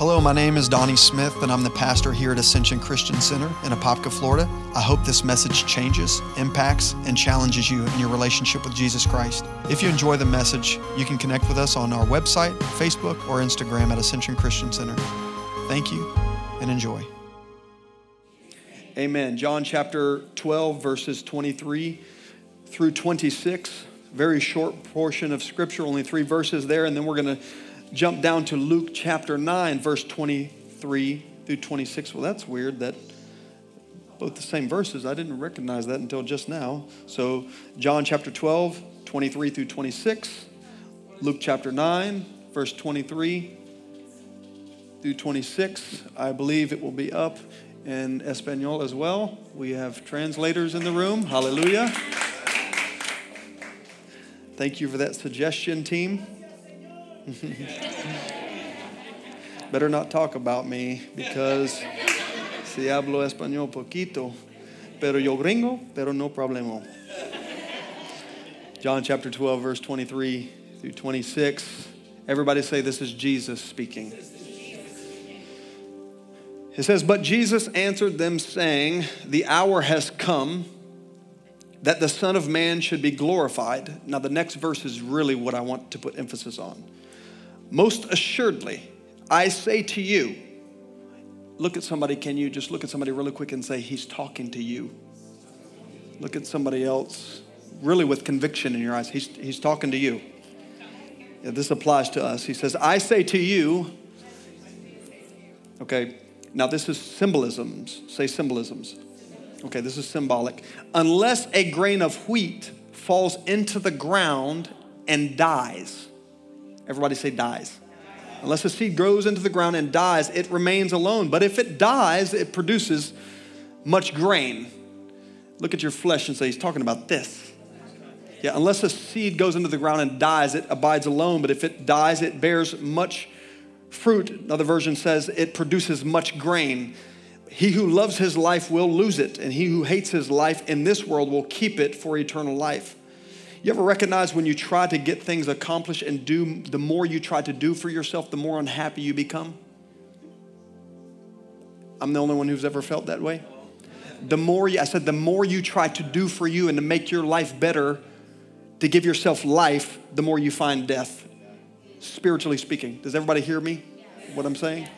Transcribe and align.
Hello, 0.00 0.18
my 0.18 0.32
name 0.32 0.56
is 0.56 0.66
Donnie 0.66 0.96
Smith, 0.96 1.42
and 1.42 1.52
I'm 1.52 1.62
the 1.62 1.68
pastor 1.68 2.10
here 2.10 2.32
at 2.32 2.38
Ascension 2.38 2.80
Christian 2.80 3.20
Center 3.20 3.48
in 3.64 3.72
Apopka, 3.72 4.10
Florida. 4.10 4.48
I 4.74 4.80
hope 4.80 5.04
this 5.04 5.22
message 5.24 5.66
changes, 5.66 6.22
impacts, 6.38 6.94
and 7.04 7.14
challenges 7.14 7.70
you 7.70 7.84
in 7.84 7.98
your 7.98 8.08
relationship 8.08 8.64
with 8.64 8.74
Jesus 8.74 9.04
Christ. 9.04 9.44
If 9.68 9.82
you 9.82 9.90
enjoy 9.90 10.16
the 10.16 10.24
message, 10.24 10.78
you 10.96 11.04
can 11.04 11.18
connect 11.18 11.46
with 11.48 11.58
us 11.58 11.76
on 11.76 11.92
our 11.92 12.06
website, 12.06 12.58
Facebook, 12.78 13.16
or 13.28 13.40
Instagram 13.40 13.90
at 13.90 13.98
Ascension 13.98 14.36
Christian 14.36 14.72
Center. 14.72 14.96
Thank 15.68 15.92
you 15.92 16.10
and 16.62 16.70
enjoy. 16.70 17.04
Amen. 18.96 19.36
John 19.36 19.64
chapter 19.64 20.20
12, 20.34 20.82
verses 20.82 21.22
23 21.22 22.00
through 22.64 22.92
26. 22.92 23.84
Very 24.14 24.40
short 24.40 24.82
portion 24.94 25.30
of 25.30 25.42
scripture, 25.42 25.84
only 25.84 26.02
three 26.02 26.22
verses 26.22 26.66
there, 26.66 26.86
and 26.86 26.96
then 26.96 27.04
we're 27.04 27.20
going 27.22 27.36
to 27.36 27.42
jump 27.92 28.22
down 28.22 28.44
to 28.46 28.56
Luke 28.56 28.90
chapter 28.94 29.36
9, 29.36 29.80
verse 29.80 30.04
23 30.04 31.26
through 31.46 31.56
26. 31.56 32.14
Well, 32.14 32.22
that's 32.22 32.46
weird 32.46 32.80
that 32.80 32.94
both 34.18 34.34
the 34.34 34.42
same 34.42 34.68
verses. 34.68 35.06
I 35.06 35.14
didn't 35.14 35.38
recognize 35.38 35.86
that 35.86 35.98
until 36.00 36.22
just 36.22 36.48
now. 36.48 36.86
So, 37.06 37.46
John 37.78 38.04
chapter 38.04 38.30
12, 38.30 38.82
23 39.06 39.50
through 39.50 39.64
26. 39.64 40.46
Luke 41.22 41.38
chapter 41.40 41.72
9, 41.72 42.24
verse 42.52 42.72
23 42.72 43.56
through 45.02 45.14
26. 45.14 46.02
I 46.16 46.32
believe 46.32 46.72
it 46.72 46.80
will 46.80 46.92
be 46.92 47.12
up 47.12 47.38
in 47.84 48.20
Espanol 48.22 48.82
as 48.82 48.94
well. 48.94 49.38
We 49.54 49.70
have 49.72 50.04
translators 50.04 50.74
in 50.74 50.84
the 50.84 50.92
room. 50.92 51.24
Hallelujah. 51.24 51.88
Thank 54.56 54.80
you 54.80 54.88
for 54.88 54.98
that 54.98 55.14
suggestion, 55.14 55.82
team. 55.82 56.39
Better 59.72 59.88
not 59.88 60.10
talk 60.10 60.34
about 60.34 60.66
me 60.66 61.02
because 61.14 61.74
si 62.64 62.82
hablo 62.82 63.24
español 63.24 63.70
poquito, 63.70 64.32
pero 65.00 65.18
yo 65.18 65.36
gringo, 65.36 65.80
pero 65.94 66.12
no 66.12 66.28
problema. 66.28 66.84
John 68.80 69.04
chapter 69.04 69.30
12, 69.30 69.62
verse 69.62 69.80
23 69.80 70.50
through 70.80 70.92
26. 70.92 71.88
Everybody 72.26 72.62
say 72.62 72.80
this 72.80 73.00
is 73.00 73.12
Jesus 73.12 73.60
speaking. 73.60 74.12
It 76.76 76.84
says, 76.84 77.02
But 77.02 77.22
Jesus 77.22 77.68
answered 77.68 78.18
them, 78.18 78.38
saying, 78.38 79.04
The 79.26 79.44
hour 79.46 79.82
has 79.82 80.10
come 80.10 80.64
that 81.82 82.00
the 82.00 82.08
Son 82.08 82.36
of 82.36 82.48
Man 82.48 82.80
should 82.80 83.02
be 83.02 83.10
glorified. 83.10 84.06
Now, 84.06 84.18
the 84.18 84.28
next 84.28 84.56
verse 84.56 84.84
is 84.84 85.00
really 85.00 85.34
what 85.34 85.54
I 85.54 85.60
want 85.60 85.90
to 85.92 85.98
put 85.98 86.18
emphasis 86.18 86.58
on. 86.58 86.84
Most 87.70 88.06
assuredly, 88.06 88.90
I 89.30 89.48
say 89.48 89.82
to 89.82 90.02
you, 90.02 90.36
look 91.56 91.76
at 91.76 91.84
somebody, 91.84 92.16
can 92.16 92.36
you 92.36 92.50
just 92.50 92.70
look 92.70 92.82
at 92.82 92.90
somebody 92.90 93.12
really 93.12 93.30
quick 93.30 93.52
and 93.52 93.64
say, 93.64 93.80
He's 93.80 94.06
talking 94.06 94.50
to 94.50 94.62
you? 94.62 94.90
Look 96.18 96.34
at 96.36 96.46
somebody 96.46 96.84
else, 96.84 97.42
really 97.80 98.04
with 98.04 98.24
conviction 98.24 98.74
in 98.74 98.80
your 98.80 98.94
eyes. 98.94 99.08
He's, 99.08 99.28
he's 99.28 99.60
talking 99.60 99.92
to 99.92 99.96
you. 99.96 100.20
Yeah, 101.42 101.52
this 101.52 101.70
applies 101.70 102.10
to 102.10 102.24
us. 102.24 102.44
He 102.44 102.52
says, 102.52 102.76
I 102.76 102.98
say 102.98 103.22
to 103.22 103.38
you, 103.38 103.96
okay, 105.80 106.18
now 106.52 106.66
this 106.66 106.88
is 106.88 107.00
symbolisms. 107.00 108.02
Say 108.08 108.26
symbolisms. 108.26 108.96
Okay, 109.64 109.80
this 109.80 109.96
is 109.96 110.06
symbolic. 110.06 110.62
Unless 110.92 111.46
a 111.54 111.70
grain 111.70 112.02
of 112.02 112.28
wheat 112.28 112.70
falls 112.92 113.36
into 113.46 113.78
the 113.78 113.90
ground 113.90 114.68
and 115.08 115.38
dies 115.38 116.09
Everybody 116.90 117.14
say 117.14 117.30
dies. 117.30 117.78
Unless 118.42 118.64
a 118.64 118.68
seed 118.68 118.96
grows 118.96 119.24
into 119.24 119.40
the 119.40 119.48
ground 119.48 119.76
and 119.76 119.92
dies, 119.92 120.28
it 120.30 120.50
remains 120.50 120.92
alone. 120.92 121.28
But 121.28 121.44
if 121.44 121.56
it 121.60 121.78
dies, 121.78 122.34
it 122.34 122.52
produces 122.52 123.12
much 123.84 124.12
grain. 124.12 124.66
Look 125.60 125.72
at 125.72 125.82
your 125.82 125.92
flesh 125.92 126.26
and 126.26 126.36
say, 126.36 126.46
He's 126.46 126.58
talking 126.58 126.82
about 126.82 127.06
this. 127.06 127.52
Yeah, 128.42 128.56
unless 128.56 128.82
a 128.82 128.88
seed 128.88 129.38
goes 129.38 129.54
into 129.54 129.68
the 129.68 129.78
ground 129.78 130.00
and 130.00 130.18
dies, 130.18 130.56
it 130.56 130.66
abides 130.68 131.06
alone. 131.06 131.42
But 131.42 131.52
if 131.52 131.62
it 131.62 131.86
dies, 131.86 132.22
it 132.22 132.40
bears 132.40 132.80
much 132.80 133.28
fruit. 133.90 134.30
Another 134.30 134.64
version 134.64 134.96
says 134.96 135.28
it 135.28 135.54
produces 135.54 136.04
much 136.04 136.38
grain. 136.38 136.94
He 137.48 137.70
who 137.70 137.86
loves 137.86 138.18
his 138.18 138.36
life 138.36 138.68
will 138.68 138.90
lose 138.90 139.20
it, 139.20 139.38
and 139.38 139.52
he 139.52 139.66
who 139.66 139.84
hates 139.84 140.10
his 140.10 140.28
life 140.28 140.68
in 140.68 140.82
this 140.82 141.06
world 141.06 141.30
will 141.30 141.44
keep 141.44 141.78
it 141.78 141.94
for 141.94 142.18
eternal 142.18 142.56
life. 142.56 142.96
You 143.62 143.72
ever 143.72 143.82
recognize 143.82 144.34
when 144.34 144.46
you 144.46 144.54
try 144.54 144.86
to 144.86 144.96
get 144.96 145.22
things 145.22 145.46
accomplished 145.46 146.02
and 146.02 146.24
do, 146.24 146.62
the 146.62 146.78
more 146.78 147.04
you 147.04 147.20
try 147.20 147.42
to 147.42 147.52
do 147.52 147.74
for 147.74 147.90
yourself, 147.90 148.30
the 148.30 148.38
more 148.38 148.58
unhappy 148.58 149.02
you 149.02 149.12
become? 149.12 149.58
I'm 152.00 152.14
the 152.14 152.20
only 152.20 152.34
one 152.34 152.48
who's 152.48 152.64
ever 152.64 152.80
felt 152.80 153.06
that 153.06 153.20
way. 153.20 153.42
The 154.22 154.38
more 154.38 154.66
you, 154.66 154.80
I 154.80 154.84
said, 154.84 155.04
the 155.04 155.12
more 155.12 155.44
you 155.44 155.60
try 155.60 155.88
to 155.88 156.02
do 156.02 156.28
for 156.28 156.46
you 156.46 156.68
and 156.68 156.78
to 156.78 156.82
make 156.82 157.10
your 157.10 157.22
life 157.22 157.58
better, 157.58 158.00
to 158.80 158.88
give 158.88 159.04
yourself 159.04 159.44
life, 159.44 159.98
the 160.14 160.22
more 160.22 160.38
you 160.38 160.50
find 160.50 160.88
death, 160.88 161.28
spiritually 162.00 162.56
speaking. 162.56 163.00
Does 163.02 163.14
everybody 163.14 163.42
hear 163.42 163.60
me? 163.60 163.84
What 164.34 164.46
I'm 164.46 164.56
saying? 164.56 164.88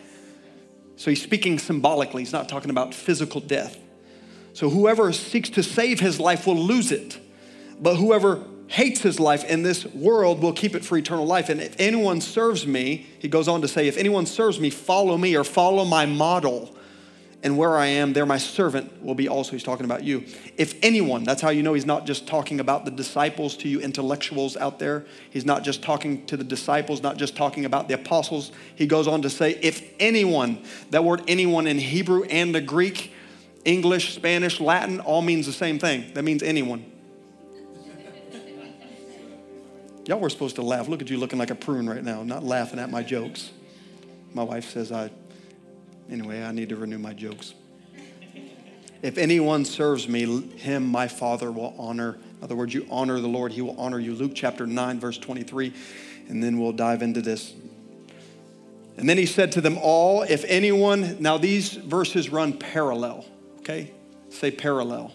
So 0.95 1.11
he's 1.11 1.23
speaking 1.23 1.59
symbolically, 1.59 2.23
he's 2.23 2.33
not 2.33 2.49
talking 2.49 2.71
about 2.71 2.95
physical 2.95 3.41
death. 3.41 3.77
So 4.53 4.71
whoever 4.71 5.13
seeks 5.13 5.51
to 5.51 5.65
save 5.65 5.99
his 5.99 6.21
life 6.21 6.47
will 6.47 6.57
lose 6.57 6.93
it, 6.93 7.19
but 7.81 7.97
whoever 7.97 8.45
hates 8.73 9.03
his 9.03 9.21
life 9.21 9.45
in 9.45 9.63
this 9.63 9.85
world 9.85 10.41
will 10.41 10.55
keep 10.55 10.75
it 10.75 10.83
for 10.83 10.97
eternal 10.97 11.27
life. 11.27 11.51
And 11.51 11.61
if 11.61 11.77
anyone 11.79 12.23
serves 12.23 12.67
me, 12.67 13.07
he 13.19 13.29
goes 13.29 13.47
on 13.47 13.61
to 13.61 13.69
say, 13.69 13.87
if 13.87 13.99
anyone 13.99 14.25
serves 14.25 14.59
me, 14.59 14.71
follow 14.71 15.19
me 15.19 15.37
or 15.37 15.45
follow 15.45 15.85
my 15.85 16.07
model. 16.07 16.75
And 17.43 17.59
where 17.59 17.77
I 17.77 17.87
am, 17.87 18.15
there 18.15 18.25
my 18.25 18.39
servant 18.39 19.03
will 19.05 19.15
be 19.15 19.29
also. 19.29 19.53
He's 19.53 19.63
talking 19.63 19.85
about 19.85 20.05
you. 20.05 20.25
If 20.57 20.83
anyone, 20.83 21.25
that's 21.25 21.43
how 21.43 21.51
you 21.51 21.63
know 21.63 21.75
he's 21.75 21.85
not 21.85 22.07
just 22.07 22.27
talking 22.27 22.61
about 22.61 22.87
the 22.87 22.91
disciples 22.91 23.59
to 23.59 23.69
you 23.69 23.79
intellectuals 23.79 24.57
out 24.57 24.79
there. 24.79 25.05
He's 25.29 25.45
not 25.45 25.65
just 25.65 25.83
talking 25.83 26.25
to 26.27 26.39
the 26.39 26.45
disciples, 26.45 27.03
not 27.03 27.19
just 27.19 27.37
talking 27.37 27.67
about 27.67 27.89
the 27.89 27.95
apostles. 27.95 28.53
He 28.75 28.87
goes 28.87 29.07
on 29.07 29.21
to 29.21 29.29
say, 29.29 29.59
if 29.61 29.93
anyone, 30.01 30.63
that 30.91 31.05
word 31.05 31.23
anyone 31.29 31.67
in 31.67 31.79
Hebrew 31.79 32.23
and 32.25 32.55
the 32.55 32.61
Greek, 32.63 33.13
English, 33.67 34.15
Spanish, 34.15 34.61
Latin, 34.61 35.01
all 35.01 35.21
means 35.21 35.45
the 35.45 35.53
same 35.53 35.79
thing. 35.79 36.15
That 36.15 36.23
means 36.23 36.43
anyone. 36.43 36.92
Y'all 40.07 40.19
were 40.19 40.31
supposed 40.31 40.57
to 40.57 40.63
laugh. 40.63 40.89
Look 40.89 41.01
at 41.01 41.11
you 41.11 41.17
looking 41.17 41.39
like 41.39 41.51
a 41.51 41.55
prune 41.55 41.89
right 41.89 42.03
now, 42.03 42.23
not 42.25 42.43
laughing 42.43 42.79
at 42.81 42.91
my 42.91 43.03
jokes. 43.03 43.51
My 44.35 44.43
wife 44.43 44.71
says 44.71 44.91
I, 44.91 45.11
anyway, 46.11 46.43
I 46.43 46.51
need 46.53 46.71
to 46.71 46.77
renew 46.77 46.99
my 46.99 47.13
jokes. 47.13 47.55
If 49.03 49.19
anyone 49.19 49.65
serves 49.65 50.09
me, 50.09 50.49
him 50.57 50.87
my 50.87 51.07
Father 51.07 51.53
will 51.53 51.75
honor. 51.79 52.15
In 52.39 52.45
other 52.45 52.57
words, 52.57 52.75
you 52.75 52.87
honor 52.91 53.21
the 53.21 53.29
Lord, 53.29 53.53
he 53.53 53.61
will 53.61 53.79
honor 53.79 53.99
you. 53.99 54.15
Luke 54.15 54.33
chapter 54.35 54.67
9, 54.67 54.99
verse 54.99 55.19
23. 55.19 55.73
And 56.29 56.43
then 56.43 56.59
we'll 56.59 56.73
dive 56.73 57.03
into 57.03 57.21
this. 57.21 57.53
And 58.97 59.09
then 59.09 59.19
he 59.19 59.27
said 59.27 59.53
to 59.53 59.61
them 59.61 59.79
all, 59.81 60.23
if 60.23 60.45
anyone, 60.45 61.21
now 61.21 61.39
these 61.39 61.73
verses 61.73 62.31
run 62.31 62.53
parallel, 62.53 63.25
okay? 63.61 63.93
Say 64.31 64.51
parallel 64.51 65.13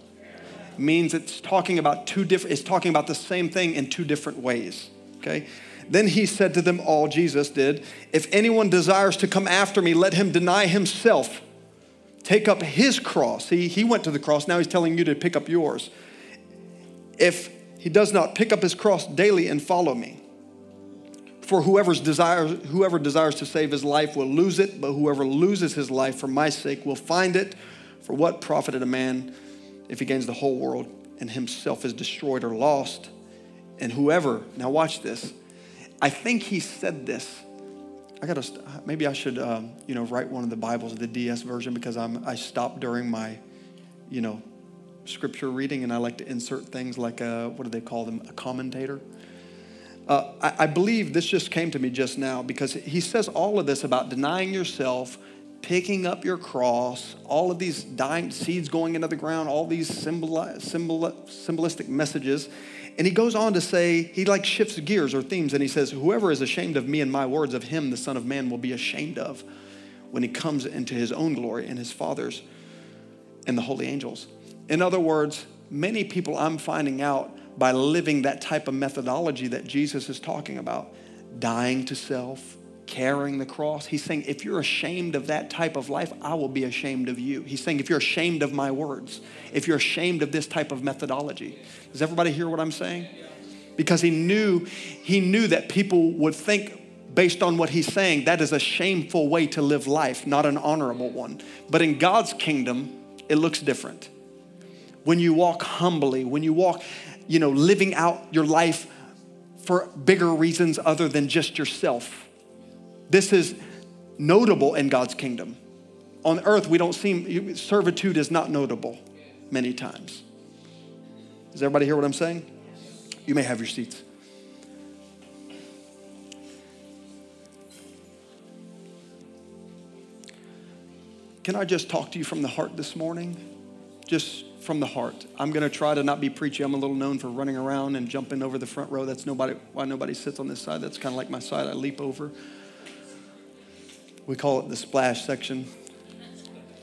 means 0.79 1.13
it's 1.13 1.39
talking 1.41 1.79
about 1.79 2.07
two 2.07 2.25
different, 2.25 2.53
it's 2.53 2.63
talking 2.63 2.89
about 2.89 3.07
the 3.07 3.15
same 3.15 3.49
thing 3.49 3.73
in 3.75 3.89
two 3.89 4.05
different 4.05 4.39
ways. 4.39 4.89
Okay? 5.17 5.47
Then 5.89 6.07
he 6.07 6.25
said 6.25 6.53
to 6.55 6.61
them 6.61 6.79
all, 6.79 7.07
Jesus 7.07 7.49
did, 7.49 7.83
if 8.11 8.27
anyone 8.33 8.69
desires 8.69 9.17
to 9.17 9.27
come 9.27 9.47
after 9.47 9.81
me, 9.81 9.93
let 9.93 10.13
him 10.13 10.31
deny 10.31 10.67
himself, 10.67 11.41
take 12.23 12.47
up 12.47 12.61
his 12.61 12.99
cross. 12.99 13.49
He, 13.49 13.67
he 13.67 13.83
went 13.83 14.03
to 14.03 14.11
the 14.11 14.19
cross, 14.19 14.47
now 14.47 14.57
he's 14.57 14.67
telling 14.67 14.97
you 14.97 15.03
to 15.05 15.15
pick 15.15 15.35
up 15.35 15.47
yours. 15.47 15.89
If 17.17 17.49
he 17.79 17.89
does 17.89 18.11
not 18.11 18.35
pick 18.35 18.51
up 18.51 18.61
his 18.61 18.75
cross 18.75 19.07
daily 19.07 19.47
and 19.47 19.61
follow 19.61 19.95
me, 19.95 20.21
for 21.41 21.61
whoever's 21.61 22.01
desires, 22.01 22.61
whoever 22.65 22.99
desires 22.99 23.35
to 23.35 23.45
save 23.45 23.71
his 23.71 23.85
life 23.85 24.17
will 24.17 24.27
lose 24.27 24.59
it, 24.59 24.81
but 24.81 24.91
whoever 24.91 25.25
loses 25.25 25.73
his 25.73 25.89
life 25.89 26.17
for 26.17 26.27
my 26.27 26.49
sake 26.49 26.85
will 26.85 26.97
find 26.97 27.37
it. 27.37 27.55
For 28.01 28.13
what 28.13 28.41
profited 28.41 28.81
a 28.81 28.85
man 28.85 29.33
if 29.89 29.99
he 29.99 30.05
gains 30.05 30.25
the 30.25 30.33
whole 30.33 30.57
world 30.57 30.87
and 31.19 31.29
himself 31.29 31.85
is 31.85 31.93
destroyed 31.93 32.43
or 32.43 32.55
lost. 32.55 33.09
And 33.79 33.91
whoever, 33.91 34.43
now 34.55 34.69
watch 34.69 35.01
this. 35.01 35.33
I 36.01 36.09
think 36.09 36.43
he 36.43 36.59
said 36.59 37.05
this. 37.05 37.43
I 38.21 38.25
gotta, 38.25 38.43
maybe 38.85 39.05
I 39.05 39.13
should, 39.13 39.37
um, 39.37 39.71
you 39.85 39.93
know, 39.93 40.03
write 40.03 40.29
one 40.29 40.43
of 40.43 40.49
the 40.49 40.55
Bibles, 40.55 40.95
the 40.95 41.07
DS 41.07 41.43
version, 41.43 41.73
because 41.73 41.97
I'm, 41.97 42.23
I 42.25 42.35
stopped 42.35 42.79
during 42.79 43.09
my, 43.09 43.37
you 44.09 44.21
know, 44.21 44.41
scripture 45.05 45.49
reading 45.49 45.83
and 45.83 45.93
I 45.93 45.97
like 45.97 46.17
to 46.17 46.27
insert 46.27 46.65
things 46.65 46.97
like 46.97 47.21
a, 47.21 47.49
what 47.49 47.63
do 47.63 47.69
they 47.69 47.81
call 47.81 48.05
them, 48.05 48.21
a 48.27 48.33
commentator. 48.33 48.99
Uh, 50.07 50.31
I, 50.41 50.53
I 50.59 50.67
believe 50.67 51.13
this 51.13 51.25
just 51.25 51.51
came 51.51 51.69
to 51.71 51.79
me 51.79 51.89
just 51.89 52.17
now 52.17 52.41
because 52.41 52.73
he 52.73 53.01
says 53.01 53.27
all 53.27 53.59
of 53.59 53.65
this 53.65 53.83
about 53.83 54.09
denying 54.09 54.53
yourself, 54.53 55.17
picking 55.61 56.05
up 56.05 56.23
your 56.23 56.37
cross, 56.37 57.15
all 57.25 57.51
of 57.51 57.59
these 57.59 57.83
dying 57.83 58.31
seeds 58.31 58.69
going 58.69 58.95
into 58.95 59.07
the 59.07 59.15
ground, 59.15 59.49
all 59.49 59.67
these 59.67 59.87
symbol, 59.87 60.59
symbol, 60.59 61.11
symbolistic 61.27 61.87
messages. 61.89 62.49
And 62.97 63.05
he 63.05 63.13
goes 63.13 63.35
on 63.35 63.53
to 63.53 63.61
say, 63.61 64.03
he 64.03 64.25
like 64.25 64.45
shifts 64.45 64.79
gears 64.79 65.13
or 65.13 65.21
themes, 65.21 65.53
and 65.53 65.61
he 65.61 65.67
says, 65.67 65.91
Whoever 65.91 66.31
is 66.31 66.41
ashamed 66.41 66.77
of 66.77 66.87
me 66.87 67.01
and 67.01 67.11
my 67.11 67.25
words, 67.25 67.53
of 67.53 67.63
him 67.63 67.91
the 67.91 67.97
Son 67.97 68.17
of 68.17 68.25
Man 68.25 68.49
will 68.49 68.57
be 68.57 68.71
ashamed 68.71 69.17
of. 69.17 69.43
when 70.11 70.23
he 70.23 70.29
comes 70.29 70.65
into 70.65 70.93
his 70.93 71.11
own 71.11 71.33
glory 71.33 71.67
and 71.67 71.77
his 71.77 71.91
Father's 71.91 72.41
and 73.45 73.57
the 73.57 73.61
holy 73.61 73.87
angels. 73.87 74.27
In 74.69 74.81
other 74.81 74.99
words, 74.99 75.45
many 75.69 76.03
people 76.03 76.37
I'm 76.37 76.57
finding 76.57 77.01
out 77.01 77.37
by 77.57 77.71
living 77.71 78.23
that 78.23 78.41
type 78.41 78.67
of 78.67 78.73
methodology 78.73 79.47
that 79.47 79.65
Jesus 79.65 80.09
is 80.09 80.19
talking 80.19 80.57
about, 80.57 80.93
dying 81.39 81.85
to 81.85 81.95
self, 81.95 82.56
carrying 82.87 83.37
the 83.37 83.45
cross. 83.45 83.85
He's 83.85 84.03
saying, 84.03 84.23
if 84.27 84.43
you're 84.43 84.59
ashamed 84.59 85.15
of 85.15 85.27
that 85.27 85.49
type 85.49 85.75
of 85.75 85.89
life, 85.89 86.11
I 86.21 86.33
will 86.33 86.47
be 86.47 86.63
ashamed 86.63 87.09
of 87.09 87.19
you. 87.19 87.43
He's 87.43 87.61
saying, 87.61 87.79
if 87.79 87.89
you're 87.89 87.99
ashamed 87.99 88.41
of 88.41 88.53
my 88.53 88.71
words, 88.71 89.21
if 89.53 89.67
you're 89.67 89.77
ashamed 89.77 90.23
of 90.23 90.31
this 90.31 90.47
type 90.47 90.71
of 90.71 90.83
methodology. 90.83 91.59
Does 91.91 92.01
everybody 92.01 92.31
hear 92.31 92.49
what 92.49 92.59
I'm 92.59 92.71
saying? 92.71 93.07
Because 93.75 94.01
he 94.01 94.09
knew, 94.09 94.65
he 94.65 95.19
knew 95.19 95.47
that 95.47 95.69
people 95.69 96.11
would 96.13 96.33
think 96.33 96.81
based 97.13 97.43
on 97.43 97.57
what 97.57 97.69
he's 97.69 97.91
saying, 97.91 98.25
that 98.25 98.41
is 98.41 98.51
a 98.51 98.59
shameful 98.59 99.27
way 99.27 99.47
to 99.47 99.61
live 99.61 99.87
life, 99.87 100.25
not 100.25 100.45
an 100.45 100.57
honorable 100.57 101.09
one. 101.09 101.41
But 101.69 101.81
in 101.81 101.97
God's 101.97 102.33
kingdom, 102.33 102.95
it 103.27 103.35
looks 103.35 103.59
different. 103.59 104.09
When 105.03 105.19
you 105.19 105.33
walk 105.33 105.63
humbly, 105.63 106.25
when 106.25 106.43
you 106.43 106.53
walk, 106.53 106.83
you 107.27 107.39
know, 107.39 107.49
living 107.49 107.95
out 107.95 108.21
your 108.31 108.45
life 108.45 108.87
for 109.63 109.87
bigger 109.87 110.33
reasons 110.33 110.79
other 110.83 111.07
than 111.07 111.27
just 111.27 111.57
yourself 111.57 112.26
this 113.09 113.31
is 113.33 113.55
notable 114.17 114.75
in 114.75 114.89
God's 114.89 115.13
kingdom. 115.13 115.57
On 116.23 116.39
earth, 116.41 116.67
we 116.67 116.77
don't 116.77 116.93
seem, 116.93 117.55
servitude 117.55 118.17
is 118.17 118.31
not 118.31 118.49
notable 118.49 118.97
many 119.51 119.73
times. 119.73 120.23
Does 121.51 121.63
everybody 121.63 121.85
hear 121.85 121.95
what 121.95 122.05
I'm 122.05 122.13
saying? 122.13 122.45
You 123.25 123.35
may 123.35 123.43
have 123.43 123.59
your 123.59 123.67
seats. 123.67 124.01
Can 131.43 131.55
I 131.55 131.63
just 131.63 131.89
talk 131.89 132.11
to 132.11 132.17
you 132.17 132.25
from 132.25 132.41
the 132.41 132.49
heart 132.49 132.75
this 132.75 132.93
morning? 132.93 133.37
Just 134.05 134.43
from 134.59 134.81
the 134.81 134.85
heart. 134.85 135.25
I'm 135.39 135.51
going 135.51 135.63
to 135.63 135.69
try 135.69 135.93
to 135.93 136.03
not 136.03 136.19
be 136.19 136.29
preachy. 136.29 136.61
I'm 136.61 136.73
a 136.73 136.77
little 136.77 136.95
known 136.95 137.19
for 137.19 137.29
running 137.29 137.55
around 137.55 137.95
and 137.95 138.09
jumping 138.09 138.43
over 138.43 138.57
the 138.57 138.65
front 138.65 138.91
row. 138.91 139.05
That's 139.05 139.25
nobody 139.25 139.53
why 139.71 139.85
nobody 139.85 140.13
sits 140.13 140.41
on 140.41 140.49
this 140.49 140.59
side. 140.59 140.81
That's 140.81 140.97
kind 140.97 141.13
of 141.13 141.17
like 141.17 141.29
my 141.29 141.39
side. 141.39 141.67
I 141.67 141.71
leap 141.71 142.01
over. 142.01 142.31
We 144.27 144.35
call 144.35 144.59
it 144.59 144.67
the 144.67 144.75
splash 144.75 145.25
section. 145.25 145.65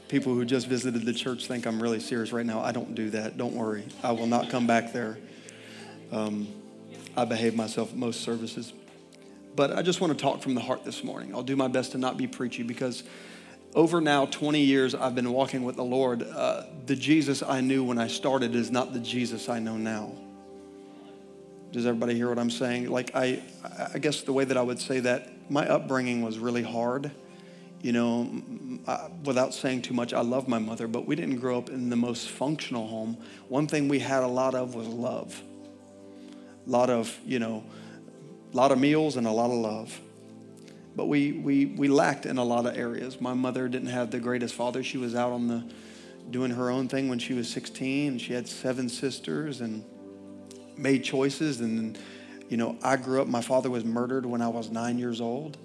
People 0.09 0.33
who 0.33 0.47
just 0.47 0.67
visited 0.67 1.05
the 1.05 1.13
church 1.13 1.47
think 1.47 1.67
I'm 1.67 1.81
really 1.81 2.01
serious 2.01 2.33
right 2.33 2.47
now. 2.47 2.61
I 2.61 2.73
don't 2.73 2.95
do 2.95 3.11
that. 3.11 3.37
Don't 3.37 3.53
worry. 3.53 3.85
I 4.03 4.13
will 4.13 4.27
not 4.27 4.49
come 4.49 4.67
back 4.67 4.95
there. 4.95 5.19
Um, 6.11 6.49
I 7.15 7.27
behave 7.27 7.55
myself 7.55 7.91
at 7.91 7.99
most 7.99 8.23
services. 8.23 8.73
But 9.55 9.77
I 9.77 9.83
just 9.83 10.01
want 10.01 10.17
to 10.17 10.19
talk 10.19 10.41
from 10.41 10.55
the 10.55 10.63
heart 10.63 10.87
this 10.87 11.05
morning. 11.05 11.35
I'll 11.35 11.43
do 11.43 11.55
my 11.55 11.69
best 11.69 11.93
to 11.93 11.99
not 11.99 12.17
be 12.17 12.27
preachy 12.27 12.63
because 12.63 13.05
over 13.75 14.01
now 14.01 14.25
20 14.25 14.63
years 14.63 14.95
I've 14.95 15.15
been 15.15 15.31
walking 15.31 15.65
with 15.65 15.77
the 15.77 15.85
Lord. 15.85 16.23
Uh, 16.23 16.63
the 16.87 16.97
Jesus 16.97 17.43
I 17.43 17.61
knew 17.61 17.85
when 17.85 17.99
I 17.99 18.07
started 18.07 18.55
is 18.55 18.71
not 18.71 18.95
the 18.95 19.01
Jesus 19.01 19.51
I 19.51 19.59
know 19.59 19.77
now. 19.77 20.13
Does 21.73 21.85
everybody 21.85 22.15
hear 22.15 22.31
what 22.31 22.39
I'm 22.39 22.51
saying? 22.51 22.89
Like, 22.89 23.15
I, 23.15 23.43
I 23.93 23.99
guess 23.99 24.23
the 24.23 24.33
way 24.33 24.47
that 24.47 24.57
I 24.57 24.63
would 24.63 24.79
say 24.79 25.01
that, 25.01 25.29
my 25.51 25.69
upbringing 25.69 26.23
was 26.23 26.39
really 26.39 26.63
hard 26.63 27.11
you 27.85 27.93
know, 27.93 28.31
without 29.25 29.53
saying 29.53 29.83
too 29.83 29.93
much, 29.93 30.15
I 30.15 30.23
love 30.23 30.49
my 30.49 30.59
mother, 30.59 30.89
but 30.89 31.05
we 31.05 31.17
didn't 31.17 31.37
grow 31.37 31.59
up 31.59 31.69
in 31.69 31.91
the 31.91 31.97
most 31.97 32.31
functional 32.31 32.87
home. 32.87 33.19
One 33.49 33.67
thing 33.67 33.89
we 33.89 33.99
had 33.99 34.23
a 34.23 34.27
lot 34.27 34.55
of 34.55 34.75
was 34.75 34.89
love. 34.89 35.39
A 36.67 36.71
lot 36.71 36.89
of, 36.89 37.15
you 37.27 37.39
know, 37.39 37.63
a 38.51 38.57
lot 38.57 38.73
of 38.73 38.79
meals 38.79 39.19
and 39.19 39.27
a 39.27 39.31
lot 39.31 39.51
of 39.51 39.59
love. 39.59 40.01
But 40.97 41.09
we, 41.09 41.33
we, 41.33 41.67
we 41.67 41.89
lacked 41.89 42.25
in 42.25 42.39
a 42.39 42.43
lot 42.43 42.65
of 42.65 42.75
areas. 42.75 43.21
My 43.21 43.35
mother 43.35 43.69
didn't 43.69 43.89
have 43.89 44.11
the 44.11 44.19
greatest 44.19 44.55
father. 44.55 44.83
She 44.83 44.97
was 44.97 45.15
out 45.15 45.33
on 45.33 45.49
the, 45.49 45.71
doing 46.31 46.53
her 46.53 46.71
own 46.71 46.89
thing 46.89 47.11
when 47.11 47.19
she 47.19 47.35
was 47.35 47.51
16. 47.51 48.17
She 48.17 48.33
had 48.33 48.49
seven 48.49 48.89
sisters 48.89 49.61
and 49.61 49.85
made 50.79 51.05
choices. 51.05 51.61
And, 51.61 51.99
you 52.49 52.57
know, 52.57 52.79
I 52.83 52.97
grew 52.97 53.21
up, 53.21 53.29
my 53.29 53.43
father 53.43 53.69
was 53.69 53.85
murdered 53.85 54.25
when 54.25 54.41
I 54.41 54.49
was 54.49 54.71
nine 54.71 54.99
years 54.99 55.21
old. 55.21 55.59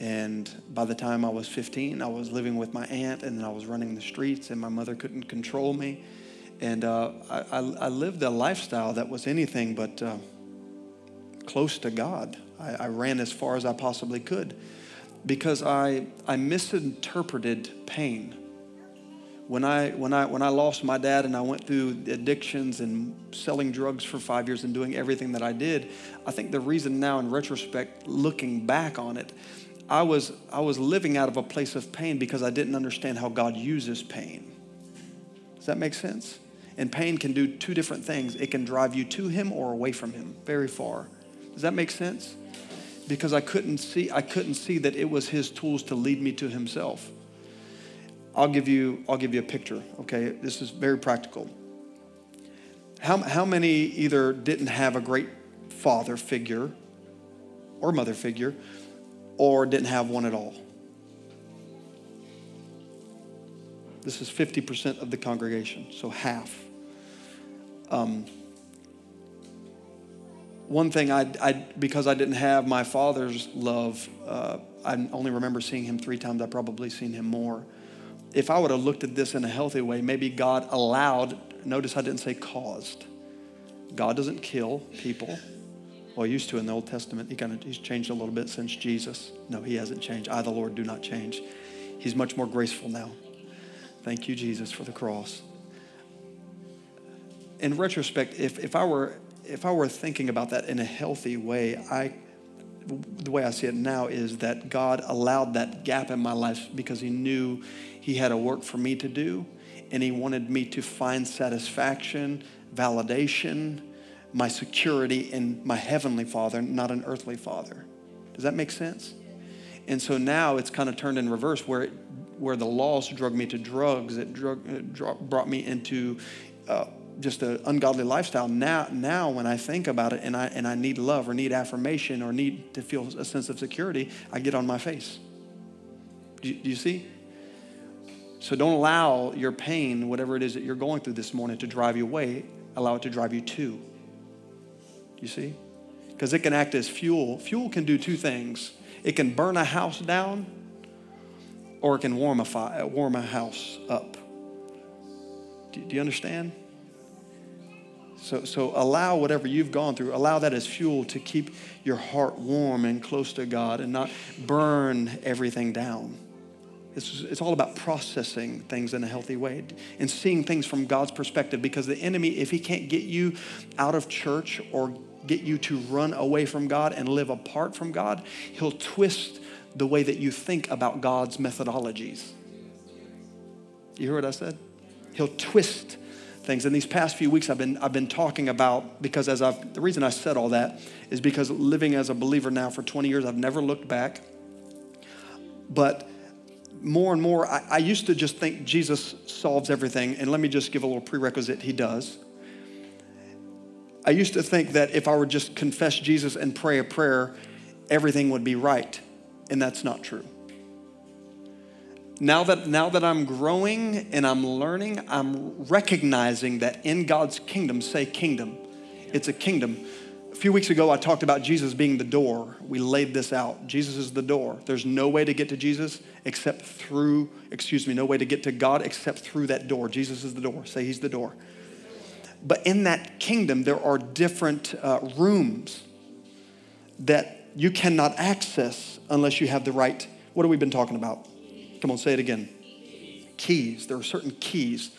And 0.00 0.50
by 0.70 0.84
the 0.84 0.94
time 0.94 1.24
I 1.24 1.28
was 1.28 1.48
15, 1.48 2.02
I 2.02 2.06
was 2.06 2.30
living 2.30 2.56
with 2.56 2.74
my 2.74 2.84
aunt, 2.86 3.22
and 3.22 3.38
then 3.38 3.44
I 3.44 3.50
was 3.50 3.66
running 3.66 3.94
the 3.94 4.00
streets, 4.00 4.50
and 4.50 4.60
my 4.60 4.68
mother 4.68 4.94
couldn't 4.94 5.24
control 5.24 5.72
me. 5.72 6.04
And 6.60 6.84
uh, 6.84 7.12
I, 7.30 7.58
I, 7.58 7.88
lived 7.88 8.22
a 8.22 8.30
lifestyle 8.30 8.92
that 8.94 9.08
was 9.08 9.26
anything 9.26 9.74
but 9.74 10.00
uh, 10.02 10.16
close 11.46 11.78
to 11.78 11.90
God. 11.90 12.36
I, 12.60 12.74
I 12.74 12.86
ran 12.88 13.20
as 13.20 13.32
far 13.32 13.56
as 13.56 13.64
I 13.64 13.72
possibly 13.72 14.20
could 14.20 14.56
because 15.26 15.62
I, 15.62 16.06
I 16.26 16.36
misinterpreted 16.36 17.86
pain. 17.86 18.36
When 19.46 19.62
I, 19.62 19.90
when, 19.90 20.14
I, 20.14 20.24
when 20.24 20.40
I 20.40 20.48
lost 20.48 20.84
my 20.84 20.96
dad 20.96 21.26
and 21.26 21.36
I 21.36 21.42
went 21.42 21.66
through 21.66 21.90
addictions 22.06 22.80
and 22.80 23.14
selling 23.32 23.72
drugs 23.72 24.02
for 24.02 24.18
five 24.18 24.48
years 24.48 24.64
and 24.64 24.72
doing 24.72 24.96
everything 24.96 25.32
that 25.32 25.42
I 25.42 25.52
did, 25.52 25.90
I 26.26 26.30
think 26.30 26.50
the 26.50 26.60
reason 26.60 26.98
now, 26.98 27.18
in 27.18 27.30
retrospect, 27.30 28.06
looking 28.06 28.64
back 28.64 28.98
on 28.98 29.18
it, 29.18 29.32
I 29.88 30.02
was, 30.02 30.32
I 30.50 30.60
was 30.60 30.78
living 30.78 31.16
out 31.16 31.28
of 31.28 31.36
a 31.36 31.42
place 31.42 31.76
of 31.76 31.92
pain 31.92 32.18
because 32.18 32.42
I 32.42 32.50
didn't 32.50 32.74
understand 32.74 33.18
how 33.18 33.28
God 33.28 33.56
uses 33.56 34.02
pain. 34.02 34.54
Does 35.56 35.66
that 35.66 35.78
make 35.78 35.94
sense? 35.94 36.38
And 36.76 36.90
pain 36.90 37.18
can 37.18 37.32
do 37.32 37.46
two 37.46 37.74
different 37.74 38.04
things 38.04 38.34
it 38.36 38.50
can 38.50 38.64
drive 38.64 38.94
you 38.94 39.04
to 39.04 39.28
Him 39.28 39.52
or 39.52 39.72
away 39.72 39.92
from 39.92 40.12
Him, 40.12 40.34
very 40.44 40.68
far. 40.68 41.08
Does 41.52 41.62
that 41.62 41.74
make 41.74 41.90
sense? 41.90 42.34
Because 43.06 43.32
I 43.32 43.40
couldn't 43.40 43.78
see, 43.78 44.10
I 44.10 44.22
couldn't 44.22 44.54
see 44.54 44.78
that 44.78 44.96
it 44.96 45.08
was 45.08 45.28
His 45.28 45.50
tools 45.50 45.82
to 45.84 45.94
lead 45.94 46.20
me 46.20 46.32
to 46.32 46.48
Himself. 46.48 47.10
I'll 48.34 48.48
give 48.48 48.66
you, 48.66 49.04
I'll 49.08 49.16
give 49.18 49.34
you 49.34 49.40
a 49.40 49.44
picture, 49.44 49.82
okay? 50.00 50.30
This 50.30 50.60
is 50.60 50.70
very 50.70 50.98
practical. 50.98 51.48
How, 53.00 53.18
how 53.18 53.44
many 53.44 53.68
either 53.68 54.32
didn't 54.32 54.68
have 54.68 54.96
a 54.96 55.00
great 55.00 55.28
father 55.68 56.16
figure 56.16 56.72
or 57.80 57.92
mother 57.92 58.14
figure, 58.14 58.54
or 59.36 59.66
didn't 59.66 59.86
have 59.86 60.08
one 60.08 60.24
at 60.24 60.34
all. 60.34 60.54
This 64.02 64.20
is 64.20 64.28
50% 64.28 65.00
of 65.00 65.10
the 65.10 65.16
congregation, 65.16 65.86
so 65.90 66.10
half. 66.10 66.54
Um, 67.90 68.26
one 70.68 70.90
thing 70.90 71.10
I, 71.10 71.32
I, 71.40 71.52
because 71.78 72.06
I 72.06 72.14
didn't 72.14 72.34
have 72.34 72.66
my 72.66 72.84
father's 72.84 73.48
love, 73.54 74.08
uh, 74.26 74.58
I 74.84 75.08
only 75.12 75.30
remember 75.30 75.60
seeing 75.60 75.84
him 75.84 75.98
three 75.98 76.18
times. 76.18 76.42
I 76.42 76.46
probably 76.46 76.90
seen 76.90 77.12
him 77.12 77.26
more. 77.26 77.64
If 78.34 78.50
I 78.50 78.58
would 78.58 78.70
have 78.70 78.80
looked 78.80 79.04
at 79.04 79.14
this 79.14 79.34
in 79.34 79.44
a 79.44 79.48
healthy 79.48 79.80
way, 79.80 80.00
maybe 80.00 80.28
God 80.28 80.68
allowed. 80.70 81.38
Notice 81.64 81.96
I 81.96 82.02
didn't 82.02 82.20
say 82.20 82.34
caused. 82.34 83.04
God 83.94 84.16
doesn't 84.16 84.42
kill 84.42 84.80
people. 84.98 85.38
Well, 86.16 86.26
used 86.26 86.48
to 86.50 86.58
in 86.58 86.66
the 86.66 86.72
Old 86.72 86.86
Testament. 86.86 87.28
He 87.28 87.36
kind 87.36 87.52
of 87.52 87.62
he's 87.62 87.78
changed 87.78 88.10
a 88.10 88.14
little 88.14 88.34
bit 88.34 88.48
since 88.48 88.74
Jesus. 88.74 89.32
No, 89.48 89.62
he 89.62 89.74
hasn't 89.74 90.00
changed. 90.00 90.28
I, 90.28 90.42
the 90.42 90.50
Lord, 90.50 90.74
do 90.74 90.84
not 90.84 91.02
change. 91.02 91.42
He's 91.98 92.14
much 92.14 92.36
more 92.36 92.46
graceful 92.46 92.88
now. 92.88 93.10
Thank 94.02 94.28
you, 94.28 94.36
Jesus, 94.36 94.70
for 94.70 94.84
the 94.84 94.92
cross. 94.92 95.42
In 97.58 97.76
retrospect, 97.76 98.38
if, 98.38 98.58
if 98.58 98.76
I 98.76 98.84
were 98.84 99.16
if 99.44 99.64
I 99.64 99.72
were 99.72 99.88
thinking 99.88 100.28
about 100.28 100.50
that 100.50 100.66
in 100.68 100.78
a 100.78 100.84
healthy 100.84 101.36
way, 101.36 101.76
I 101.76 102.14
the 102.86 103.30
way 103.30 103.44
I 103.44 103.50
see 103.50 103.66
it 103.66 103.74
now 103.74 104.06
is 104.06 104.38
that 104.38 104.68
God 104.68 105.02
allowed 105.06 105.54
that 105.54 105.84
gap 105.84 106.10
in 106.10 106.20
my 106.20 106.32
life 106.32 106.68
because 106.74 107.00
He 107.00 107.10
knew 107.10 107.62
He 108.00 108.14
had 108.14 108.30
a 108.30 108.36
work 108.36 108.62
for 108.62 108.76
me 108.76 108.94
to 108.96 109.08
do, 109.08 109.46
and 109.90 110.02
He 110.02 110.10
wanted 110.10 110.50
me 110.50 110.66
to 110.66 110.82
find 110.82 111.26
satisfaction, 111.26 112.44
validation, 112.74 113.80
my 114.34 114.48
security 114.48 115.32
in 115.32 115.60
my 115.64 115.76
heavenly 115.76 116.24
father, 116.24 116.60
not 116.60 116.90
an 116.90 117.04
earthly 117.06 117.36
father. 117.36 117.86
Does 118.34 118.42
that 118.42 118.52
make 118.52 118.72
sense? 118.72 119.14
And 119.86 120.02
so 120.02 120.18
now 120.18 120.56
it's 120.56 120.70
kind 120.70 120.88
of 120.88 120.96
turned 120.96 121.18
in 121.18 121.30
reverse 121.30 121.66
where, 121.68 121.82
it, 121.82 121.92
where 122.38 122.56
the 122.56 122.66
laws 122.66 123.08
drug 123.08 123.32
me 123.32 123.46
to 123.46 123.58
drugs, 123.58 124.16
it, 124.16 124.32
drug, 124.32 124.68
it 124.68 125.30
brought 125.30 125.48
me 125.48 125.64
into 125.64 126.18
uh, 126.68 126.86
just 127.20 127.44
an 127.44 127.60
ungodly 127.64 128.02
lifestyle. 128.02 128.48
Now, 128.48 128.88
now 128.90 129.30
when 129.30 129.46
I 129.46 129.56
think 129.56 129.86
about 129.86 130.12
it 130.12 130.20
and 130.24 130.36
I, 130.36 130.46
and 130.46 130.66
I 130.66 130.74
need 130.74 130.98
love 130.98 131.28
or 131.28 131.34
need 131.34 131.52
affirmation 131.52 132.20
or 132.20 132.32
need 132.32 132.74
to 132.74 132.82
feel 132.82 133.06
a 133.16 133.24
sense 133.24 133.48
of 133.48 133.60
security, 133.60 134.10
I 134.32 134.40
get 134.40 134.56
on 134.56 134.66
my 134.66 134.78
face. 134.78 135.20
Do 136.42 136.48
you, 136.48 136.54
do 136.56 136.70
you 136.70 136.76
see? 136.76 137.06
So 138.40 138.56
don't 138.56 138.72
allow 138.72 139.32
your 139.32 139.52
pain, 139.52 140.08
whatever 140.08 140.34
it 140.34 140.42
is 140.42 140.54
that 140.54 140.64
you're 140.64 140.74
going 140.74 141.02
through 141.02 141.12
this 141.12 141.32
morning, 141.32 141.56
to 141.58 141.68
drive 141.68 141.96
you 141.96 142.04
away. 142.04 142.46
Allow 142.74 142.96
it 142.96 143.02
to 143.02 143.10
drive 143.10 143.32
you 143.32 143.40
to 143.40 143.80
you 145.20 145.28
see? 145.28 145.54
Because 146.08 146.32
it 146.32 146.40
can 146.40 146.52
act 146.52 146.74
as 146.74 146.88
fuel. 146.88 147.38
Fuel 147.38 147.68
can 147.68 147.84
do 147.84 147.98
two 147.98 148.16
things 148.16 148.72
it 149.04 149.16
can 149.16 149.34
burn 149.34 149.58
a 149.58 149.64
house 149.64 150.00
down, 150.00 150.46
or 151.82 151.96
it 151.96 152.00
can 152.00 152.16
warm 152.16 152.40
a, 152.40 152.44
fire, 152.44 152.86
warm 152.86 153.14
a 153.14 153.20
house 153.20 153.78
up. 153.90 154.16
Do, 155.72 155.80
do 155.80 155.94
you 155.94 156.00
understand? 156.00 156.52
So, 158.16 158.46
so 158.46 158.72
allow 158.74 159.16
whatever 159.16 159.46
you've 159.46 159.70
gone 159.70 159.94
through, 159.94 160.14
allow 160.14 160.38
that 160.38 160.54
as 160.54 160.66
fuel 160.66 161.04
to 161.04 161.20
keep 161.20 161.54
your 161.84 161.96
heart 161.96 162.38
warm 162.38 162.86
and 162.86 163.02
close 163.02 163.34
to 163.34 163.44
God 163.44 163.80
and 163.82 163.92
not 163.92 164.10
burn 164.46 165.10
everything 165.22 165.74
down. 165.74 166.16
It's, 166.96 167.22
it's 167.22 167.40
all 167.40 167.52
about 167.52 167.74
processing 167.74 168.60
things 168.60 168.94
in 168.94 169.02
a 169.02 169.06
healthy 169.06 169.36
way 169.36 169.64
and 169.98 170.08
seeing 170.08 170.44
things 170.44 170.64
from 170.64 170.86
God's 170.86 171.10
perspective 171.10 171.60
because 171.60 171.86
the 171.86 171.96
enemy, 171.96 172.38
if 172.38 172.50
he 172.50 172.60
can't 172.60 172.88
get 172.88 173.02
you 173.02 173.34
out 173.78 173.94
of 173.94 174.08
church 174.08 174.60
or 174.70 174.94
get 175.26 175.40
you 175.40 175.58
to 175.58 175.78
run 175.78 176.12
away 176.12 176.46
from 176.46 176.68
God 176.68 176.92
and 176.92 177.08
live 177.08 177.30
apart 177.30 177.74
from 177.74 177.90
God, 177.90 178.22
he'll 178.52 178.72
twist 178.72 179.40
the 179.74 179.86
way 179.86 180.02
that 180.04 180.18
you 180.18 180.30
think 180.30 180.70
about 180.70 181.00
God's 181.00 181.38
methodologies. 181.38 182.30
You 183.96 184.06
hear 184.06 184.14
what 184.14 184.24
I 184.24 184.30
said? 184.30 184.56
He'll 185.14 185.28
twist 185.28 185.96
things. 186.42 186.66
In 186.66 186.72
these 186.72 186.86
past 186.86 187.16
few 187.16 187.30
weeks, 187.30 187.50
I've 187.50 187.58
been, 187.58 187.76
I've 187.78 187.92
been 187.92 188.06
talking 188.06 188.48
about, 188.48 189.02
because 189.02 189.28
as 189.28 189.42
I've, 189.42 189.74
the 189.74 189.80
reason 189.80 190.02
I 190.02 190.10
said 190.10 190.36
all 190.36 190.50
that 190.50 190.80
is 191.10 191.20
because 191.20 191.50
living 191.50 191.94
as 191.94 192.10
a 192.10 192.14
believer 192.14 192.50
now 192.50 192.70
for 192.70 192.82
20 192.82 193.08
years, 193.08 193.24
I've 193.24 193.36
never 193.36 193.60
looked 193.60 193.88
back. 193.88 194.20
But 195.70 196.08
more 196.84 197.12
and 197.12 197.22
more, 197.22 197.46
I, 197.46 197.64
I 197.70 197.78
used 197.78 198.06
to 198.06 198.14
just 198.14 198.36
think 198.36 198.64
Jesus 198.64 199.14
solves 199.26 199.70
everything. 199.70 200.16
And 200.16 200.30
let 200.30 200.40
me 200.40 200.48
just 200.48 200.70
give 200.70 200.82
a 200.82 200.86
little 200.86 201.02
prerequisite 201.02 201.62
He 201.62 201.72
does. 201.72 202.18
I 204.04 204.10
used 204.10 204.34
to 204.34 204.42
think 204.42 204.72
that 204.72 204.90
if 204.90 205.08
I 205.08 205.16
would 205.16 205.30
just 205.30 205.56
confess 205.56 205.98
Jesus 205.98 206.36
and 206.36 206.54
pray 206.54 206.78
a 206.78 206.84
prayer, 206.84 207.34
everything 207.88 208.30
would 208.30 208.44
be 208.44 208.54
right. 208.54 209.00
And 209.50 209.60
that's 209.60 209.82
not 209.82 210.02
true. 210.02 210.24
Now 212.20 212.44
that, 212.44 212.68
now 212.68 212.90
that 212.90 213.02
I'm 213.02 213.24
growing 213.24 214.12
and 214.12 214.26
I'm 214.26 214.46
learning, 214.46 215.00
I'm 215.08 215.64
recognizing 215.64 216.60
that 216.60 216.84
in 216.84 217.06
God's 217.06 217.38
kingdom, 217.40 217.80
say 217.80 218.06
kingdom, 218.06 218.56
it's 219.12 219.26
a 219.28 219.32
kingdom. 219.32 219.84
A 220.34 220.36
few 220.36 220.52
weeks 220.52 220.68
ago, 220.68 220.90
I 220.90 220.96
talked 220.96 221.22
about 221.22 221.42
Jesus 221.42 221.74
being 221.74 221.96
the 221.96 222.04
door. 222.04 222.56
We 222.66 222.80
laid 222.80 223.14
this 223.14 223.32
out. 223.32 223.68
Jesus 223.68 223.94
is 223.94 224.12
the 224.12 224.20
door. 224.20 224.58
There's 224.66 224.84
no 224.84 225.08
way 225.08 225.24
to 225.24 225.32
get 225.32 225.48
to 225.50 225.56
Jesus 225.56 226.02
except 226.24 226.62
through, 226.62 227.30
excuse 227.52 227.86
me, 227.86 227.94
no 227.94 228.04
way 228.04 228.18
to 228.18 228.26
get 228.26 228.42
to 228.42 228.52
God 228.52 228.82
except 228.82 229.20
through 229.20 229.46
that 229.46 229.68
door. 229.68 229.88
Jesus 229.88 230.24
is 230.24 230.34
the 230.34 230.40
door. 230.40 230.66
Say, 230.66 230.84
He's 230.84 230.98
the 230.98 231.08
door. 231.08 231.34
But 232.44 232.66
in 232.66 232.82
that 232.82 233.20
kingdom, 233.20 233.62
there 233.62 233.80
are 233.80 233.96
different 233.96 234.74
uh, 234.82 235.08
rooms 235.16 235.84
that 236.98 237.46
you 237.54 237.70
cannot 237.70 238.18
access 238.18 238.98
unless 239.08 239.40
you 239.40 239.46
have 239.46 239.64
the 239.64 239.72
right. 239.72 240.06
What 240.34 240.42
have 240.42 240.50
we 240.50 240.56
been 240.56 240.70
talking 240.70 240.96
about? 240.96 241.28
Come 241.80 241.92
on, 241.92 241.96
say 241.96 242.12
it 242.12 242.18
again. 242.18 242.48
Keys. 243.36 243.86
There 243.86 243.96
are 243.96 244.02
certain 244.02 244.32
keys. 244.32 244.90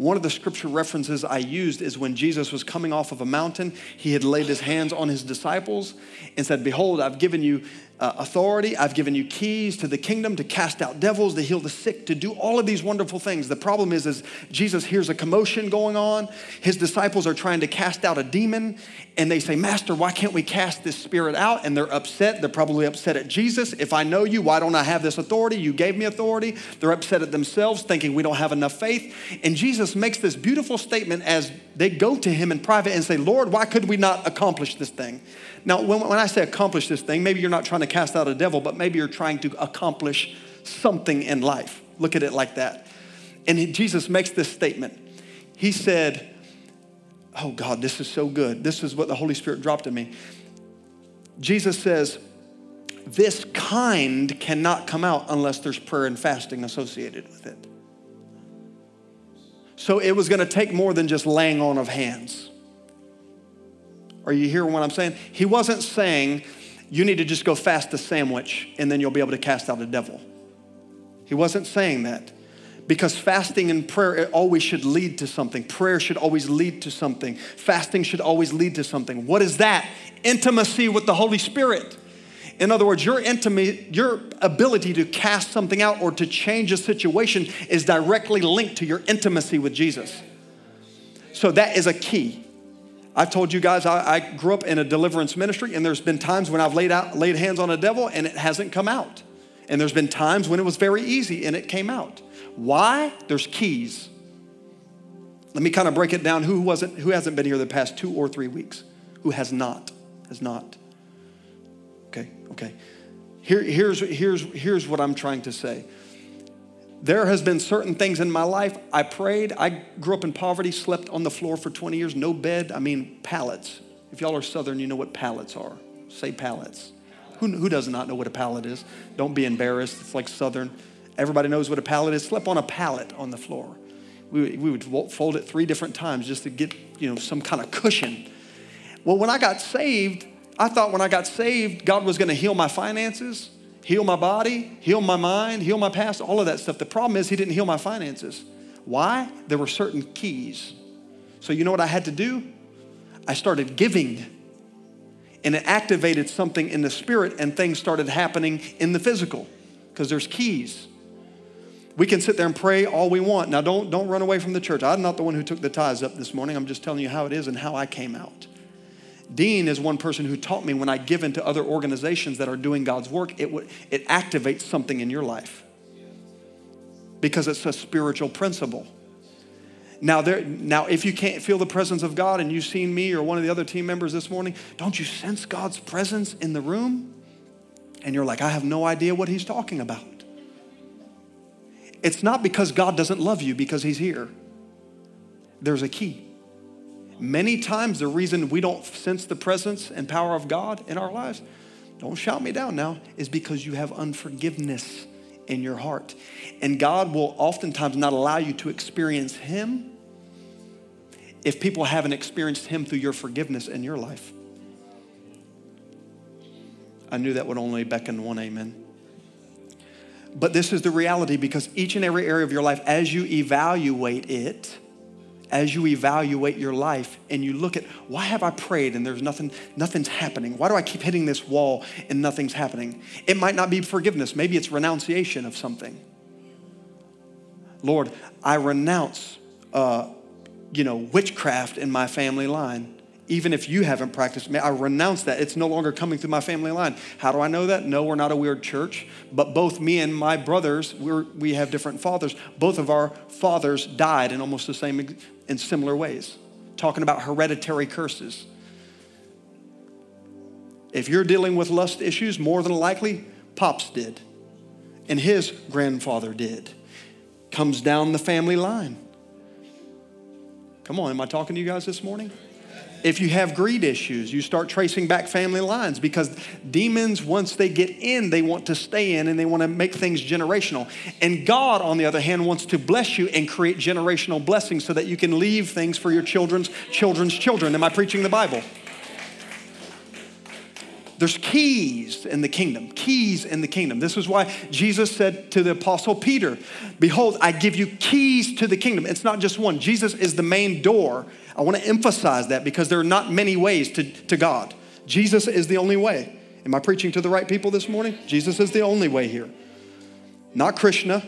One 0.00 0.16
of 0.16 0.22
the 0.22 0.30
scripture 0.30 0.68
references 0.68 1.24
I 1.24 1.36
used 1.36 1.82
is 1.82 1.98
when 1.98 2.16
Jesus 2.16 2.52
was 2.52 2.64
coming 2.64 2.90
off 2.90 3.12
of 3.12 3.20
a 3.20 3.26
mountain, 3.26 3.74
he 3.98 4.14
had 4.14 4.24
laid 4.24 4.46
his 4.46 4.60
hands 4.60 4.94
on 4.94 5.10
his 5.10 5.22
disciples 5.22 5.92
and 6.38 6.46
said, 6.46 6.64
Behold, 6.64 7.02
I've 7.02 7.18
given 7.18 7.42
you 7.42 7.64
uh, 8.00 8.14
authority. 8.16 8.76
I've 8.76 8.94
given 8.94 9.14
you 9.14 9.24
keys 9.24 9.76
to 9.78 9.86
the 9.86 9.98
kingdom 9.98 10.34
to 10.36 10.44
cast 10.44 10.80
out 10.80 11.00
devils, 11.00 11.34
to 11.34 11.42
heal 11.42 11.60
the 11.60 11.68
sick, 11.68 12.06
to 12.06 12.14
do 12.14 12.32
all 12.32 12.58
of 12.58 12.64
these 12.64 12.82
wonderful 12.82 13.18
things. 13.18 13.48
The 13.48 13.56
problem 13.56 13.92
is, 13.92 14.06
is 14.06 14.22
Jesus 14.50 14.86
hears 14.86 15.10
a 15.10 15.14
commotion 15.14 15.68
going 15.68 15.96
on. 15.96 16.28
His 16.62 16.78
disciples 16.78 17.26
are 17.26 17.34
trying 17.34 17.60
to 17.60 17.66
cast 17.66 18.04
out 18.04 18.16
a 18.16 18.22
demon, 18.22 18.78
and 19.18 19.30
they 19.30 19.38
say, 19.38 19.54
Master, 19.54 19.94
why 19.94 20.12
can't 20.12 20.32
we 20.32 20.42
cast 20.42 20.82
this 20.82 20.96
spirit 20.96 21.34
out? 21.34 21.66
And 21.66 21.76
they're 21.76 21.92
upset. 21.92 22.40
They're 22.40 22.48
probably 22.48 22.86
upset 22.86 23.16
at 23.16 23.28
Jesus. 23.28 23.74
If 23.74 23.92
I 23.92 24.02
know 24.02 24.24
you, 24.24 24.40
why 24.40 24.60
don't 24.60 24.74
I 24.74 24.82
have 24.82 25.02
this 25.02 25.18
authority? 25.18 25.56
You 25.56 25.74
gave 25.74 25.94
me 25.94 26.06
authority. 26.06 26.56
They're 26.80 26.92
upset 26.92 27.20
at 27.20 27.32
themselves, 27.32 27.82
thinking 27.82 28.14
we 28.14 28.22
don't 28.22 28.36
have 28.36 28.52
enough 28.52 28.72
faith. 28.72 29.14
And 29.42 29.54
Jesus 29.56 29.94
makes 29.94 30.16
this 30.16 30.36
beautiful 30.36 30.78
statement 30.78 31.24
as 31.24 31.52
they 31.76 31.90
go 31.90 32.16
to 32.16 32.30
him 32.30 32.50
in 32.50 32.60
private 32.60 32.94
and 32.94 33.04
say, 33.04 33.18
Lord, 33.18 33.52
why 33.52 33.66
could 33.66 33.88
we 33.88 33.98
not 33.98 34.26
accomplish 34.26 34.76
this 34.76 34.90
thing? 34.90 35.20
Now, 35.64 35.82
when, 35.82 36.00
when 36.00 36.18
I 36.18 36.26
say 36.26 36.42
accomplish 36.42 36.88
this 36.88 37.02
thing, 37.02 37.22
maybe 37.22 37.40
you're 37.40 37.50
not 37.50 37.64
trying 37.64 37.82
to 37.82 37.86
cast 37.86 38.16
out 38.16 38.28
a 38.28 38.34
devil, 38.34 38.60
but 38.60 38.76
maybe 38.76 38.98
you're 38.98 39.08
trying 39.08 39.38
to 39.40 39.62
accomplish 39.62 40.36
something 40.64 41.22
in 41.22 41.42
life. 41.42 41.82
Look 41.98 42.16
at 42.16 42.22
it 42.22 42.32
like 42.32 42.54
that. 42.54 42.86
And 43.46 43.74
Jesus 43.74 44.08
makes 44.08 44.30
this 44.30 44.50
statement. 44.50 44.98
He 45.56 45.72
said, 45.72 46.26
Oh 47.36 47.52
God, 47.52 47.80
this 47.80 48.00
is 48.00 48.08
so 48.08 48.26
good. 48.26 48.64
This 48.64 48.82
is 48.82 48.96
what 48.96 49.08
the 49.08 49.14
Holy 49.14 49.34
Spirit 49.34 49.60
dropped 49.60 49.86
in 49.86 49.94
me. 49.94 50.12
Jesus 51.38 51.78
says, 51.78 52.18
This 53.06 53.44
kind 53.52 54.38
cannot 54.40 54.86
come 54.86 55.04
out 55.04 55.26
unless 55.28 55.58
there's 55.60 55.78
prayer 55.78 56.06
and 56.06 56.18
fasting 56.18 56.64
associated 56.64 57.28
with 57.28 57.46
it. 57.46 57.66
So 59.76 59.98
it 59.98 60.12
was 60.12 60.28
going 60.28 60.40
to 60.40 60.46
take 60.46 60.72
more 60.72 60.92
than 60.92 61.08
just 61.08 61.24
laying 61.24 61.62
on 61.62 61.78
of 61.78 61.88
hands. 61.88 62.50
Are 64.30 64.32
you 64.32 64.48
hearing 64.48 64.72
what 64.72 64.84
I'm 64.84 64.90
saying? 64.90 65.16
He 65.32 65.44
wasn't 65.44 65.82
saying 65.82 66.44
you 66.88 67.04
need 67.04 67.18
to 67.18 67.24
just 67.24 67.44
go 67.44 67.56
fast 67.56 67.92
a 67.94 67.98
sandwich 67.98 68.68
and 68.78 68.88
then 68.88 69.00
you'll 69.00 69.10
be 69.10 69.18
able 69.18 69.32
to 69.32 69.38
cast 69.38 69.68
out 69.68 69.80
a 69.80 69.86
devil. 69.86 70.20
He 71.24 71.34
wasn't 71.34 71.66
saying 71.66 72.04
that. 72.04 72.30
Because 72.86 73.18
fasting 73.18 73.72
and 73.72 73.88
prayer 73.88 74.14
it 74.14 74.30
always 74.30 74.62
should 74.62 74.84
lead 74.84 75.18
to 75.18 75.26
something. 75.26 75.64
Prayer 75.64 75.98
should 75.98 76.16
always 76.16 76.48
lead 76.48 76.82
to 76.82 76.92
something. 76.92 77.34
Fasting 77.34 78.04
should 78.04 78.20
always 78.20 78.52
lead 78.52 78.76
to 78.76 78.84
something. 78.84 79.26
What 79.26 79.42
is 79.42 79.56
that? 79.56 79.90
Intimacy 80.22 80.88
with 80.88 81.06
the 81.06 81.14
Holy 81.14 81.38
Spirit. 81.38 81.96
In 82.60 82.70
other 82.70 82.86
words, 82.86 83.04
your 83.04 83.18
intimate, 83.18 83.96
your 83.96 84.20
ability 84.40 84.92
to 84.92 85.04
cast 85.06 85.50
something 85.50 85.82
out 85.82 86.00
or 86.00 86.12
to 86.12 86.24
change 86.24 86.70
a 86.70 86.76
situation 86.76 87.48
is 87.68 87.84
directly 87.84 88.42
linked 88.42 88.76
to 88.76 88.86
your 88.86 89.02
intimacy 89.08 89.58
with 89.58 89.74
Jesus. 89.74 90.22
So 91.32 91.50
that 91.50 91.76
is 91.76 91.88
a 91.88 91.94
key. 91.94 92.39
I've 93.14 93.30
told 93.30 93.52
you 93.52 93.60
guys 93.60 93.86
I, 93.86 94.14
I, 94.14 94.20
grew 94.20 94.54
up 94.54 94.64
in 94.64 94.78
a 94.78 94.84
deliverance 94.84 95.36
ministry, 95.36 95.74
and 95.74 95.84
there's 95.84 96.00
been 96.00 96.18
times 96.18 96.50
when 96.50 96.60
I've 96.60 96.74
laid 96.74 96.92
out 96.92 97.16
laid 97.16 97.36
hands 97.36 97.58
on 97.58 97.70
a 97.70 97.76
devil 97.76 98.08
and 98.08 98.26
it 98.26 98.36
hasn't 98.36 98.72
come 98.72 98.88
out. 98.88 99.22
And 99.68 99.80
there's 99.80 99.92
been 99.92 100.08
times 100.08 100.48
when 100.48 100.60
it 100.60 100.64
was 100.64 100.76
very 100.76 101.02
easy 101.02 101.44
and 101.44 101.54
it 101.54 101.68
came 101.68 101.90
out. 101.90 102.20
Why? 102.56 103.12
There's 103.28 103.46
keys. 103.46 104.08
Let 105.54 105.62
me 105.62 105.70
kind 105.70 105.88
of 105.88 105.94
break 105.94 106.12
it 106.12 106.22
down. 106.22 106.44
Who 106.44 106.60
wasn't 106.60 106.98
who 106.98 107.10
hasn't 107.10 107.36
been 107.36 107.46
here 107.46 107.58
the 107.58 107.66
past 107.66 107.98
two 107.98 108.12
or 108.14 108.28
three 108.28 108.48
weeks? 108.48 108.84
Who 109.22 109.30
has 109.30 109.52
not? 109.52 109.90
Has 110.28 110.40
not. 110.40 110.76
Okay, 112.08 112.30
okay. 112.52 112.74
Here, 113.42 113.62
here's, 113.62 114.00
here's, 114.00 114.42
here's 114.42 114.86
what 114.86 115.00
I'm 115.00 115.14
trying 115.14 115.42
to 115.42 115.52
say 115.52 115.84
there 117.02 117.26
has 117.26 117.42
been 117.42 117.60
certain 117.60 117.94
things 117.94 118.20
in 118.20 118.30
my 118.30 118.42
life. 118.42 118.76
I 118.92 119.02
prayed. 119.02 119.52
I 119.52 119.82
grew 120.00 120.14
up 120.14 120.24
in 120.24 120.32
poverty 120.32 120.70
slept 120.70 121.08
on 121.08 121.22
the 121.22 121.30
floor 121.30 121.56
for 121.56 121.70
20 121.70 121.96
years 121.96 122.14
no 122.14 122.34
bed. 122.34 122.72
I 122.72 122.78
mean 122.78 123.20
pallets. 123.22 123.80
If 124.12 124.20
y'all 124.20 124.36
are 124.36 124.42
southern 124.42 124.78
you 124.78 124.86
know 124.86 124.96
what 124.96 125.14
pallets 125.14 125.56
are. 125.56 125.76
Say 126.08 126.32
pallets. 126.32 126.92
Who, 127.38 127.48
who 127.48 127.68
does 127.68 127.88
not 127.88 128.06
know 128.06 128.14
what 128.14 128.26
a 128.26 128.30
pallet 128.30 128.66
is? 128.66 128.84
Don't 129.16 129.32
be 129.32 129.46
embarrassed. 129.46 130.00
It's 130.00 130.14
like 130.14 130.28
southern. 130.28 130.70
Everybody 131.16 131.48
knows 131.48 131.70
what 131.70 131.78
a 131.78 131.82
pallet 131.82 132.12
is. 132.12 132.24
Slept 132.24 132.46
on 132.48 132.58
a 132.58 132.62
pallet 132.62 133.12
on 133.14 133.30
the 133.30 133.38
floor. 133.38 133.76
We, 134.30 134.56
we 134.56 134.70
would 134.70 134.84
fold 135.10 135.36
it 135.36 135.44
three 135.46 135.66
different 135.66 135.94
times 135.94 136.26
just 136.26 136.42
to 136.42 136.50
get 136.50 136.74
you 136.98 137.08
know 137.08 137.16
some 137.16 137.40
kind 137.40 137.62
of 137.62 137.70
cushion. 137.70 138.30
Well 139.04 139.16
when 139.16 139.30
i 139.30 139.38
got 139.38 139.60
saved 139.60 140.26
i 140.58 140.68
thought 140.68 140.92
when 140.92 141.00
i 141.00 141.08
got 141.08 141.26
saved 141.26 141.86
god 141.86 142.04
was 142.04 142.18
going 142.18 142.28
to 142.28 142.34
heal 142.34 142.54
my 142.54 142.68
finances 142.68 143.50
heal 143.84 144.04
my 144.04 144.16
body, 144.16 144.76
heal 144.80 145.00
my 145.00 145.16
mind, 145.16 145.62
heal 145.62 145.78
my 145.78 145.88
past, 145.88 146.20
all 146.20 146.40
of 146.40 146.46
that 146.46 146.60
stuff. 146.60 146.78
The 146.78 146.86
problem 146.86 147.16
is, 147.16 147.28
he 147.28 147.36
didn't 147.36 147.54
heal 147.54 147.66
my 147.66 147.76
finances. 147.76 148.44
Why? 148.84 149.30
There 149.48 149.58
were 149.58 149.66
certain 149.66 150.02
keys. 150.02 150.72
So, 151.40 151.52
you 151.52 151.64
know 151.64 151.70
what 151.70 151.80
I 151.80 151.86
had 151.86 152.04
to 152.06 152.10
do? 152.10 152.42
I 153.26 153.34
started 153.34 153.76
giving. 153.76 154.24
And 155.42 155.54
it 155.54 155.62
activated 155.66 156.28
something 156.28 156.68
in 156.68 156.82
the 156.82 156.90
spirit, 156.90 157.36
and 157.38 157.56
things 157.56 157.78
started 157.78 158.08
happening 158.08 158.60
in 158.78 158.92
the 158.92 158.98
physical 158.98 159.46
because 159.92 160.10
there's 160.10 160.26
keys. 160.26 160.86
We 161.96 162.06
can 162.06 162.20
sit 162.20 162.36
there 162.36 162.46
and 162.46 162.56
pray 162.56 162.86
all 162.86 163.10
we 163.10 163.20
want. 163.20 163.48
Now, 163.48 163.60
don't, 163.60 163.90
don't 163.90 164.08
run 164.08 164.22
away 164.22 164.38
from 164.38 164.52
the 164.52 164.60
church. 164.60 164.82
I'm 164.82 165.02
not 165.02 165.16
the 165.16 165.22
one 165.22 165.34
who 165.34 165.42
took 165.42 165.60
the 165.60 165.68
tithes 165.68 166.02
up 166.02 166.14
this 166.14 166.32
morning. 166.32 166.56
I'm 166.56 166.66
just 166.66 166.82
telling 166.82 167.00
you 167.00 167.08
how 167.08 167.26
it 167.26 167.32
is 167.32 167.46
and 167.46 167.58
how 167.58 167.74
I 167.74 167.86
came 167.86 168.14
out. 168.14 168.46
Dean 169.34 169.68
is 169.68 169.78
one 169.78 169.96
person 169.96 170.26
who 170.26 170.36
taught 170.36 170.64
me 170.64 170.74
when 170.74 170.88
I 170.88 170.98
give 170.98 171.22
into 171.22 171.44
other 171.44 171.62
organizations 171.62 172.38
that 172.38 172.48
are 172.48 172.56
doing 172.56 172.84
God's 172.84 173.08
work, 173.08 173.38
it, 173.38 173.48
it 173.90 174.06
activates 174.08 174.62
something 174.62 175.00
in 175.00 175.10
your 175.10 175.22
life 175.22 175.62
because 177.20 177.46
it's 177.46 177.64
a 177.66 177.72
spiritual 177.72 178.28
principle. 178.28 178.86
Now, 180.00 180.22
there, 180.22 180.42
now, 180.42 180.86
if 180.86 181.04
you 181.04 181.12
can't 181.12 181.42
feel 181.42 181.58
the 181.58 181.66
presence 181.66 182.02
of 182.02 182.14
God 182.14 182.40
and 182.40 182.50
you've 182.50 182.64
seen 182.64 182.94
me 182.94 183.12
or 183.12 183.22
one 183.22 183.36
of 183.36 183.44
the 183.44 183.50
other 183.50 183.64
team 183.64 183.84
members 183.84 184.12
this 184.12 184.30
morning, 184.30 184.54
don't 184.78 184.98
you 184.98 185.04
sense 185.04 185.44
God's 185.44 185.78
presence 185.78 186.34
in 186.34 186.54
the 186.54 186.62
room? 186.62 187.14
And 188.02 188.14
you're 188.14 188.24
like, 188.24 188.40
I 188.40 188.48
have 188.48 188.64
no 188.64 188.86
idea 188.86 189.14
what 189.14 189.28
he's 189.28 189.44
talking 189.44 189.78
about. 189.80 190.02
It's 192.02 192.22
not 192.22 192.42
because 192.42 192.72
God 192.72 192.96
doesn't 192.96 193.20
love 193.20 193.42
you 193.42 193.54
because 193.54 193.82
he's 193.82 193.98
here. 193.98 194.28
There's 195.60 195.82
a 195.82 195.88
key. 195.88 196.29
Many 197.20 197.60
times, 197.60 197.98
the 197.98 198.06
reason 198.06 198.48
we 198.48 198.60
don't 198.60 198.84
sense 198.84 199.26
the 199.26 199.36
presence 199.36 199.90
and 199.90 200.08
power 200.08 200.34
of 200.34 200.48
God 200.48 200.82
in 200.88 200.96
our 200.96 201.12
lives, 201.12 201.42
don't 201.98 202.14
shout 202.14 202.42
me 202.42 202.50
down 202.50 202.74
now, 202.74 202.98
is 203.18 203.28
because 203.28 203.64
you 203.64 203.74
have 203.74 203.92
unforgiveness 203.92 205.06
in 205.46 205.62
your 205.62 205.76
heart. 205.76 206.14
And 206.62 206.78
God 206.78 207.12
will 207.12 207.34
oftentimes 207.36 207.96
not 207.96 208.14
allow 208.14 208.38
you 208.38 208.54
to 208.54 208.70
experience 208.70 209.36
Him 209.36 209.90
if 211.44 211.60
people 211.60 211.84
haven't 211.84 212.14
experienced 212.14 212.66
Him 212.66 212.86
through 212.86 212.98
your 212.98 213.12
forgiveness 213.12 213.68
in 213.68 213.84
your 213.84 213.98
life. 213.98 214.32
I 217.12 217.18
knew 217.18 217.34
that 217.34 217.46
would 217.46 217.58
only 217.58 217.84
beckon 217.84 218.22
one 218.22 218.38
amen. 218.38 218.82
But 220.34 220.52
this 220.52 220.72
is 220.72 220.82
the 220.82 220.90
reality 220.90 221.36
because 221.36 221.68
each 221.74 221.96
and 221.96 222.04
every 222.04 222.26
area 222.26 222.44
of 222.44 222.52
your 222.52 222.62
life, 222.62 222.80
as 222.86 223.12
you 223.12 223.24
evaluate 223.24 224.30
it, 224.30 224.78
as 225.50 225.74
you 225.74 225.86
evaluate 225.86 226.56
your 226.56 226.72
life 226.72 227.18
and 227.28 227.44
you 227.44 227.52
look 227.52 227.76
at 227.76 227.84
why 228.08 228.24
have 228.24 228.42
I 228.42 228.50
prayed 228.50 228.94
and 228.94 229.06
there's 229.06 229.22
nothing, 229.22 229.50
nothing's 229.76 230.08
happening? 230.08 230.56
Why 230.58 230.68
do 230.68 230.74
I 230.74 230.82
keep 230.82 231.02
hitting 231.02 231.26
this 231.26 231.46
wall 231.46 231.84
and 232.08 232.22
nothing's 232.22 232.52
happening? 232.52 233.02
It 233.26 233.36
might 233.36 233.54
not 233.54 233.70
be 233.70 233.80
forgiveness, 233.80 234.36
maybe 234.36 234.56
it's 234.56 234.70
renunciation 234.70 235.46
of 235.46 235.56
something. 235.56 236.00
Lord, 237.82 238.12
I 238.42 238.54
renounce, 238.56 239.38
uh, 239.72 240.10
you 240.72 240.84
know, 240.84 240.96
witchcraft 240.96 241.78
in 241.78 241.90
my 241.90 242.06
family 242.06 242.46
line. 242.46 242.99
Even 243.30 243.52
if 243.52 243.68
you 243.68 243.84
haven't 243.84 244.12
practiced, 244.12 244.50
may 244.50 244.58
I 244.58 244.70
renounce 244.70 245.22
that. 245.22 245.40
It's 245.40 245.54
no 245.54 245.68
longer 245.68 245.92
coming 245.92 246.18
through 246.18 246.30
my 246.30 246.40
family 246.40 246.72
line. 246.72 246.96
How 247.18 247.30
do 247.30 247.38
I 247.38 247.46
know 247.46 247.68
that? 247.68 247.86
No, 247.86 248.02
we're 248.02 248.16
not 248.16 248.32
a 248.32 248.36
weird 248.36 248.60
church, 248.60 249.06
but 249.32 249.54
both 249.54 249.78
me 249.78 250.00
and 250.00 250.12
my 250.12 250.36
brothers, 250.36 250.96
we're, 250.96 251.22
we 251.38 251.54
have 251.54 251.70
different 251.70 252.00
fathers. 252.00 252.34
Both 252.58 252.76
of 252.76 252.90
our 252.90 253.10
fathers 253.28 253.86
died 253.86 254.32
in 254.32 254.40
almost 254.40 254.66
the 254.66 254.74
same, 254.74 255.16
in 255.46 255.58
similar 255.58 255.94
ways. 255.94 256.36
Talking 256.76 257.04
about 257.04 257.22
hereditary 257.22 257.86
curses. 257.86 258.46
If 260.92 261.08
you're 261.08 261.22
dealing 261.22 261.54
with 261.54 261.70
lust 261.70 262.02
issues, 262.02 262.36
more 262.36 262.64
than 262.64 262.72
likely, 262.72 263.24
Pops 263.54 263.90
did, 263.90 264.20
and 265.08 265.20
his 265.20 265.52
grandfather 265.70 266.34
did 266.34 266.70
comes 267.52 267.80
down 267.80 268.10
the 268.10 268.18
family 268.18 268.56
line. 268.56 268.96
Come 270.82 270.98
on, 270.98 271.10
am 271.10 271.20
I 271.20 271.26
talking 271.26 271.54
to 271.54 271.60
you 271.60 271.66
guys 271.66 271.86
this 271.86 272.02
morning? 272.02 272.32
If 273.02 273.20
you 273.20 273.28
have 273.30 273.54
greed 273.54 273.84
issues, 273.84 274.32
you 274.32 274.42
start 274.42 274.68
tracing 274.68 275.08
back 275.08 275.28
family 275.28 275.60
lines 275.60 275.98
because 275.98 276.36
demons, 276.70 277.22
once 277.22 277.56
they 277.56 277.68
get 277.68 277.90
in, 277.90 278.30
they 278.30 278.42
want 278.42 278.66
to 278.66 278.74
stay 278.74 279.14
in 279.14 279.28
and 279.28 279.38
they 279.38 279.44
want 279.44 279.62
to 279.62 279.68
make 279.68 279.94
things 279.94 280.22
generational. 280.22 280.88
And 281.20 281.46
God, 281.46 281.82
on 281.82 281.98
the 281.98 282.04
other 282.04 282.20
hand, 282.20 282.46
wants 282.46 282.66
to 282.66 282.78
bless 282.78 283.18
you 283.18 283.28
and 283.28 283.48
create 283.48 283.78
generational 283.78 284.44
blessings 284.44 284.84
so 284.84 284.92
that 284.92 285.06
you 285.06 285.16
can 285.16 285.38
leave 285.38 285.70
things 285.70 285.98
for 285.98 286.10
your 286.10 286.22
children's 286.22 286.70
children's 286.90 287.34
children. 287.34 287.74
Am 287.74 287.82
I 287.82 287.88
preaching 287.88 288.22
the 288.22 288.28
Bible? 288.28 288.62
There's 291.20 291.36
keys 291.36 292.24
in 292.24 292.40
the 292.40 292.48
kingdom, 292.48 292.92
keys 292.92 293.44
in 293.44 293.60
the 293.60 293.68
kingdom. 293.68 294.00
This 294.00 294.16
is 294.16 294.26
why 294.26 294.50
Jesus 294.70 295.14
said 295.14 295.50
to 295.50 295.62
the 295.62 295.72
apostle 295.72 296.14
Peter, 296.14 296.56
Behold, 296.98 297.36
I 297.42 297.52
give 297.52 297.76
you 297.76 297.88
keys 297.88 298.54
to 298.54 298.66
the 298.66 298.78
kingdom. 298.78 299.04
It's 299.04 299.22
not 299.22 299.38
just 299.38 299.58
one. 299.58 299.80
Jesus 299.80 300.14
is 300.14 300.36
the 300.36 300.42
main 300.42 300.80
door. 300.80 301.26
I 301.54 301.60
want 301.60 301.76
to 301.76 301.86
emphasize 301.86 302.48
that 302.48 302.64
because 302.64 302.88
there 302.88 302.98
are 302.98 303.04
not 303.04 303.30
many 303.30 303.54
ways 303.54 303.92
to, 303.92 304.02
to 304.02 304.38
God. 304.38 304.72
Jesus 305.04 305.46
is 305.46 305.66
the 305.66 305.76
only 305.76 305.96
way. 305.98 306.38
Am 306.64 306.74
I 306.74 306.80
preaching 306.80 307.12
to 307.12 307.20
the 307.20 307.28
right 307.28 307.46
people 307.46 307.70
this 307.70 307.86
morning? 307.86 308.16
Jesus 308.26 308.58
is 308.58 308.70
the 308.70 308.80
only 308.80 309.08
way 309.08 309.28
here. 309.28 309.50
Not 310.54 310.74
Krishna, 310.74 311.22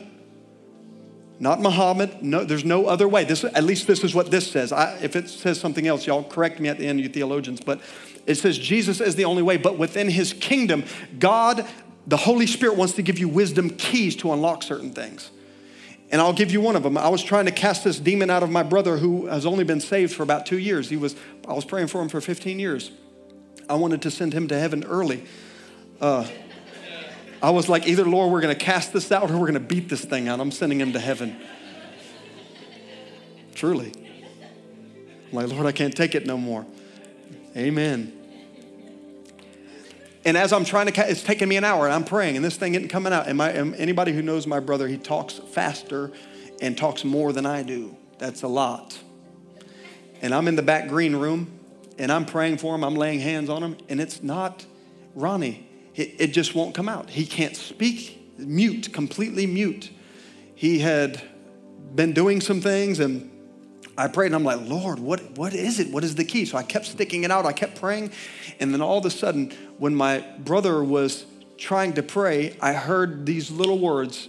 not 1.39 1.61
Muhammad. 1.61 2.23
No, 2.23 2.45
there's 2.45 2.65
no 2.65 2.87
other 2.87 3.07
way. 3.07 3.25
This, 3.25 3.45
at 3.45 3.65
least 3.65 3.87
this 3.87 4.05
is 4.05 4.15
what 4.15 4.31
this 4.31 4.51
says. 4.51 4.73
I, 4.73 4.97
if 5.03 5.17
it 5.17 5.29
says 5.29 5.61
something 5.61 5.87
else, 5.87 6.07
y'all 6.07 6.25
correct 6.25 6.61
me 6.61 6.71
at 6.71 6.79
the 6.79 6.87
end, 6.87 6.99
you 7.01 7.11
theologians. 7.11 7.61
But 7.61 7.83
it 8.27 8.37
says 8.37 8.59
Jesus 8.59 9.01
is 9.01 9.17
the 9.17 9.25
only 9.25 9.43
way. 9.43 9.57
But 9.57 9.79
within 9.79 10.09
his 10.09 10.33
kingdom, 10.33 10.85
God, 11.19 11.67
the 12.07 12.17
Holy 12.17 12.47
Spirit 12.47 12.77
wants 12.77 12.95
to 12.95 13.03
give 13.03 13.19
you 13.19 13.29
wisdom 13.29 13.71
keys 13.71 14.17
to 14.17 14.33
unlock 14.33 14.63
certain 14.63 14.93
things. 14.93 15.31
And 16.11 16.21
I'll 16.21 16.35
give 16.35 16.51
you 16.51 16.61
one 16.61 16.77
of 16.77 16.83
them. 16.83 16.99
I 16.99 17.09
was 17.09 17.23
trying 17.25 17.47
to 17.47 17.53
cast 17.53 17.85
this 17.85 17.99
demon 17.99 18.29
out 18.29 18.43
of 18.43 18.51
my 18.51 18.63
brother 18.63 18.99
who 18.99 19.27
has 19.27 19.47
only 19.47 19.65
been 19.65 19.81
saved 19.81 20.15
for 20.15 20.23
about 20.23 20.45
two 20.45 20.59
years. 20.59 20.91
He 20.91 20.97
was, 20.97 21.17
I 21.49 21.55
was 21.55 21.65
praying 21.65 21.87
for 21.87 22.03
him 22.03 22.09
for 22.11 22.21
15 22.21 22.59
years. 22.59 22.91
I 23.69 23.77
wanted 23.77 24.03
to 24.03 24.11
send 24.11 24.35
him 24.35 24.47
to 24.49 24.59
heaven 24.59 24.85
early. 24.85 25.25
Uh, 26.01 26.29
I 27.43 27.51
was 27.51 27.69
like, 27.69 27.89
either, 27.89 28.05
Lord, 28.05 28.31
we're 28.31 28.43
going 28.43 28.55
to 28.57 28.65
cast 28.65 28.93
this 28.93 29.11
out 29.11 29.31
or 29.31 29.35
we're 29.35 29.51
going 29.51 29.55
to 29.55 29.61
beat 29.61 29.89
this 29.89 30.05
thing 30.05 30.29
out. 30.29 30.39
I'm 30.39 30.53
sending 30.53 30.81
him 30.81 30.93
to 30.93 31.01
heaven. 31.01 31.37
Truly. 33.55 33.93
I'm 35.31 35.33
like, 35.33 35.49
Lord, 35.49 35.67
I 35.67 35.73
can't 35.73 35.97
take 35.97 36.15
it 36.15 36.27
no 36.27 36.37
more. 36.37 36.67
Amen. 37.57 38.19
And 40.25 40.37
as 40.37 40.53
I'm 40.53 40.65
trying 40.65 40.87
to, 40.87 41.11
it's 41.11 41.23
taking 41.23 41.49
me 41.49 41.57
an 41.57 41.65
hour 41.65 41.85
and 41.85 41.93
I'm 41.93 42.05
praying 42.05 42.37
and 42.37 42.45
this 42.45 42.57
thing 42.57 42.75
isn't 42.75 42.89
coming 42.89 43.13
out. 43.13 43.33
My, 43.35 43.51
and 43.51 43.75
anybody 43.75 44.13
who 44.13 44.23
knows 44.23 44.47
my 44.47 44.61
brother, 44.61 44.87
he 44.87 44.97
talks 44.97 45.35
faster 45.35 46.13
and 46.61 46.79
talks 46.79 47.05
more 47.05 47.33
than 47.33 47.45
I 47.45 47.63
do. 47.63 47.97
That's 48.19 48.43
a 48.43 48.49
lot. 48.49 48.99
And 50.21 50.33
I'm 50.33 50.47
in 50.47 50.55
the 50.55 50.63
back 50.63 50.89
green 50.89 51.17
room 51.17 51.59
and 51.99 52.13
I'm 52.13 52.25
praying 52.25 52.59
for 52.59 52.75
him. 52.75 52.85
I'm 52.85 52.95
laying 52.95 53.19
hands 53.21 53.51
on 53.51 53.63
him. 53.63 53.77
And 53.89 54.01
it's 54.01 54.23
not 54.23 54.65
Ronnie 55.15 55.69
it, 55.95 56.15
it 56.19 56.27
just 56.29 56.55
won't 56.55 56.75
come 56.75 56.89
out. 56.89 57.11
He 57.11 57.27
can't 57.27 57.57
speak, 57.57 58.35
mute, 58.39 58.93
completely 58.93 59.47
mute. 59.47 59.91
He 60.55 60.79
had 60.79 61.23
been 61.95 62.13
doing 62.13 62.41
some 62.41 62.61
things 62.61 63.01
and 63.01 63.31
I 63.97 64.09
prayed 64.09 64.27
and 64.27 64.35
I'm 64.35 64.45
like, 64.45 64.61
Lord, 64.69 64.99
what, 64.99 65.37
what 65.37 65.55
is 65.55 65.79
it? 65.79 65.91
What 65.91 66.05
is 66.05 66.15
the 66.15 66.25
key? 66.25 66.45
So 66.45 66.57
I 66.57 66.63
kept 66.63 66.87
sticking 66.87 67.25
it 67.25 67.31
out. 67.31 67.45
I 67.45 67.53
kept 67.53 67.79
praying. 67.79 68.13
And 68.59 68.73
then 68.73 68.81
all 68.81 68.99
of 68.99 69.05
a 69.05 69.11
sudden, 69.11 69.53
when 69.79 69.95
my 69.95 70.21
brother 70.39 70.83
was 70.83 71.27
trying 71.59 71.93
to 71.95 72.03
pray, 72.03 72.57
I 72.61 72.73
heard 72.73 73.27
these 73.27 73.51
little 73.51 73.79
words, 73.79 74.29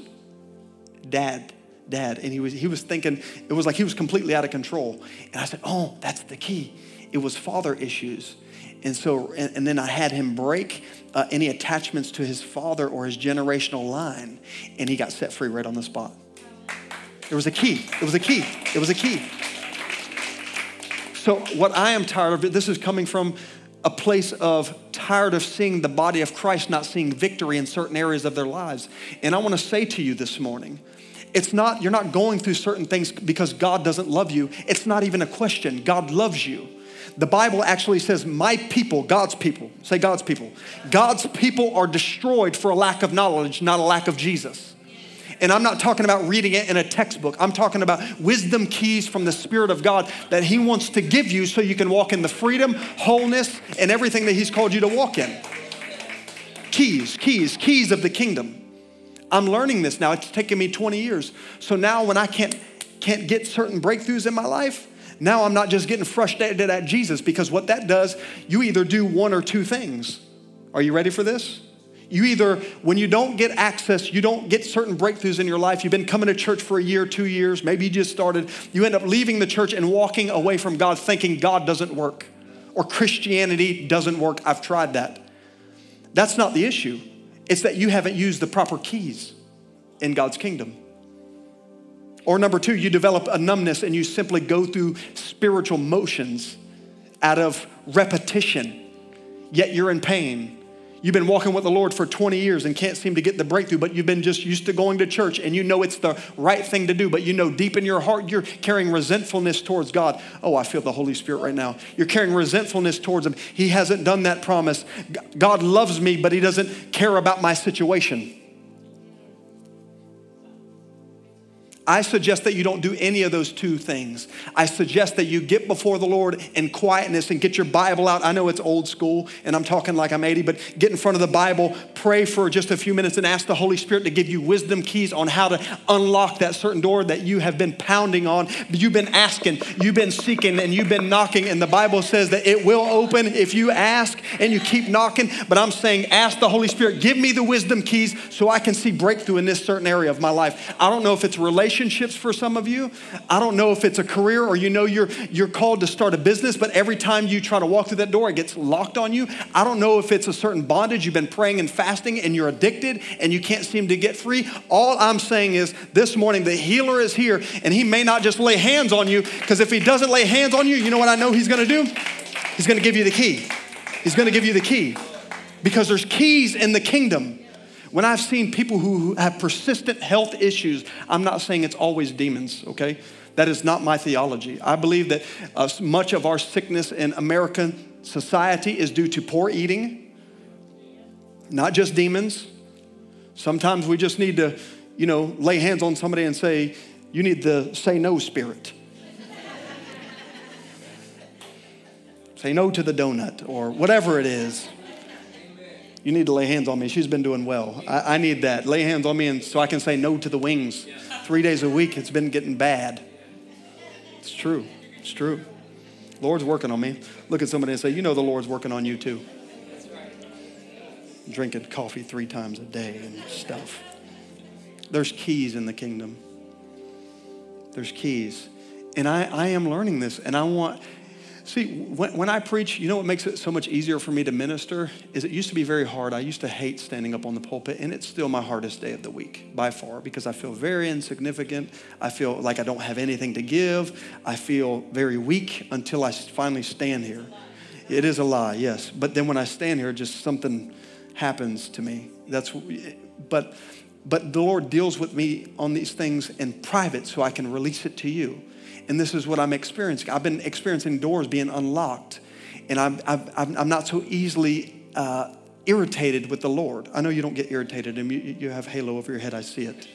Dad, 1.08 1.54
Dad. 1.88 2.20
And 2.20 2.34
he 2.34 2.40
was, 2.40 2.54
he 2.54 2.68
was 2.68 2.82
thinking, 2.82 3.22
it 3.48 3.54
was 3.54 3.66
like 3.66 3.76
he 3.76 3.84
was 3.84 3.94
completely 3.94 4.36
out 4.36 4.44
of 4.44 4.52
control. 4.52 5.02
And 5.32 5.42
I 5.42 5.46
said, 5.46 5.62
Oh, 5.64 5.98
that's 6.02 6.24
the 6.24 6.38
key. 6.38 6.74
It 7.12 7.20
was 7.20 7.38
father 7.38 7.74
issues. 7.74 8.36
And 8.84 8.96
so, 8.96 9.32
and, 9.34 9.56
and 9.56 9.66
then 9.66 9.80
I 9.80 9.88
had 9.88 10.12
him 10.12 10.36
break 10.36 10.84
uh, 11.14 11.26
any 11.32 11.48
attachments 11.48 12.12
to 12.12 12.26
his 12.26 12.44
father 12.44 12.88
or 12.88 13.06
his 13.06 13.18
generational 13.18 13.90
line, 13.90 14.40
and 14.78 14.90
he 14.90 14.98
got 14.98 15.14
set 15.14 15.32
free 15.32 15.48
right 15.48 15.66
on 15.66 15.74
the 15.74 15.84
spot. 15.84 16.12
It 17.30 17.36
was 17.36 17.48
a 17.48 17.52
key. 17.52 17.86
It 18.02 18.04
was 18.04 18.14
a 18.14 18.20
key. 18.20 18.44
It 18.76 18.80
was 18.80 18.90
a 18.90 18.94
key. 18.94 19.22
So, 21.24 21.40
what 21.56 21.72
I 21.72 21.92
am 21.92 22.04
tired 22.04 22.34
of, 22.34 22.52
this 22.52 22.68
is 22.68 22.78
coming 22.78 23.06
from 23.06 23.36
a 23.86 23.90
place 23.90 24.34
of 24.34 24.78
tired 24.92 25.34
of 25.34 25.42
seeing 25.42 25.80
the 25.80 25.88
body 25.88 26.20
of 26.20 26.34
Christ 26.34 26.70
not 26.70 26.86
seeing 26.86 27.14
victory 27.14 27.58
in 27.58 27.66
certain 27.66 27.96
areas 27.96 28.26
of 28.26 28.36
their 28.36 28.46
lives. 28.46 28.90
And 29.22 29.34
I 29.34 29.38
want 29.38 29.54
to 29.54 29.58
say 29.58 29.86
to 29.86 30.04
you 30.04 30.16
this 30.16 30.38
morning, 30.38 30.82
it's 31.34 31.54
not, 31.54 31.82
you're 31.82 31.94
not 31.94 32.12
going 32.12 32.40
through 32.40 32.56
certain 32.56 32.84
things 32.84 33.14
because 33.14 33.54
God 33.54 33.86
doesn't 33.86 34.10
love 34.10 34.32
you. 34.32 34.50
It's 34.68 34.86
not 34.86 35.06
even 35.06 35.22
a 35.22 35.26
question. 35.26 35.86
God 35.86 36.12
loves 36.12 36.46
you. 36.46 36.68
The 37.18 37.26
Bible 37.26 37.64
actually 37.64 38.00
says, 38.00 38.26
My 38.26 38.58
people, 38.58 39.04
God's 39.04 39.34
people, 39.34 39.72
say 39.82 40.00
God's 40.00 40.24
people. 40.24 40.52
God's 40.92 41.26
people 41.28 41.74
are 41.78 41.88
destroyed 41.88 42.58
for 42.58 42.70
a 42.70 42.76
lack 42.76 43.02
of 43.02 43.14
knowledge, 43.14 43.62
not 43.62 43.80
a 43.80 43.84
lack 43.84 44.10
of 44.10 44.18
Jesus. 44.18 44.76
And 45.42 45.52
I'm 45.52 45.64
not 45.64 45.80
talking 45.80 46.06
about 46.06 46.28
reading 46.28 46.54
it 46.54 46.70
in 46.70 46.78
a 46.78 46.84
textbook. 46.84 47.36
I'm 47.40 47.52
talking 47.52 47.82
about 47.82 48.20
wisdom 48.20 48.68
keys 48.68 49.08
from 49.08 49.26
the 49.26 49.32
Spirit 49.32 49.72
of 49.72 49.84
God 49.84 50.12
that 50.30 50.44
He 50.44 50.58
wants 50.58 50.90
to 50.90 51.02
give 51.02 51.28
you 51.28 51.46
so 51.46 51.62
you 51.62 51.76
can 51.76 51.90
walk 51.90 52.14
in 52.14 52.22
the 52.22 52.30
freedom, 52.30 52.74
wholeness, 52.74 53.60
and 53.80 53.92
everything 53.92 54.26
that 54.26 54.34
He's 54.34 54.52
called 54.52 54.74
you 54.74 54.82
to 54.82 54.88
walk 54.88 55.18
in. 55.18 55.42
Keys, 56.72 57.18
keys, 57.18 57.58
keys 57.58 57.92
of 57.92 58.02
the 58.02 58.10
kingdom. 58.10 58.60
I'm 59.32 59.48
learning 59.48 59.82
this 59.82 60.00
now. 60.00 60.12
It's 60.12 60.30
taken 60.30 60.58
me 60.58 60.72
20 60.72 61.00
years. 61.00 61.32
So 61.60 61.76
now 61.76 62.04
when 62.04 62.18
I 62.18 62.28
can't, 62.28 62.56
can't 63.00 63.28
get 63.28 63.48
certain 63.48 63.82
breakthroughs 63.82 64.28
in 64.28 64.34
my 64.34 64.46
life, 64.46 64.88
now 65.20 65.44
I'm 65.44 65.54
not 65.54 65.70
just 65.70 65.88
getting 65.88 66.06
frustrated 66.06 66.70
at 66.70 66.86
Jesus 66.86 67.22
because 67.22 67.50
what 67.50 67.68
that 67.68 67.88
does, 67.88 68.16
you 68.48 68.62
either 68.62 68.84
do 68.84 69.06
one 69.06 69.34
or 69.34 69.42
two 69.42 69.64
things. 69.64 70.20
Are 70.74 70.82
you 70.82 70.94
ready 70.94 71.10
for 71.10 71.24
this? 71.24 71.62
You 72.14 72.26
either, 72.26 72.58
when 72.84 73.00
you 73.00 73.08
don't 73.08 73.38
get 73.38 73.50
access, 73.58 74.14
you 74.14 74.22
don't 74.22 74.48
get 74.48 74.64
certain 74.64 74.96
breakthroughs 74.96 75.40
in 75.40 75.48
your 75.48 75.58
life, 75.58 75.84
you've 75.84 75.90
been 75.90 76.06
coming 76.06 76.28
to 76.28 76.36
church 76.36 76.62
for 76.62 76.78
a 76.78 76.84
year, 76.84 77.08
two 77.08 77.26
years, 77.26 77.64
maybe 77.64 77.86
you 77.86 77.90
just 77.90 78.12
started, 78.12 78.52
you 78.72 78.86
end 78.86 78.94
up 78.94 79.02
leaving 79.02 79.40
the 79.40 79.48
church 79.48 79.74
and 79.74 79.92
walking 79.92 80.30
away 80.30 80.58
from 80.58 80.78
God 80.78 81.00
thinking 81.00 81.40
God 81.40 81.66
doesn't 81.66 81.96
work 81.96 82.28
or 82.76 82.84
Christianity 82.84 83.88
doesn't 83.88 84.20
work. 84.20 84.42
I've 84.46 84.62
tried 84.62 84.94
that. 84.94 85.28
That's 86.14 86.38
not 86.38 86.54
the 86.54 86.66
issue. 86.66 87.00
It's 87.50 87.64
that 87.64 87.78
you 87.78 87.90
haven't 87.90 88.14
used 88.14 88.42
the 88.42 88.48
proper 88.48 88.78
keys 88.78 89.34
in 90.00 90.14
God's 90.14 90.38
kingdom. 90.38 90.78
Or 92.26 92.38
number 92.38 92.60
two, 92.60 92.76
you 92.76 92.92
develop 92.92 93.28
a 93.28 93.40
numbness 93.40 93.82
and 93.82 93.96
you 93.96 94.04
simply 94.04 94.40
go 94.40 94.68
through 94.68 94.98
spiritual 95.16 95.80
motions 95.80 96.58
out 97.24 97.40
of 97.40 97.66
repetition, 97.88 98.92
yet 99.52 99.74
you're 99.74 99.90
in 99.90 100.00
pain. 100.00 100.53
You've 101.04 101.12
been 101.12 101.28
walking 101.28 101.52
with 101.52 101.66
the 101.66 101.70
Lord 101.70 101.94
for 101.94 102.06
20 102.06 102.40
years 102.40 102.64
and 102.64 102.74
can't 102.74 102.96
seem 102.96 103.16
to 103.16 103.22
get 103.22 103.38
the 103.38 103.44
breakthrough, 103.44 103.78
but 103.78 103.94
you've 103.94 104.06
been 104.06 104.22
just 104.22 104.46
used 104.46 104.66
to 104.68 104.74
going 104.74 105.00
to 105.00 105.06
church 105.06 105.38
and 105.38 105.54
you 105.54 105.62
know 105.62 105.84
it's 105.84 105.98
the 105.98 106.18
right 106.38 106.66
thing 106.66 106.88
to 106.88 106.94
do, 106.94 107.10
but 107.10 107.24
you 107.24 107.34
know 107.34 107.52
deep 107.52 107.76
in 107.76 107.84
your 107.84 108.00
heart 108.00 108.30
you're 108.30 108.42
carrying 108.42 108.90
resentfulness 108.90 109.62
towards 109.62 109.92
God. 109.92 110.22
Oh, 110.42 110.56
I 110.56 110.64
feel 110.64 110.80
the 110.80 110.94
Holy 110.94 111.14
Spirit 111.14 111.40
right 111.40 111.54
now. 111.54 111.76
You're 111.98 112.08
carrying 112.08 112.34
resentfulness 112.34 113.00
towards 113.00 113.26
Him. 113.26 113.36
He 113.54 113.68
hasn't 113.68 114.06
done 114.06 114.24
that 114.24 114.44
promise. 114.44 114.86
God 115.38 115.62
loves 115.62 116.00
me, 116.00 116.16
but 116.16 116.32
He 116.32 116.40
doesn't 116.40 116.94
care 116.94 117.18
about 117.18 117.42
my 117.42 117.54
situation. 117.54 118.40
I 121.86 122.02
suggest 122.02 122.46
that 122.46 122.54
you 122.54 122.64
don't 122.64 122.80
do 122.80 122.96
any 122.98 123.24
of 123.24 123.34
those 123.34 123.52
two 123.52 123.78
things. 123.78 124.30
I 124.56 124.68
suggest 124.68 125.18
that 125.18 125.26
you 125.26 125.42
get 125.42 125.68
before 125.68 126.00
the 126.00 126.06
Lord 126.06 126.42
in 126.56 126.70
quietness 126.70 127.30
and 127.30 127.42
get 127.42 127.58
your 127.58 127.66
Bible 127.66 128.08
out. 128.08 128.24
I 128.24 128.32
know 128.32 128.48
it's 128.48 128.62
old 128.62 128.88
school 128.88 129.28
and 129.44 129.54
I'm 129.54 129.66
talking 129.66 129.94
like 129.96 130.14
I'm 130.14 130.24
80, 130.24 130.44
but 130.44 130.76
get 130.80 130.92
in 130.92 130.98
front 130.98 131.16
of 131.16 131.22
the 131.22 131.28
Bible, 131.28 131.76
pray 131.94 132.24
for 132.24 132.50
just 132.50 132.72
a 132.72 132.78
few 132.78 132.94
minutes, 132.94 133.18
and 133.18 133.26
ask 133.26 133.48
the 133.48 133.56
Holy 133.56 133.76
Spirit 133.76 134.06
to 134.06 134.12
give 134.12 134.30
you 134.30 134.40
wisdom 134.40 134.82
keys 134.82 135.12
on 135.12 135.28
how 135.28 135.50
to 135.50 135.80
unlock 135.90 136.40
that 136.40 136.56
certain 136.56 136.80
door 136.80 137.04
that 137.04 137.22
you 137.22 137.40
have 137.40 137.58
been 137.58 137.74
pounding 137.74 138.28
on. 138.28 138.48
You've 138.70 138.94
been 138.94 139.10
asking, 139.10 139.60
you've 139.82 139.96
been 139.96 140.12
seeking, 140.12 140.60
and 140.60 140.74
you've 140.74 140.90
been 140.90 141.10
knocking. 141.10 141.50
And 141.50 141.62
the 141.62 141.68
Bible 141.68 142.02
says 142.02 142.30
that 142.30 142.48
it 142.48 142.66
will 142.66 142.82
open 142.82 143.28
if 143.28 143.54
you 143.54 143.72
ask 143.72 144.18
and 144.40 144.54
you 144.54 144.62
keep 144.62 144.88
knocking. 144.88 145.30
But 145.50 145.58
I'm 145.58 145.72
saying, 145.72 146.06
ask 146.08 146.40
the 146.40 146.50
Holy 146.50 146.70
Spirit, 146.70 147.02
give 147.02 147.18
me 147.18 147.34
the 147.34 147.44
wisdom 147.44 147.82
keys 147.82 148.16
so 148.34 148.48
I 148.48 148.60
can 148.60 148.74
see 148.74 148.92
breakthrough 148.92 149.38
in 149.38 149.44
this 149.44 149.66
certain 149.66 149.88
area 149.88 150.10
of 150.10 150.22
my 150.22 150.30
life. 150.30 150.74
I 150.80 150.90
don't 150.90 151.04
know 151.04 151.14
if 151.14 151.26
it's 151.26 151.38
relational 151.38 151.73
relationships 151.74 152.16
for 152.16 152.32
some 152.32 152.56
of 152.56 152.68
you. 152.68 152.92
I 153.28 153.40
don't 153.40 153.56
know 153.56 153.72
if 153.72 153.84
it's 153.84 153.98
a 153.98 154.04
career 154.04 154.46
or 154.46 154.56
you 154.56 154.70
know 154.70 154.86
you're, 154.86 155.10
you're 155.32 155.48
called 155.48 155.80
to 155.80 155.88
start 155.88 156.14
a 156.14 156.20
business, 156.20 156.56
but 156.56 156.70
every 156.72 156.96
time 156.96 157.26
you 157.26 157.42
try 157.42 157.58
to 157.58 157.66
walk 157.66 157.88
through 157.88 157.98
that 157.98 158.12
door, 158.12 158.30
it 158.30 158.36
gets 158.36 158.56
locked 158.56 158.96
on 158.96 159.12
you. 159.12 159.28
I 159.56 159.64
don't 159.64 159.80
know 159.80 159.98
if 159.98 160.12
it's 160.12 160.28
a 160.28 160.34
certain 160.34 160.62
bondage 160.62 161.04
you've 161.04 161.16
been 161.16 161.28
praying 161.28 161.60
and 161.60 161.70
fasting 161.70 162.22
and 162.22 162.36
you're 162.36 162.48
addicted 162.48 163.02
and 163.20 163.34
you 163.34 163.42
can't 163.42 163.66
seem 163.66 163.88
to 163.88 163.98
get 163.98 164.16
free. 164.16 164.48
All 164.70 165.00
I'm 165.00 165.18
saying 165.18 165.56
is 165.56 165.74
this 165.94 166.16
morning, 166.16 166.44
the 166.44 166.56
healer 166.56 167.02
is 167.02 167.16
here 167.16 167.42
and 167.64 167.74
he 167.74 167.84
may 167.84 168.04
not 168.04 168.22
just 168.22 168.40
lay 168.40 168.56
hands 168.56 168.94
on 168.94 169.08
you 169.08 169.24
because 169.24 169.60
if 169.60 169.72
he 169.72 169.80
doesn't 169.80 170.12
lay 170.12 170.26
hands 170.26 170.54
on 170.54 170.68
you, 170.68 170.76
you 170.76 170.92
know 170.92 171.00
what 171.00 171.10
I 171.10 171.16
know 171.16 171.32
he's 171.32 171.48
going 171.48 171.68
to 171.68 171.84
do? 171.84 171.92
He's 172.56 172.68
going 172.68 172.78
to 172.78 172.84
give 172.84 172.96
you 172.96 173.04
the 173.04 173.12
key. 173.12 173.48
He's 174.04 174.14
going 174.14 174.28
to 174.28 174.32
give 174.32 174.46
you 174.46 174.54
the 174.54 174.62
key 174.62 174.96
because 175.64 175.88
there's 175.88 176.06
keys 176.06 176.54
in 176.54 176.72
the 176.72 176.82
kingdom. 176.82 177.43
When 177.94 178.06
I've 178.06 178.22
seen 178.22 178.52
people 178.52 178.80
who 178.80 179.14
have 179.14 179.38
persistent 179.38 180.02
health 180.02 180.42
issues, 180.42 180.84
I'm 181.08 181.24
not 181.24 181.42
saying 181.42 181.64
it's 181.64 181.76
always 181.76 182.12
demons, 182.12 182.64
okay? 182.66 182.98
That 183.36 183.48
is 183.48 183.64
not 183.64 183.84
my 183.84 184.00
theology. 184.00 184.60
I 184.60 184.78
believe 184.78 185.10
that 185.10 185.22
uh, 185.56 185.70
much 185.80 186.14
of 186.14 186.26
our 186.26 186.40
sickness 186.40 186.92
in 186.92 187.14
American 187.14 188.04
society 188.04 188.80
is 188.80 188.90
due 188.90 189.08
to 189.10 189.22
poor 189.22 189.48
eating, 189.48 190.12
not 191.52 191.74
just 191.74 191.94
demons. 191.94 192.48
Sometimes 193.36 193.86
we 193.86 193.96
just 193.96 194.18
need 194.18 194.38
to, 194.38 194.58
you 194.98 195.06
know, 195.06 195.26
lay 195.38 195.60
hands 195.60 195.84
on 195.84 195.96
somebody 195.96 196.24
and 196.24 196.36
say, 196.36 196.76
you 197.12 197.22
need 197.22 197.44
the 197.44 197.76
say 197.76 198.00
no 198.00 198.18
spirit. 198.18 198.74
say 202.38 202.54
no 202.54 202.72
to 202.72 202.82
the 202.82 202.92
donut 202.92 203.48
or 203.48 203.70
whatever 203.70 204.20
it 204.20 204.26
is 204.26 204.68
you 206.04 206.12
need 206.12 206.26
to 206.26 206.34
lay 206.34 206.46
hands 206.46 206.68
on 206.68 206.80
me. 206.80 206.90
She's 206.90 207.08
been 207.08 207.24
doing 207.24 207.46
well. 207.46 207.82
I, 207.88 208.16
I 208.16 208.18
need 208.18 208.42
that. 208.42 208.66
Lay 208.66 208.84
hands 208.84 209.06
on 209.06 209.16
me 209.16 209.28
and 209.28 209.44
so 209.44 209.60
I 209.60 209.68
can 209.68 209.80
say 209.80 209.96
no 209.96 210.18
to 210.18 210.30
the 210.30 210.38
wings. 210.38 210.86
Three 211.24 211.42
days 211.42 211.64
a 211.64 211.70
week, 211.70 211.98
it's 211.98 212.12
been 212.12 212.30
getting 212.30 212.56
bad. 212.56 213.02
It's 214.20 214.32
true. 214.32 214.66
It's 215.00 215.12
true. 215.12 215.42
Lord's 216.22 216.44
working 216.44 216.72
on 216.72 216.80
me. 216.80 217.00
Look 217.30 217.42
at 217.42 217.50
somebody 217.50 217.74
and 217.74 217.80
say, 217.80 217.90
You 217.90 218.02
know, 218.02 218.14
the 218.14 218.22
Lord's 218.24 218.48
working 218.48 218.72
on 218.72 218.86
you 218.86 218.98
too. 218.98 219.22
Drinking 221.30 221.66
coffee 221.66 222.04
three 222.04 222.26
times 222.26 222.60
a 222.60 222.64
day 222.64 222.98
and 222.98 223.24
stuff. 223.26 223.82
There's 224.92 225.12
keys 225.12 225.56
in 225.56 225.66
the 225.66 225.74
kingdom. 225.74 226.18
There's 227.74 227.92
keys. 227.92 228.48
And 228.96 229.08
I, 229.08 229.24
I 229.24 229.48
am 229.48 229.70
learning 229.70 230.00
this, 230.00 230.20
and 230.20 230.36
I 230.36 230.44
want 230.44 230.82
See, 231.46 231.84
when, 231.84 232.16
when 232.16 232.30
I 232.30 232.40
preach, 232.40 232.80
you 232.80 232.88
know 232.88 232.96
what 232.96 233.06
makes 233.06 233.28
it 233.28 233.38
so 233.38 233.52
much 233.52 233.68
easier 233.68 234.00
for 234.00 234.12
me 234.12 234.24
to 234.24 234.32
minister? 234.32 234.90
Is 235.14 235.26
it 235.26 235.32
used 235.32 235.50
to 235.50 235.56
be 235.56 235.64
very 235.64 235.86
hard. 235.86 236.14
I 236.14 236.20
used 236.20 236.40
to 236.42 236.48
hate 236.48 236.80
standing 236.80 237.14
up 237.14 237.26
on 237.26 237.36
the 237.36 237.42
pulpit, 237.42 237.78
and 237.82 237.94
it's 237.94 238.08
still 238.08 238.30
my 238.30 238.42
hardest 238.42 238.80
day 238.80 238.94
of 238.94 239.04
the 239.04 239.12
week 239.12 239.54
by 239.54 239.70
far 239.70 240.00
because 240.00 240.26
I 240.26 240.32
feel 240.32 240.54
very 240.54 240.90
insignificant. 240.90 241.72
I 242.00 242.12
feel 242.12 242.36
like 242.36 242.60
I 242.60 242.64
don't 242.64 242.82
have 242.82 242.98
anything 242.98 243.34
to 243.34 243.42
give. 243.42 244.02
I 244.26 244.38
feel 244.38 244.82
very 244.92 245.18
weak 245.18 245.68
until 245.72 246.06
I 246.06 246.12
finally 246.12 246.64
stand 246.64 247.04
here. 247.04 247.26
It 247.90 248.06
is 248.06 248.20
a 248.20 248.24
lie, 248.24 248.54
yes. 248.54 248.90
But 248.90 249.14
then 249.14 249.28
when 249.28 249.36
I 249.36 249.44
stand 249.44 249.82
here, 249.82 249.92
just 249.92 250.22
something 250.22 250.74
happens 251.14 251.68
to 251.70 251.82
me. 251.82 252.10
That's, 252.30 252.52
but, 253.30 253.54
but 254.06 254.32
the 254.32 254.42
Lord 254.42 254.70
deals 254.70 254.98
with 254.98 255.14
me 255.14 255.52
on 255.60 255.74
these 255.74 255.92
things 255.92 256.30
in 256.30 256.54
private 256.54 257.06
so 257.06 257.22
I 257.22 257.32
can 257.32 257.52
release 257.52 257.86
it 257.86 257.98
to 257.98 258.10
you. 258.10 258.42
And 258.88 259.00
this 259.00 259.14
is 259.14 259.26
what 259.26 259.40
I'm 259.40 259.54
experiencing. 259.54 260.10
I've 260.10 260.24
been 260.24 260.42
experiencing 260.42 261.00
doors 261.00 261.28
being 261.28 261.50
unlocked, 261.50 262.20
and 262.70 262.80
I'm, 262.80 263.00
I'm, 263.06 263.58
I'm 263.58 263.70
not 263.70 263.88
so 263.88 264.04
easily 264.08 264.84
uh, 264.96 265.34
irritated 265.66 266.30
with 266.30 266.42
the 266.42 266.50
Lord. 266.50 266.90
I 266.94 267.02
know 267.02 267.10
you 267.10 267.22
don't 267.22 267.34
get 267.34 267.52
irritated, 267.52 267.98
and 267.98 268.12
you, 268.12 268.20
you 268.20 268.50
have 268.50 268.68
halo 268.68 268.98
over 268.98 269.12
your 269.12 269.22
head. 269.22 269.34
I 269.34 269.42
see 269.42 269.66
it. 269.66 269.88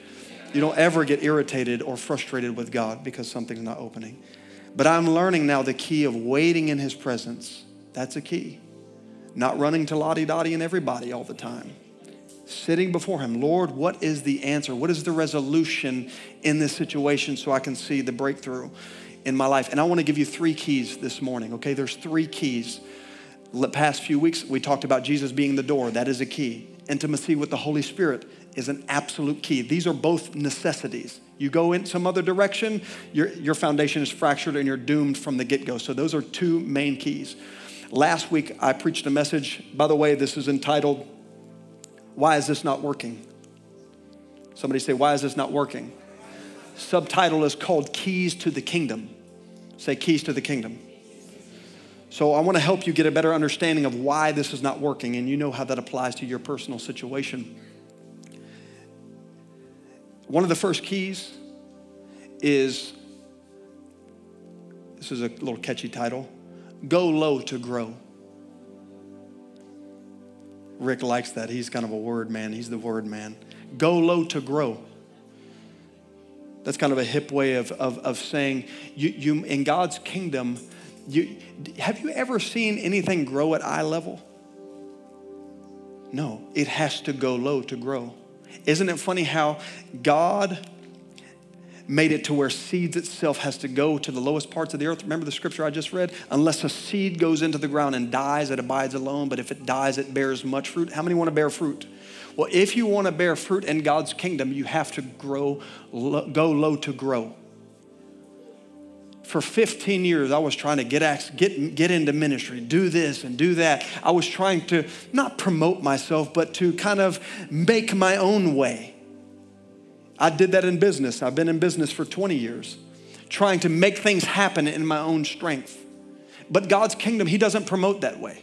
You 0.55 0.61
don't 0.61 0.79
ever 0.79 1.05
get 1.05 1.23
irritated 1.23 1.83
or 1.83 1.97
frustrated 1.97 2.57
with 2.57 2.73
God 2.73 3.05
because 3.05 3.31
something's 3.31 3.61
not 3.61 3.79
opening. 3.79 4.23
But 4.75 4.87
I'm 4.87 5.09
learning 5.09 5.47
now 5.47 5.63
the 5.63 5.75
key 5.75 6.05
of 6.05 6.17
waiting 6.17 6.69
in 6.69 6.79
His 6.79 6.95
presence. 6.95 7.65
That's 7.93 8.17
a 8.17 8.21
key. 8.21 8.59
Not 9.35 9.59
running 9.59 9.87
to 9.87 9.97
Lottie 9.97 10.25
Dottie 10.25 10.55
and 10.55 10.63
everybody 10.63 11.13
all 11.13 11.25
the 11.25 11.35
time 11.35 11.75
sitting 12.49 12.93
before 12.93 13.21
Him. 13.21 13.41
Lord, 13.41 13.71
what 13.71 14.03
is 14.03 14.23
the 14.23 14.45
answer? 14.45 14.75
What 14.75 14.91
is 14.91 15.05
the 15.05 15.13
resolution 15.13 16.11
in 16.43 16.59
this 16.59 16.75
situation 16.75 17.37
so 17.37 17.53
I 17.53 17.59
can 17.61 17.77
see 17.77 18.01
the 18.01 18.13
breakthrough 18.13 18.71
in 19.25 19.37
my 19.37 19.47
life? 19.47 19.69
And 19.71 19.81
I 19.81 19.85
want 19.85 19.99
to 19.99 20.05
give 20.05 20.19
you 20.19 20.25
three 20.25 20.55
keys 20.55 20.99
this 20.99 21.21
morning, 21.21 21.55
okay? 21.55 21.75
There's 21.75 21.97
three 21.97 22.27
keys. 22.27 22.81
The 23.53 23.69
past 23.69 24.03
few 24.03 24.19
weeks, 24.19 24.45
we 24.45 24.61
talked 24.61 24.85
about 24.85 25.05
Jesus 25.05 25.33
being 25.33 25.57
the 25.57 25.63
door. 25.63 25.91
That 25.91 26.09
is 26.09 26.21
a 26.21 26.27
key. 26.27 26.77
Intimacy 26.89 27.35
with 27.35 27.51
the 27.51 27.57
Holy 27.57 27.83
Spirit 27.83 28.27
is 28.57 28.69
an 28.69 28.85
absolute 28.89 29.43
key. 29.43 29.63
These 29.63 29.87
are 29.87 29.95
both 29.95 30.35
necessities. 30.35 31.21
You 31.39 31.51
go 31.51 31.73
in 31.73 31.87
some 31.87 32.07
other 32.07 32.23
direction, 32.23 32.83
your, 33.13 33.29
your 33.29 33.55
foundation 33.55 34.03
is 34.03 34.11
fractured 34.11 34.57
and 34.57 34.67
you're 34.67 34.77
doomed 34.77 35.17
from 35.17 35.37
the 35.37 35.45
get 35.45 35.65
go. 35.65 35.79
So, 35.79 35.93
those 35.93 36.15
are 36.15 36.23
two 36.23 36.61
main 36.61 36.97
keys. 36.97 37.37
Last 37.91 38.31
week, 38.31 38.57
I 38.61 38.73
preached 38.75 39.07
a 39.07 39.11
message. 39.11 39.65
By 39.75 39.87
the 39.87 39.97
way, 39.97 40.15
this 40.15 40.37
is 40.37 40.49
entitled 40.49 41.07
why 42.19 42.37
is 42.37 42.49
this 42.49 42.65
not 42.65 42.83
working? 42.83 43.25
Somebody 44.57 44.81
say, 44.81 44.93
Why 44.93 45.15
is 45.15 45.23
this 45.23 45.37
not 45.37 45.53
working? 45.53 45.93
Subtitle 46.75 47.45
is 47.45 47.55
called 47.55 47.93
Keys 47.93 48.35
to 48.37 48.51
the 48.51 48.61
Kingdom. 48.61 49.09
Say, 49.77 49.95
Keys 49.95 50.25
to 50.25 50.33
the 50.33 50.41
Kingdom. 50.41 50.81
So 52.11 52.35
I 52.35 52.41
want 52.41 52.57
to 52.57 52.61
help 52.61 52.89
you 52.89 52.93
get 52.93 53.07
a 53.07 53.13
better 53.13 53.33
understanding 53.33 53.85
of 53.85 53.95
why 53.95 54.33
this 54.33 54.53
is 54.53 54.63
not 54.63 54.81
working, 54.81 55.15
and 55.15 55.29
you 55.29 55.37
know 55.37 55.53
how 55.53 55.63
that 55.63 55.79
applies 55.79 56.17
to 56.17 56.27
your 56.27 56.41
personal 56.41 56.81
situation. 56.81 57.55
One 60.27 60.43
of 60.43 60.49
the 60.49 60.57
first 60.57 60.83
keys 60.83 61.33
is 62.41 62.95
this 64.97 65.13
is 65.13 65.23
a 65.23 65.29
little 65.29 65.59
catchy 65.59 65.89
title 65.89 66.29
Go 66.89 67.07
Low 67.07 67.39
to 67.43 67.61
Grow. 67.61 67.95
Rick 70.79 71.03
likes 71.03 71.33
that. 71.33 71.51
He's 71.51 71.71
kind 71.71 71.85
of 71.85 71.91
a 71.91 71.97
word 71.97 72.31
man. 72.31 72.53
He's 72.53 72.71
the 72.71 72.79
word 72.79 73.07
man. 73.07 73.37
Go 73.77 73.99
low 73.99 74.25
to 74.27 74.41
grow. 74.41 74.81
That's 76.65 76.77
kind 76.77 76.93
of 76.93 76.99
a 76.99 77.05
hip 77.05 77.33
way 77.33 77.55
of, 77.55 77.73
of, 77.73 77.99
of 77.99 78.19
saying 78.19 78.65
you, 78.95 79.09
you 79.11 79.45
in 79.45 79.65
God's 79.65 79.99
kingdom, 79.99 80.59
you, 81.09 81.37
have 81.79 82.01
you 82.01 82.11
ever 82.11 82.39
seen 82.39 82.79
anything 82.79 83.25
grow 83.25 83.55
at 83.55 83.65
eye 83.65 83.83
level? 83.83 84.23
No, 86.13 86.47
it 86.55 86.69
has 86.69 87.01
to 87.03 87.13
go 87.13 87.37
low 87.37 87.63
to 87.63 87.77
grow. 87.77 88.15
Isn't 88.67 88.89
it 88.89 88.99
funny 88.99 89.25
how 89.25 89.61
God 90.03 90.59
made 91.89 92.13
it 92.13 92.25
to 92.25 92.35
where 92.35 92.51
seeds 92.51 92.97
itself 92.97 93.39
has 93.39 93.57
to 93.59 93.67
go 93.67 93.97
to 93.99 94.13
the 94.13 94.21
lowest 94.21 94.51
parts 94.51 94.75
of 94.75 94.81
the 94.81 94.87
earth. 94.87 95.03
Remember 95.03 95.25
the 95.25 95.33
scripture 95.33 95.65
I 95.65 95.71
just 95.71 95.93
read? 95.93 96.13
Unless 96.31 96.63
a 96.63 96.69
seed 96.69 97.19
goes 97.19 97.41
into 97.41 97.57
the 97.57 97.67
ground 97.67 97.95
and 97.95 98.13
dies, 98.13 98.51
it 98.51 98.59
abides 98.59 98.95
alone, 98.95 99.31
but 99.31 99.39
if 99.39 99.51
it 99.51 99.65
dies, 99.65 99.97
it 99.97 100.13
bears 100.13 100.45
much 100.45 100.69
fruit. 100.69 100.93
How 100.93 101.03
many 101.03 101.15
want 101.15 101.29
to 101.29 101.33
bear 101.33 101.49
fruit? 101.49 101.87
Well, 102.37 102.49
if 102.53 102.77
you 102.77 102.87
want 102.87 103.07
to 103.07 103.13
bear 103.13 103.35
fruit 103.35 103.65
in 103.65 103.81
God's 103.81 104.13
kingdom, 104.13 104.53
you 104.53 104.65
have 104.65 104.93
to 104.93 105.03
grow, 105.03 105.63
go 105.91 106.51
low 106.51 106.77
to 106.77 106.93
grow. 106.93 107.35
For 109.25 109.41
15 109.41 110.05
years, 110.05 110.31
I 110.31 110.39
was 110.39 110.55
trying 110.55 110.77
to 110.77 110.85
get, 110.85 111.37
get, 111.37 111.75
get 111.75 111.91
into 111.91 112.13
ministry, 112.13 112.61
do 112.61 112.89
this 112.89 113.25
and 113.25 113.37
do 113.37 113.57
that. 113.57 113.85
I 114.03 114.11
was 114.11 114.27
trying 114.27 114.67
to 114.67 114.89
not 115.13 115.37
promote 115.37 115.83
myself, 115.83 116.33
but 116.33 116.55
to 116.55 116.73
kind 116.75 117.01
of 117.01 117.19
make 117.51 117.95
my 117.95 118.17
own 118.17 118.55
way. 118.55 118.95
I 120.19 120.31
did 120.31 120.53
that 120.53 120.65
in 120.65 120.79
business. 120.79 121.23
I've 121.23 121.35
been 121.35 121.49
in 121.49 121.59
business 121.59 121.93
for 121.93 122.05
20 122.05 122.35
years, 122.35 122.77
trying 123.29 123.61
to 123.61 123.69
make 123.69 123.99
things 123.99 124.25
happen 124.25 124.67
in 124.67 124.87
my 124.87 124.99
own 124.99 125.25
strength. 125.25 125.79
But 126.51 126.69
God's 126.69 126.95
kingdom, 126.95 127.27
He 127.27 127.39
doesn't 127.39 127.67
promote 127.67 128.01
that 128.01 128.19
way. 128.19 128.43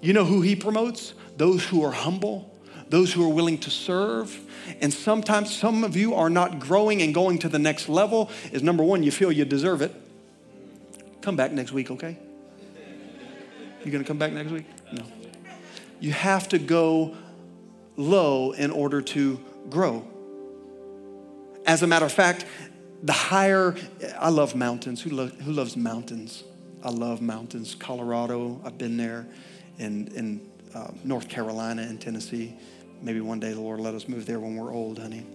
You 0.00 0.12
know 0.12 0.24
who 0.24 0.40
He 0.40 0.56
promotes? 0.56 1.14
Those 1.36 1.64
who 1.64 1.84
are 1.84 1.92
humble, 1.92 2.52
those 2.88 3.12
who 3.12 3.24
are 3.24 3.32
willing 3.32 3.58
to 3.58 3.70
serve. 3.70 4.38
And 4.80 4.92
sometimes 4.92 5.54
some 5.54 5.84
of 5.84 5.96
you 5.96 6.14
are 6.14 6.30
not 6.30 6.58
growing 6.58 7.02
and 7.02 7.14
going 7.14 7.38
to 7.40 7.48
the 7.48 7.58
next 7.58 7.88
level, 7.88 8.30
is 8.52 8.62
number 8.62 8.82
one, 8.82 9.02
you 9.02 9.10
feel 9.10 9.32
you 9.32 9.44
deserve 9.44 9.82
it. 9.82 9.94
Come 11.20 11.36
back 11.36 11.52
next 11.52 11.72
week, 11.72 11.90
okay? 11.90 12.18
You 13.84 13.90
gonna 13.90 14.04
come 14.04 14.18
back 14.18 14.32
next 14.32 14.50
week? 14.50 14.66
No. 14.92 15.04
You 16.00 16.12
have 16.12 16.48
to 16.48 16.58
go 16.58 17.16
low 17.96 18.52
in 18.52 18.70
order 18.70 19.00
to 19.02 19.40
grow. 19.68 20.04
As 21.66 21.82
a 21.82 21.86
matter 21.86 22.06
of 22.06 22.12
fact, 22.12 22.44
the 23.02 23.12
higher, 23.12 23.74
I 24.18 24.30
love 24.30 24.54
mountains. 24.54 25.02
Who, 25.02 25.10
lo- 25.10 25.26
who 25.26 25.52
loves 25.52 25.76
mountains? 25.76 26.44
I 26.82 26.90
love 26.90 27.20
mountains. 27.20 27.74
Colorado, 27.74 28.60
I've 28.64 28.78
been 28.78 28.96
there, 28.96 29.26
in, 29.78 30.08
in 30.08 30.50
uh, 30.74 30.90
North 31.04 31.28
Carolina 31.28 31.82
and 31.82 32.00
Tennessee. 32.00 32.54
Maybe 33.00 33.20
one 33.20 33.40
day 33.40 33.52
the 33.52 33.60
Lord 33.60 33.80
let 33.80 33.94
us 33.94 34.08
move 34.08 34.26
there 34.26 34.40
when 34.40 34.56
we're 34.56 34.72
old, 34.72 34.98
honey. 34.98 35.26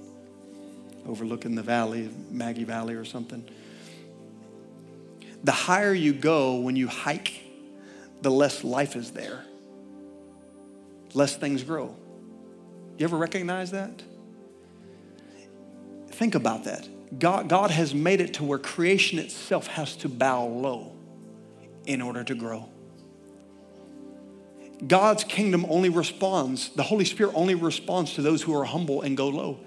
Overlooking 1.06 1.56
the 1.56 1.64
valley, 1.64 2.10
Maggie 2.30 2.64
Valley 2.64 2.96
or 2.96 3.06
something. 3.06 3.48
The 5.44 5.52
higher 5.52 5.94
you 5.94 6.14
go 6.14 6.58
when 6.58 6.76
you 6.76 6.88
hike, 6.88 7.34
the 8.22 8.32
less 8.32 8.64
life 8.64 8.96
is 8.96 9.12
there, 9.12 9.46
less 11.14 11.36
things 11.36 11.64
grow. 11.64 11.96
You 12.98 13.06
ever 13.06 13.18
recognize 13.18 13.72
that? 13.72 14.04
Think 16.18 16.34
about 16.34 16.64
that. 16.64 16.90
God, 17.20 17.48
God 17.48 17.70
has 17.70 17.94
made 17.94 18.22
it 18.22 18.34
to 18.36 18.44
where 18.44 18.58
creation 18.58 19.20
itself 19.20 19.68
has 19.68 19.96
to 19.98 20.10
bow 20.10 20.48
low 20.48 20.94
in 21.86 22.02
order 22.02 22.24
to 22.24 22.34
grow. 22.34 22.68
God's 24.88 25.24
kingdom 25.24 25.64
only 25.70 25.90
responds, 25.90 26.70
the 26.70 26.82
Holy 26.82 27.06
Spirit 27.06 27.34
only 27.36 27.54
responds 27.54 28.16
to 28.16 28.24
those 28.24 28.42
who 28.42 28.56
are 28.56 28.64
humble 28.64 29.04
and 29.04 29.16
go 29.16 29.28
low. 29.28 29.60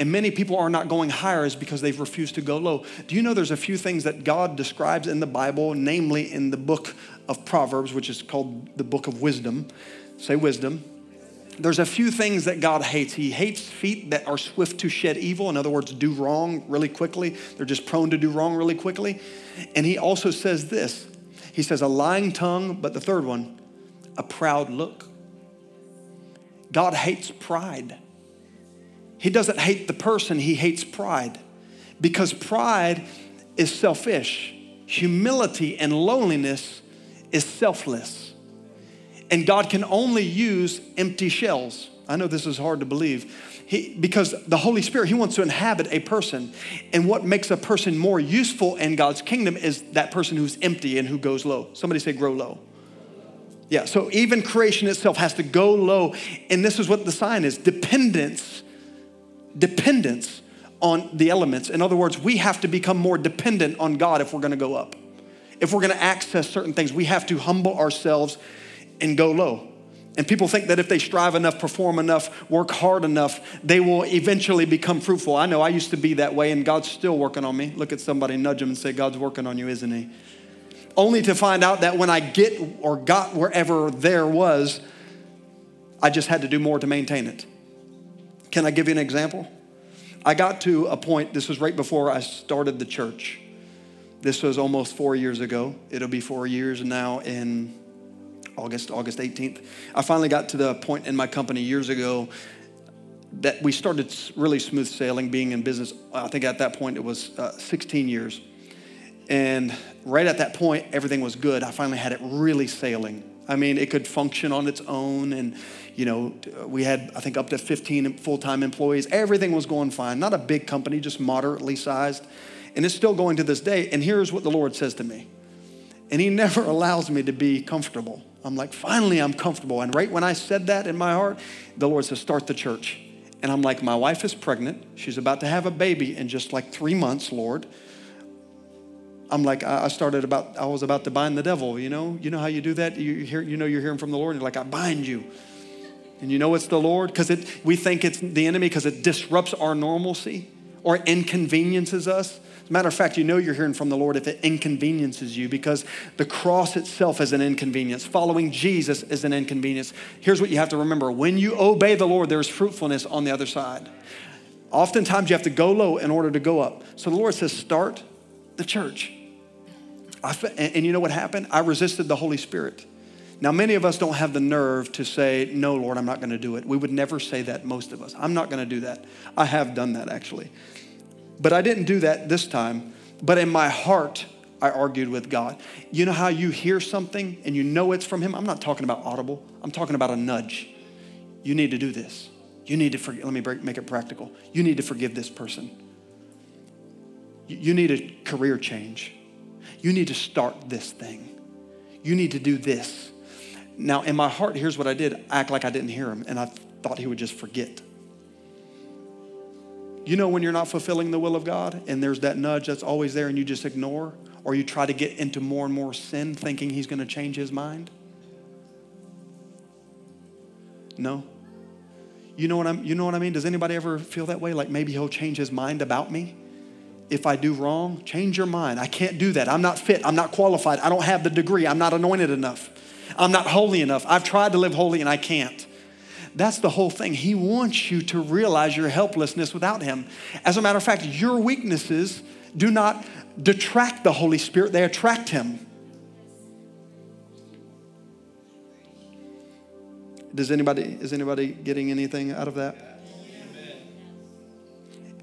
And 0.00 0.10
many 0.10 0.32
people 0.32 0.56
are 0.56 0.68
not 0.68 0.88
going 0.88 1.10
higher 1.10 1.44
is 1.44 1.54
because 1.54 1.80
they've 1.80 1.98
refused 1.98 2.34
to 2.34 2.40
go 2.40 2.58
low. 2.58 2.84
Do 3.06 3.14
you 3.14 3.22
know 3.22 3.32
there's 3.32 3.52
a 3.52 3.56
few 3.56 3.78
things 3.78 4.02
that 4.02 4.24
God 4.24 4.56
describes 4.56 5.06
in 5.06 5.20
the 5.20 5.28
Bible, 5.28 5.74
namely 5.74 6.32
in 6.32 6.50
the 6.50 6.56
book 6.56 6.92
of 7.28 7.44
Proverbs, 7.44 7.94
which 7.94 8.10
is 8.10 8.20
called 8.20 8.76
the 8.76 8.84
book 8.84 9.06
of 9.06 9.22
wisdom? 9.22 9.68
Say 10.18 10.34
wisdom. 10.34 10.82
There's 11.58 11.78
a 11.78 11.86
few 11.86 12.10
things 12.10 12.44
that 12.44 12.60
God 12.60 12.82
hates. 12.82 13.14
He 13.14 13.30
hates 13.30 13.60
feet 13.60 14.10
that 14.10 14.26
are 14.26 14.36
swift 14.36 14.78
to 14.80 14.88
shed 14.88 15.16
evil. 15.16 15.48
In 15.48 15.56
other 15.56 15.70
words, 15.70 15.92
do 15.92 16.12
wrong 16.12 16.64
really 16.68 16.88
quickly. 16.88 17.30
They're 17.56 17.66
just 17.66 17.86
prone 17.86 18.10
to 18.10 18.18
do 18.18 18.30
wrong 18.30 18.54
really 18.54 18.74
quickly. 18.74 19.20
And 19.74 19.86
he 19.86 19.98
also 19.98 20.30
says 20.30 20.68
this 20.68 21.06
He 21.52 21.62
says, 21.62 21.80
a 21.82 21.88
lying 21.88 22.32
tongue, 22.32 22.80
but 22.80 22.92
the 22.92 23.00
third 23.00 23.24
one, 23.24 23.60
a 24.18 24.22
proud 24.22 24.70
look. 24.70 25.08
God 26.72 26.94
hates 26.94 27.30
pride. 27.30 27.96
He 29.18 29.30
doesn't 29.30 29.58
hate 29.58 29.86
the 29.86 29.94
person, 29.94 30.38
he 30.38 30.54
hates 30.54 30.84
pride. 30.84 31.38
Because 32.00 32.34
pride 32.34 33.06
is 33.56 33.74
selfish, 33.74 34.54
humility 34.84 35.78
and 35.78 35.92
loneliness 35.92 36.82
is 37.32 37.44
selfless. 37.44 38.25
And 39.30 39.46
God 39.46 39.70
can 39.70 39.84
only 39.84 40.22
use 40.22 40.80
empty 40.96 41.28
shells. 41.28 41.90
I 42.08 42.16
know 42.16 42.26
this 42.26 42.46
is 42.46 42.58
hard 42.58 42.80
to 42.80 42.86
believe. 42.86 43.62
He, 43.66 43.96
because 43.98 44.34
the 44.46 44.58
Holy 44.58 44.80
Spirit, 44.80 45.08
He 45.08 45.14
wants 45.14 45.34
to 45.36 45.42
inhabit 45.42 45.88
a 45.90 45.98
person. 46.00 46.52
And 46.92 47.08
what 47.08 47.24
makes 47.24 47.50
a 47.50 47.56
person 47.56 47.98
more 47.98 48.20
useful 48.20 48.76
in 48.76 48.94
God's 48.94 49.22
kingdom 49.22 49.56
is 49.56 49.82
that 49.92 50.12
person 50.12 50.36
who's 50.36 50.56
empty 50.62 50.98
and 50.98 51.08
who 51.08 51.18
goes 51.18 51.44
low. 51.44 51.68
Somebody 51.72 51.98
say, 51.98 52.12
grow 52.12 52.32
low. 52.32 52.58
Yeah, 53.68 53.84
so 53.84 54.08
even 54.12 54.42
creation 54.42 54.86
itself 54.86 55.16
has 55.16 55.34
to 55.34 55.42
go 55.42 55.74
low. 55.74 56.14
And 56.48 56.64
this 56.64 56.78
is 56.78 56.88
what 56.88 57.04
the 57.04 57.10
sign 57.10 57.44
is 57.44 57.58
dependence, 57.58 58.62
dependence 59.58 60.42
on 60.80 61.10
the 61.12 61.30
elements. 61.30 61.68
In 61.68 61.82
other 61.82 61.96
words, 61.96 62.18
we 62.18 62.36
have 62.36 62.60
to 62.60 62.68
become 62.68 62.96
more 62.96 63.18
dependent 63.18 63.80
on 63.80 63.94
God 63.94 64.20
if 64.20 64.32
we're 64.32 64.40
gonna 64.40 64.54
go 64.54 64.76
up. 64.76 64.94
If 65.60 65.72
we're 65.72 65.80
gonna 65.80 65.94
access 65.94 66.48
certain 66.48 66.74
things, 66.74 66.92
we 66.92 67.06
have 67.06 67.26
to 67.26 67.38
humble 67.38 67.76
ourselves 67.76 68.38
and 69.00 69.16
go 69.16 69.30
low. 69.32 69.68
And 70.18 70.26
people 70.26 70.48
think 70.48 70.68
that 70.68 70.78
if 70.78 70.88
they 70.88 70.98
strive 70.98 71.34
enough, 71.34 71.58
perform 71.58 71.98
enough, 71.98 72.50
work 72.50 72.70
hard 72.70 73.04
enough, 73.04 73.60
they 73.62 73.80
will 73.80 74.04
eventually 74.04 74.64
become 74.64 75.00
fruitful. 75.00 75.36
I 75.36 75.44
know 75.44 75.60
I 75.60 75.68
used 75.68 75.90
to 75.90 75.98
be 75.98 76.14
that 76.14 76.34
way, 76.34 76.52
and 76.52 76.64
God's 76.64 76.90
still 76.90 77.18
working 77.18 77.44
on 77.44 77.54
me. 77.54 77.74
Look 77.76 77.92
at 77.92 78.00
somebody, 78.00 78.38
nudge 78.38 78.60
them, 78.60 78.70
and 78.70 78.78
say, 78.78 78.92
God's 78.92 79.18
working 79.18 79.46
on 79.46 79.58
you, 79.58 79.68
isn't 79.68 79.90
He? 79.90 80.08
only 80.96 81.22
to 81.22 81.34
find 81.34 81.62
out 81.62 81.82
that 81.82 81.98
when 81.98 82.10
I 82.10 82.20
get 82.20 82.60
or 82.80 82.96
got 82.96 83.34
wherever 83.34 83.90
there 83.90 84.26
was, 84.26 84.80
I 86.02 86.10
just 86.10 86.28
had 86.28 86.42
to 86.42 86.48
do 86.48 86.58
more 86.58 86.78
to 86.78 86.86
maintain 86.86 87.26
it. 87.26 87.44
Can 88.50 88.64
I 88.64 88.70
give 88.70 88.88
you 88.88 88.92
an 88.92 88.98
example? 88.98 89.50
I 90.24 90.34
got 90.34 90.62
to 90.62 90.86
a 90.86 90.96
point, 90.96 91.34
this 91.34 91.48
was 91.48 91.60
right 91.60 91.76
before 91.76 92.10
I 92.10 92.20
started 92.20 92.78
the 92.78 92.84
church. 92.84 93.40
This 94.22 94.42
was 94.42 94.58
almost 94.58 94.96
four 94.96 95.14
years 95.14 95.40
ago. 95.40 95.76
It'll 95.90 96.08
be 96.08 96.20
four 96.20 96.46
years 96.46 96.82
now 96.82 97.20
in 97.20 97.78
August, 98.56 98.90
August 98.90 99.18
18th. 99.18 99.64
I 99.94 100.02
finally 100.02 100.28
got 100.28 100.48
to 100.50 100.56
the 100.56 100.74
point 100.74 101.06
in 101.06 101.16
my 101.16 101.26
company 101.26 101.60
years 101.60 101.88
ago 101.88 102.28
that 103.40 103.62
we 103.62 103.72
started 103.72 104.14
really 104.34 104.58
smooth 104.58 104.86
sailing, 104.86 105.30
being 105.30 105.52
in 105.52 105.62
business. 105.62 105.92
I 106.12 106.28
think 106.28 106.44
at 106.44 106.58
that 106.58 106.78
point 106.78 106.96
it 106.96 107.04
was 107.04 107.36
uh, 107.38 107.52
16 107.52 108.08
years. 108.08 108.40
And 109.28 109.74
right 110.04 110.26
at 110.26 110.38
that 110.38 110.54
point, 110.54 110.86
everything 110.92 111.20
was 111.20 111.36
good. 111.36 111.62
I 111.62 111.70
finally 111.70 111.98
had 111.98 112.12
it 112.12 112.20
really 112.22 112.66
sailing. 112.66 113.28
I 113.48 113.56
mean, 113.56 113.78
it 113.78 113.90
could 113.90 114.06
function 114.06 114.52
on 114.52 114.66
its 114.66 114.80
own. 114.82 115.32
And, 115.32 115.56
you 115.94 116.04
know, 116.04 116.34
we 116.66 116.84
had, 116.84 117.12
I 117.14 117.20
think, 117.20 117.36
up 117.36 117.50
to 117.50 117.58
15 117.58 118.18
full 118.18 118.38
time 118.38 118.62
employees. 118.62 119.06
Everything 119.10 119.52
was 119.52 119.66
going 119.66 119.90
fine. 119.90 120.18
Not 120.18 120.32
a 120.32 120.38
big 120.38 120.66
company, 120.66 121.00
just 121.00 121.20
moderately 121.20 121.76
sized. 121.76 122.24
And 122.74 122.84
it's 122.84 122.94
still 122.94 123.14
going 123.14 123.36
to 123.36 123.44
this 123.44 123.60
day. 123.60 123.88
And 123.90 124.02
here's 124.02 124.32
what 124.32 124.42
the 124.42 124.50
Lord 124.50 124.74
says 124.74 124.94
to 124.94 125.04
me. 125.04 125.28
And 126.10 126.20
He 126.20 126.30
never 126.44 126.62
allows 126.62 127.10
me 127.10 127.22
to 127.24 127.32
be 127.32 127.62
comfortable. 127.62 128.22
I'm 128.46 128.54
like, 128.54 128.72
finally, 128.72 129.18
I'm 129.18 129.34
comfortable. 129.34 129.82
And 129.82 129.92
right 129.92 130.08
when 130.08 130.22
I 130.22 130.32
said 130.32 130.68
that 130.68 130.86
in 130.86 130.96
my 130.96 131.12
heart, 131.14 131.40
the 131.76 131.88
Lord 131.88 132.04
says, 132.04 132.20
start 132.20 132.46
the 132.46 132.54
church. 132.54 132.96
And 133.42 133.50
I'm 133.50 133.60
like, 133.60 133.82
my 133.82 133.96
wife 133.96 134.24
is 134.24 134.34
pregnant. 134.34 134.84
She's 134.94 135.18
about 135.18 135.40
to 135.40 135.48
have 135.48 135.66
a 135.66 135.70
baby 135.72 136.16
in 136.16 136.28
just 136.28 136.52
like 136.52 136.70
three 136.70 136.94
months, 136.94 137.32
Lord. 137.32 137.66
I'm 139.30 139.42
like, 139.42 139.64
I 139.64 139.88
started 139.88 140.22
about, 140.22 140.56
I 140.56 140.66
was 140.66 140.84
about 140.84 141.02
to 141.04 141.10
bind 141.10 141.36
the 141.36 141.42
devil, 141.42 141.76
you 141.76 141.88
know? 141.88 142.16
You 142.22 142.30
know 142.30 142.38
how 142.38 142.46
you 142.46 142.60
do 142.60 142.72
that? 142.74 142.96
You, 142.96 143.24
hear, 143.24 143.42
you 143.42 143.56
know 143.56 143.64
you're 143.64 143.80
hearing 143.80 143.98
from 143.98 144.12
the 144.12 144.16
Lord, 144.16 144.36
and 144.36 144.40
you're 144.40 144.48
like, 144.48 144.56
I 144.56 144.62
bind 144.62 145.08
you. 145.08 145.24
And 146.20 146.30
you 146.30 146.38
know 146.38 146.54
it's 146.54 146.68
the 146.68 146.80
Lord? 146.80 147.10
Because 147.10 147.30
it 147.30 147.64
we 147.64 147.74
think 147.74 148.04
it's 148.04 148.20
the 148.20 148.46
enemy 148.46 148.68
because 148.68 148.86
it 148.86 149.02
disrupts 149.02 149.54
our 149.54 149.74
normalcy 149.74 150.48
or 150.84 150.98
inconveniences 150.98 152.06
us. 152.06 152.38
As 152.66 152.70
a 152.70 152.72
matter 152.72 152.88
of 152.88 152.94
fact, 152.94 153.16
you 153.16 153.22
know 153.22 153.36
you're 153.36 153.54
hearing 153.54 153.74
from 153.74 153.90
the 153.90 153.96
Lord 153.96 154.16
if 154.16 154.26
it 154.26 154.40
inconveniences 154.42 155.36
you 155.38 155.48
because 155.48 155.84
the 156.16 156.24
cross 156.24 156.74
itself 156.74 157.20
is 157.20 157.32
an 157.32 157.40
inconvenience. 157.40 158.04
Following 158.04 158.50
Jesus 158.50 159.04
is 159.04 159.22
an 159.22 159.32
inconvenience. 159.32 159.92
Here's 160.20 160.40
what 160.40 160.50
you 160.50 160.56
have 160.56 160.70
to 160.70 160.76
remember 160.76 161.12
when 161.12 161.38
you 161.38 161.56
obey 161.56 161.94
the 161.94 162.08
Lord, 162.08 162.28
there's 162.28 162.48
fruitfulness 162.48 163.06
on 163.06 163.22
the 163.22 163.30
other 163.30 163.46
side. 163.46 163.88
Oftentimes, 164.72 165.30
you 165.30 165.34
have 165.34 165.44
to 165.44 165.50
go 165.50 165.70
low 165.70 165.98
in 165.98 166.10
order 166.10 166.28
to 166.28 166.40
go 166.40 166.58
up. 166.58 166.82
So 166.96 167.08
the 167.08 167.14
Lord 167.14 167.34
says, 167.34 167.52
start 167.52 168.02
the 168.56 168.64
church. 168.64 169.12
And 170.58 170.84
you 170.84 170.90
know 170.90 170.98
what 170.98 171.12
happened? 171.12 171.46
I 171.52 171.60
resisted 171.60 172.08
the 172.08 172.16
Holy 172.16 172.36
Spirit. 172.36 172.84
Now, 173.40 173.52
many 173.52 173.74
of 173.74 173.84
us 173.84 173.96
don't 173.96 174.14
have 174.14 174.32
the 174.32 174.40
nerve 174.40 174.90
to 174.92 175.04
say, 175.04 175.48
No, 175.52 175.76
Lord, 175.76 175.98
I'm 175.98 176.06
not 176.06 176.18
going 176.18 176.30
to 176.30 176.38
do 176.38 176.56
it. 176.56 176.64
We 176.64 176.76
would 176.76 176.90
never 176.90 177.20
say 177.20 177.42
that, 177.42 177.64
most 177.64 177.92
of 177.92 178.02
us. 178.02 178.12
I'm 178.18 178.34
not 178.34 178.50
going 178.50 178.58
to 178.58 178.68
do 178.68 178.80
that. 178.80 179.04
I 179.36 179.44
have 179.44 179.74
done 179.74 179.92
that 179.92 180.08
actually. 180.08 180.50
But 181.40 181.52
I 181.52 181.62
didn't 181.62 181.84
do 181.84 182.00
that 182.00 182.28
this 182.28 182.46
time. 182.46 182.94
But 183.22 183.38
in 183.38 183.48
my 183.48 183.68
heart, 183.68 184.26
I 184.60 184.70
argued 184.70 185.08
with 185.08 185.30
God. 185.30 185.58
You 185.90 186.06
know 186.06 186.12
how 186.12 186.28
you 186.28 186.50
hear 186.50 186.80
something 186.80 187.40
and 187.44 187.54
you 187.54 187.62
know 187.62 187.92
it's 187.92 188.06
from 188.06 188.22
Him? 188.22 188.34
I'm 188.34 188.44
not 188.44 188.60
talking 188.60 188.84
about 188.84 189.04
audible, 189.04 189.44
I'm 189.62 189.70
talking 189.70 189.94
about 189.94 190.10
a 190.10 190.16
nudge. 190.16 190.68
You 191.42 191.54
need 191.54 191.70
to 191.70 191.78
do 191.78 191.92
this. 191.92 192.28
You 192.64 192.76
need 192.76 192.92
to 192.92 192.98
forgive. 192.98 193.24
Let 193.24 193.32
me 193.32 193.40
break, 193.40 193.62
make 193.62 193.78
it 193.78 193.86
practical. 193.86 194.32
You 194.52 194.64
need 194.64 194.78
to 194.78 194.82
forgive 194.82 195.14
this 195.14 195.30
person. 195.30 195.70
You 197.46 197.72
need 197.74 197.92
a 197.92 198.16
career 198.24 198.58
change. 198.58 199.12
You 199.80 199.92
need 199.92 200.08
to 200.08 200.14
start 200.14 200.68
this 200.68 200.90
thing. 200.90 201.38
You 202.02 202.16
need 202.16 202.32
to 202.32 202.40
do 202.40 202.58
this. 202.58 203.12
Now, 203.78 204.02
in 204.02 204.16
my 204.16 204.28
heart, 204.28 204.56
here's 204.56 204.76
what 204.76 204.88
I 204.88 204.94
did 204.94 205.24
act 205.30 205.50
like 205.50 205.64
I 205.64 205.70
didn't 205.70 205.90
hear 205.90 206.10
him, 206.10 206.24
and 206.26 206.40
I 206.40 206.46
thought 206.82 206.98
he 206.98 207.06
would 207.06 207.18
just 207.18 207.34
forget. 207.34 207.80
You 210.06 210.16
know, 210.16 210.28
when 210.28 210.42
you're 210.42 210.52
not 210.52 210.68
fulfilling 210.68 211.10
the 211.10 211.18
will 211.18 211.36
of 211.36 211.44
God 211.44 211.82
and 211.86 212.02
there's 212.02 212.20
that 212.20 212.38
nudge 212.38 212.68
that's 212.68 212.82
always 212.82 213.12
there 213.12 213.28
and 213.28 213.36
you 213.36 213.44
just 213.44 213.64
ignore, 213.64 214.14
or 214.44 214.54
you 214.54 214.64
try 214.64 214.86
to 214.86 214.94
get 214.94 215.18
into 215.18 215.40
more 215.40 215.66
and 215.66 215.74
more 215.74 215.92
sin 215.92 216.34
thinking 216.34 216.70
he's 216.70 216.86
going 216.86 217.00
to 217.00 217.06
change 217.06 217.36
his 217.36 217.52
mind? 217.52 217.90
No. 220.96 221.24
You 222.36 222.48
know 222.48 222.56
what 222.56 222.66
I'm 222.66 222.84
you 222.84 222.94
know 222.94 223.04
what 223.04 223.14
I 223.14 223.18
mean? 223.18 223.32
Does 223.32 223.44
anybody 223.44 223.74
ever 223.74 223.98
feel 223.98 224.26
that 224.26 224.40
way 224.40 224.54
like 224.54 224.70
maybe 224.70 224.92
he'll 224.92 225.08
change 225.08 225.36
his 225.36 225.52
mind 225.52 225.82
about 225.82 226.10
me? 226.10 226.36
if 227.10 227.26
I 227.26 227.36
do 227.36 227.52
wrong, 227.52 228.02
change 228.04 228.36
your 228.36 228.46
mind. 228.46 228.80
I 228.80 228.86
can't 228.86 229.18
do 229.18 229.32
that. 229.32 229.48
I'm 229.48 229.62
not 229.62 229.78
fit. 229.78 230.04
I'm 230.04 230.14
not 230.14 230.32
qualified. 230.32 230.80
I 230.80 230.88
don't 230.88 231.04
have 231.04 231.22
the 231.22 231.30
degree. 231.30 231.66
I'm 231.66 231.78
not 231.78 231.92
anointed 231.92 232.30
enough. 232.30 232.70
I'm 233.16 233.30
not 233.30 233.46
holy 233.46 233.80
enough. 233.80 234.04
I've 234.08 234.24
tried 234.24 234.52
to 234.52 234.58
live 234.58 234.74
holy 234.74 235.00
and 235.00 235.08
I 235.08 235.16
can't. 235.16 235.65
That's 236.36 236.58
the 236.58 236.68
whole 236.68 236.90
thing. 236.90 237.14
He 237.14 237.34
wants 237.34 237.90
you 237.90 238.02
to 238.02 238.20
realize 238.20 238.76
your 238.76 238.90
helplessness 238.90 239.54
without 239.54 239.82
Him. 239.82 240.06
As 240.44 240.58
a 240.58 240.62
matter 240.62 240.76
of 240.76 240.84
fact, 240.84 241.02
your 241.02 241.40
weaknesses 241.40 242.22
do 242.54 242.70
not 242.70 243.04
detract 243.42 244.04
the 244.04 244.12
Holy 244.12 244.38
Spirit, 244.38 244.72
they 244.72 244.84
attract 244.84 245.30
Him. 245.30 245.66
Does 250.34 250.50
anybody, 250.50 250.98
is 251.00 251.14
anybody 251.14 251.48
getting 251.48 251.90
anything 251.90 252.30
out 252.30 252.46
of 252.46 252.56
that? 252.56 253.00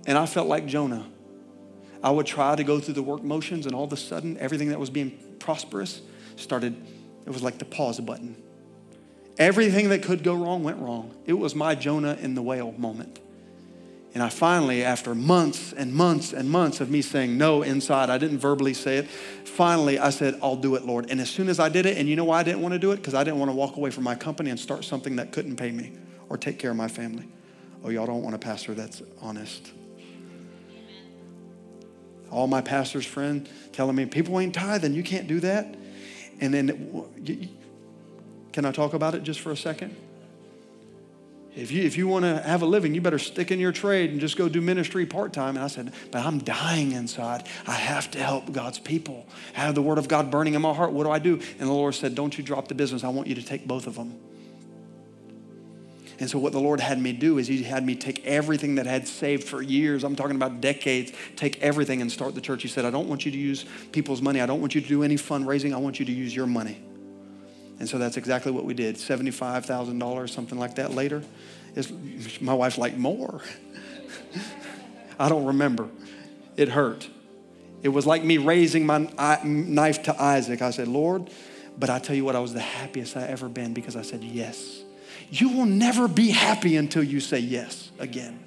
And 0.08 0.17
I 0.17 0.26
felt 0.26 0.47
like 0.47 0.65
Jonah. 0.65 1.06
I 2.04 2.10
would 2.10 2.26
try 2.26 2.56
to 2.56 2.63
go 2.63 2.80
through 2.80 2.95
the 2.95 3.04
work 3.04 3.23
motions, 3.23 3.67
and 3.67 3.76
all 3.76 3.86
of 3.86 3.93
a 3.93 3.97
sudden, 3.97 4.38
everything 4.39 4.69
that 4.69 4.80
was 4.80 4.89
being 4.89 5.17
prosperous 5.39 6.02
started, 6.36 6.76
it 7.26 7.30
was 7.30 7.43
like 7.43 7.60
the 7.60 7.65
pause 7.65 7.99
button. 7.99 8.42
Everything 9.38 9.89
that 9.89 10.04
could 10.04 10.24
go 10.24 10.36
wrong 10.36 10.63
went 10.63 10.78
wrong. 10.78 11.15
It 11.26 11.34
was 11.34 11.56
my 11.56 11.76
Jonah 11.76 12.17
in 12.22 12.36
the 12.36 12.41
whale 12.41 12.72
moment. 12.74 13.19
And 14.13 14.22
I 14.22 14.30
finally, 14.30 14.84
after 14.84 15.15
months 15.15 15.74
and 15.74 15.91
months 15.91 16.34
and 16.34 16.48
months 16.48 16.80
of 16.82 16.91
me 16.91 17.02
saying 17.02 17.36
no 17.36 17.63
inside, 17.63 18.12
I 18.12 18.19
didn't 18.19 18.38
verbally 18.38 18.76
say 18.76 18.98
it. 18.98 19.08
Finally, 19.08 19.98
I 19.98 20.12
said, 20.12 20.38
I'll 20.43 20.56
do 20.56 20.76
it, 20.76 20.86
Lord. 20.86 21.10
And 21.10 21.19
as 21.19 21.32
soon 21.32 21.50
as 21.50 21.60
I 21.60 21.67
did 21.67 21.88
it, 21.88 21.98
and 21.98 22.08
you 22.08 22.15
know 22.15 22.26
why 22.26 22.39
I 22.39 22.43
didn't 22.43 22.62
want 22.62 22.74
to 22.74 22.80
do 22.80 22.91
it? 22.91 22.98
Because 22.98 23.15
I 23.15 23.24
didn't 23.24 23.39
want 23.39 23.50
to 23.50 23.56
walk 23.56 23.76
away 23.76 23.89
from 23.89 24.04
my 24.04 24.13
company 24.13 24.52
and 24.52 24.60
start 24.60 24.86
something 24.86 25.15
that 25.15 25.32
couldn't 25.32 25.56
pay 25.56 25.72
me 25.72 25.93
or 26.30 26.38
take 26.38 26.60
care 26.60 26.69
of 26.69 26.78
my 26.78 26.88
family. 26.88 27.28
Oh, 27.84 27.89
y'all 27.89 28.06
don't 28.06 28.22
want 28.22 28.36
a 28.36 28.39
pastor 28.39 28.76
that's 28.76 29.02
honest. 29.19 29.72
All 32.30 32.46
my 32.46 32.62
pastor's 32.62 33.06
friend 33.06 33.50
telling 33.72 33.96
me, 33.96 34.06
people 34.06 34.39
ain't 34.39 34.54
tithing, 34.54 34.93
you 34.93 35.04
can't 35.04 35.28
do 35.28 35.39
that. 35.39 35.76
And 36.39 36.54
then, 36.54 37.06
can 38.54 38.66
I 38.66 38.72
talk 38.72 38.94
about 38.94 39.16
it 39.16 39.24
just 39.24 39.39
for 39.39 39.52
a 39.52 39.58
second? 39.58 39.96
If 41.56 41.72
you, 41.72 41.84
if 41.84 41.98
you 41.98 42.08
want 42.08 42.26
to 42.26 42.42
have 42.42 42.63
a 42.63 42.66
living, 42.66 42.96
you 42.96 43.02
better 43.02 43.20
stick 43.20 43.52
in 43.52 43.60
your 43.60 43.72
trade 43.72 44.10
and 44.10 44.20
just 44.20 44.38
go 44.38 44.50
do 44.50 44.60
ministry 44.60 45.06
part 45.06 45.34
time. 45.34 45.56
And 45.56 45.63
I 45.63 45.68
said, 45.68 45.94
But 46.10 46.26
I'm 46.26 46.39
dying 46.39 46.94
inside. 46.94 47.48
I 47.68 47.74
have 47.74 48.10
to 48.12 48.20
help 48.20 48.52
God's 48.52 48.80
people. 48.80 49.28
I 49.56 49.60
have 49.60 49.76
the 49.76 49.82
word 49.82 50.00
of 50.00 50.08
God 50.08 50.32
burning 50.32 50.56
in 50.56 50.63
my 50.63 50.74
heart. 50.74 50.94
What 50.94 51.04
do 51.04 51.12
I 51.12 51.20
do? 51.20 51.34
And 51.60 51.70
the 51.70 51.74
Lord 51.74 51.94
said, 51.94 52.16
Don't 52.16 52.36
you 52.38 52.44
drop 52.44 52.70
the 52.70 52.76
business. 52.76 53.04
I 53.04 53.10
want 53.10 53.28
you 53.28 53.36
to 53.36 53.44
take 53.44 53.68
both 53.68 53.86
of 53.86 53.96
them. 53.96 54.20
And 56.20 56.28
so, 56.28 56.39
what 56.39 56.54
the 56.54 56.60
Lord 56.60 56.80
had 56.80 57.00
me 57.00 57.12
do 57.12 57.38
is 57.38 57.48
He 57.48 57.62
had 57.62 57.86
me 57.86 57.96
take 57.96 58.26
everything 58.26 58.76
that 58.76 58.88
I 58.88 58.92
had 58.92 59.08
saved 59.08 59.44
for 59.44 59.62
years. 59.62 60.04
I'm 60.04 60.16
talking 60.16 60.36
about 60.36 60.60
decades. 60.60 61.12
Take 61.36 61.62
everything 61.62 62.02
and 62.02 62.12
start 62.12 62.34
the 62.34 62.42
church. 62.42 62.63
He 62.63 62.68
said, 62.68 62.84
I 62.84 62.89
don't 62.89 63.08
want 63.08 63.26
you 63.26 63.32
to 63.32 63.38
use 63.38 63.66
people's 63.92 64.24
money. 64.24 64.42
I 64.42 64.48
don't 64.48 64.60
want 64.60 64.74
you 64.74 64.82
to 64.82 64.88
do 64.88 65.04
any 65.04 65.16
fundraising. 65.16 65.72
I 65.72 65.78
want 65.78 66.00
you 66.00 66.06
to 66.08 66.12
use 66.12 66.36
your 66.36 66.48
money. 66.48 66.82
And 67.80 67.90
so 67.90 67.98
that's 67.98 68.18
exactly 68.18 68.52
what 68.52 68.66
we 68.66 68.74
did. 68.74 68.96
$75,000, 68.96 70.30
something 70.30 70.60
like 70.60 70.76
that 70.76 70.92
later. 70.92 71.24
Is 71.76 71.92
my 72.40 72.54
wife's 72.54 72.78
like, 72.78 72.96
more? 72.96 73.42
I 75.20 75.30
don't 75.30 75.46
remember. 75.46 75.90
It 76.56 76.70
hurt. 76.70 77.08
It 77.82 77.90
was 77.90 78.06
like 78.06 78.24
me 78.24 78.38
raising 78.38 78.86
my 78.86 79.10
knife 79.44 80.04
to 80.04 80.22
Isaac. 80.22 80.62
I 80.62 80.72
said, 80.72 80.88
Lord, 80.88 81.30
but 81.78 81.90
I 81.90 82.00
tell 82.00 82.16
you 82.16 82.24
what, 82.24 82.36
I 82.36 82.40
was 82.40 82.54
the 82.54 82.62
happiest 82.62 83.18
I 83.18 83.24
ever 83.24 83.50
been 83.50 83.74
because 83.74 83.96
I 83.96 84.04
said 84.04 84.24
yes. 84.24 84.84
You 85.30 85.50
will 85.50 85.66
never 85.66 86.08
be 86.08 86.30
happy 86.30 86.78
until 86.78 87.04
you 87.04 87.20
say 87.20 87.40
yes 87.40 87.92
again. 88.00 88.40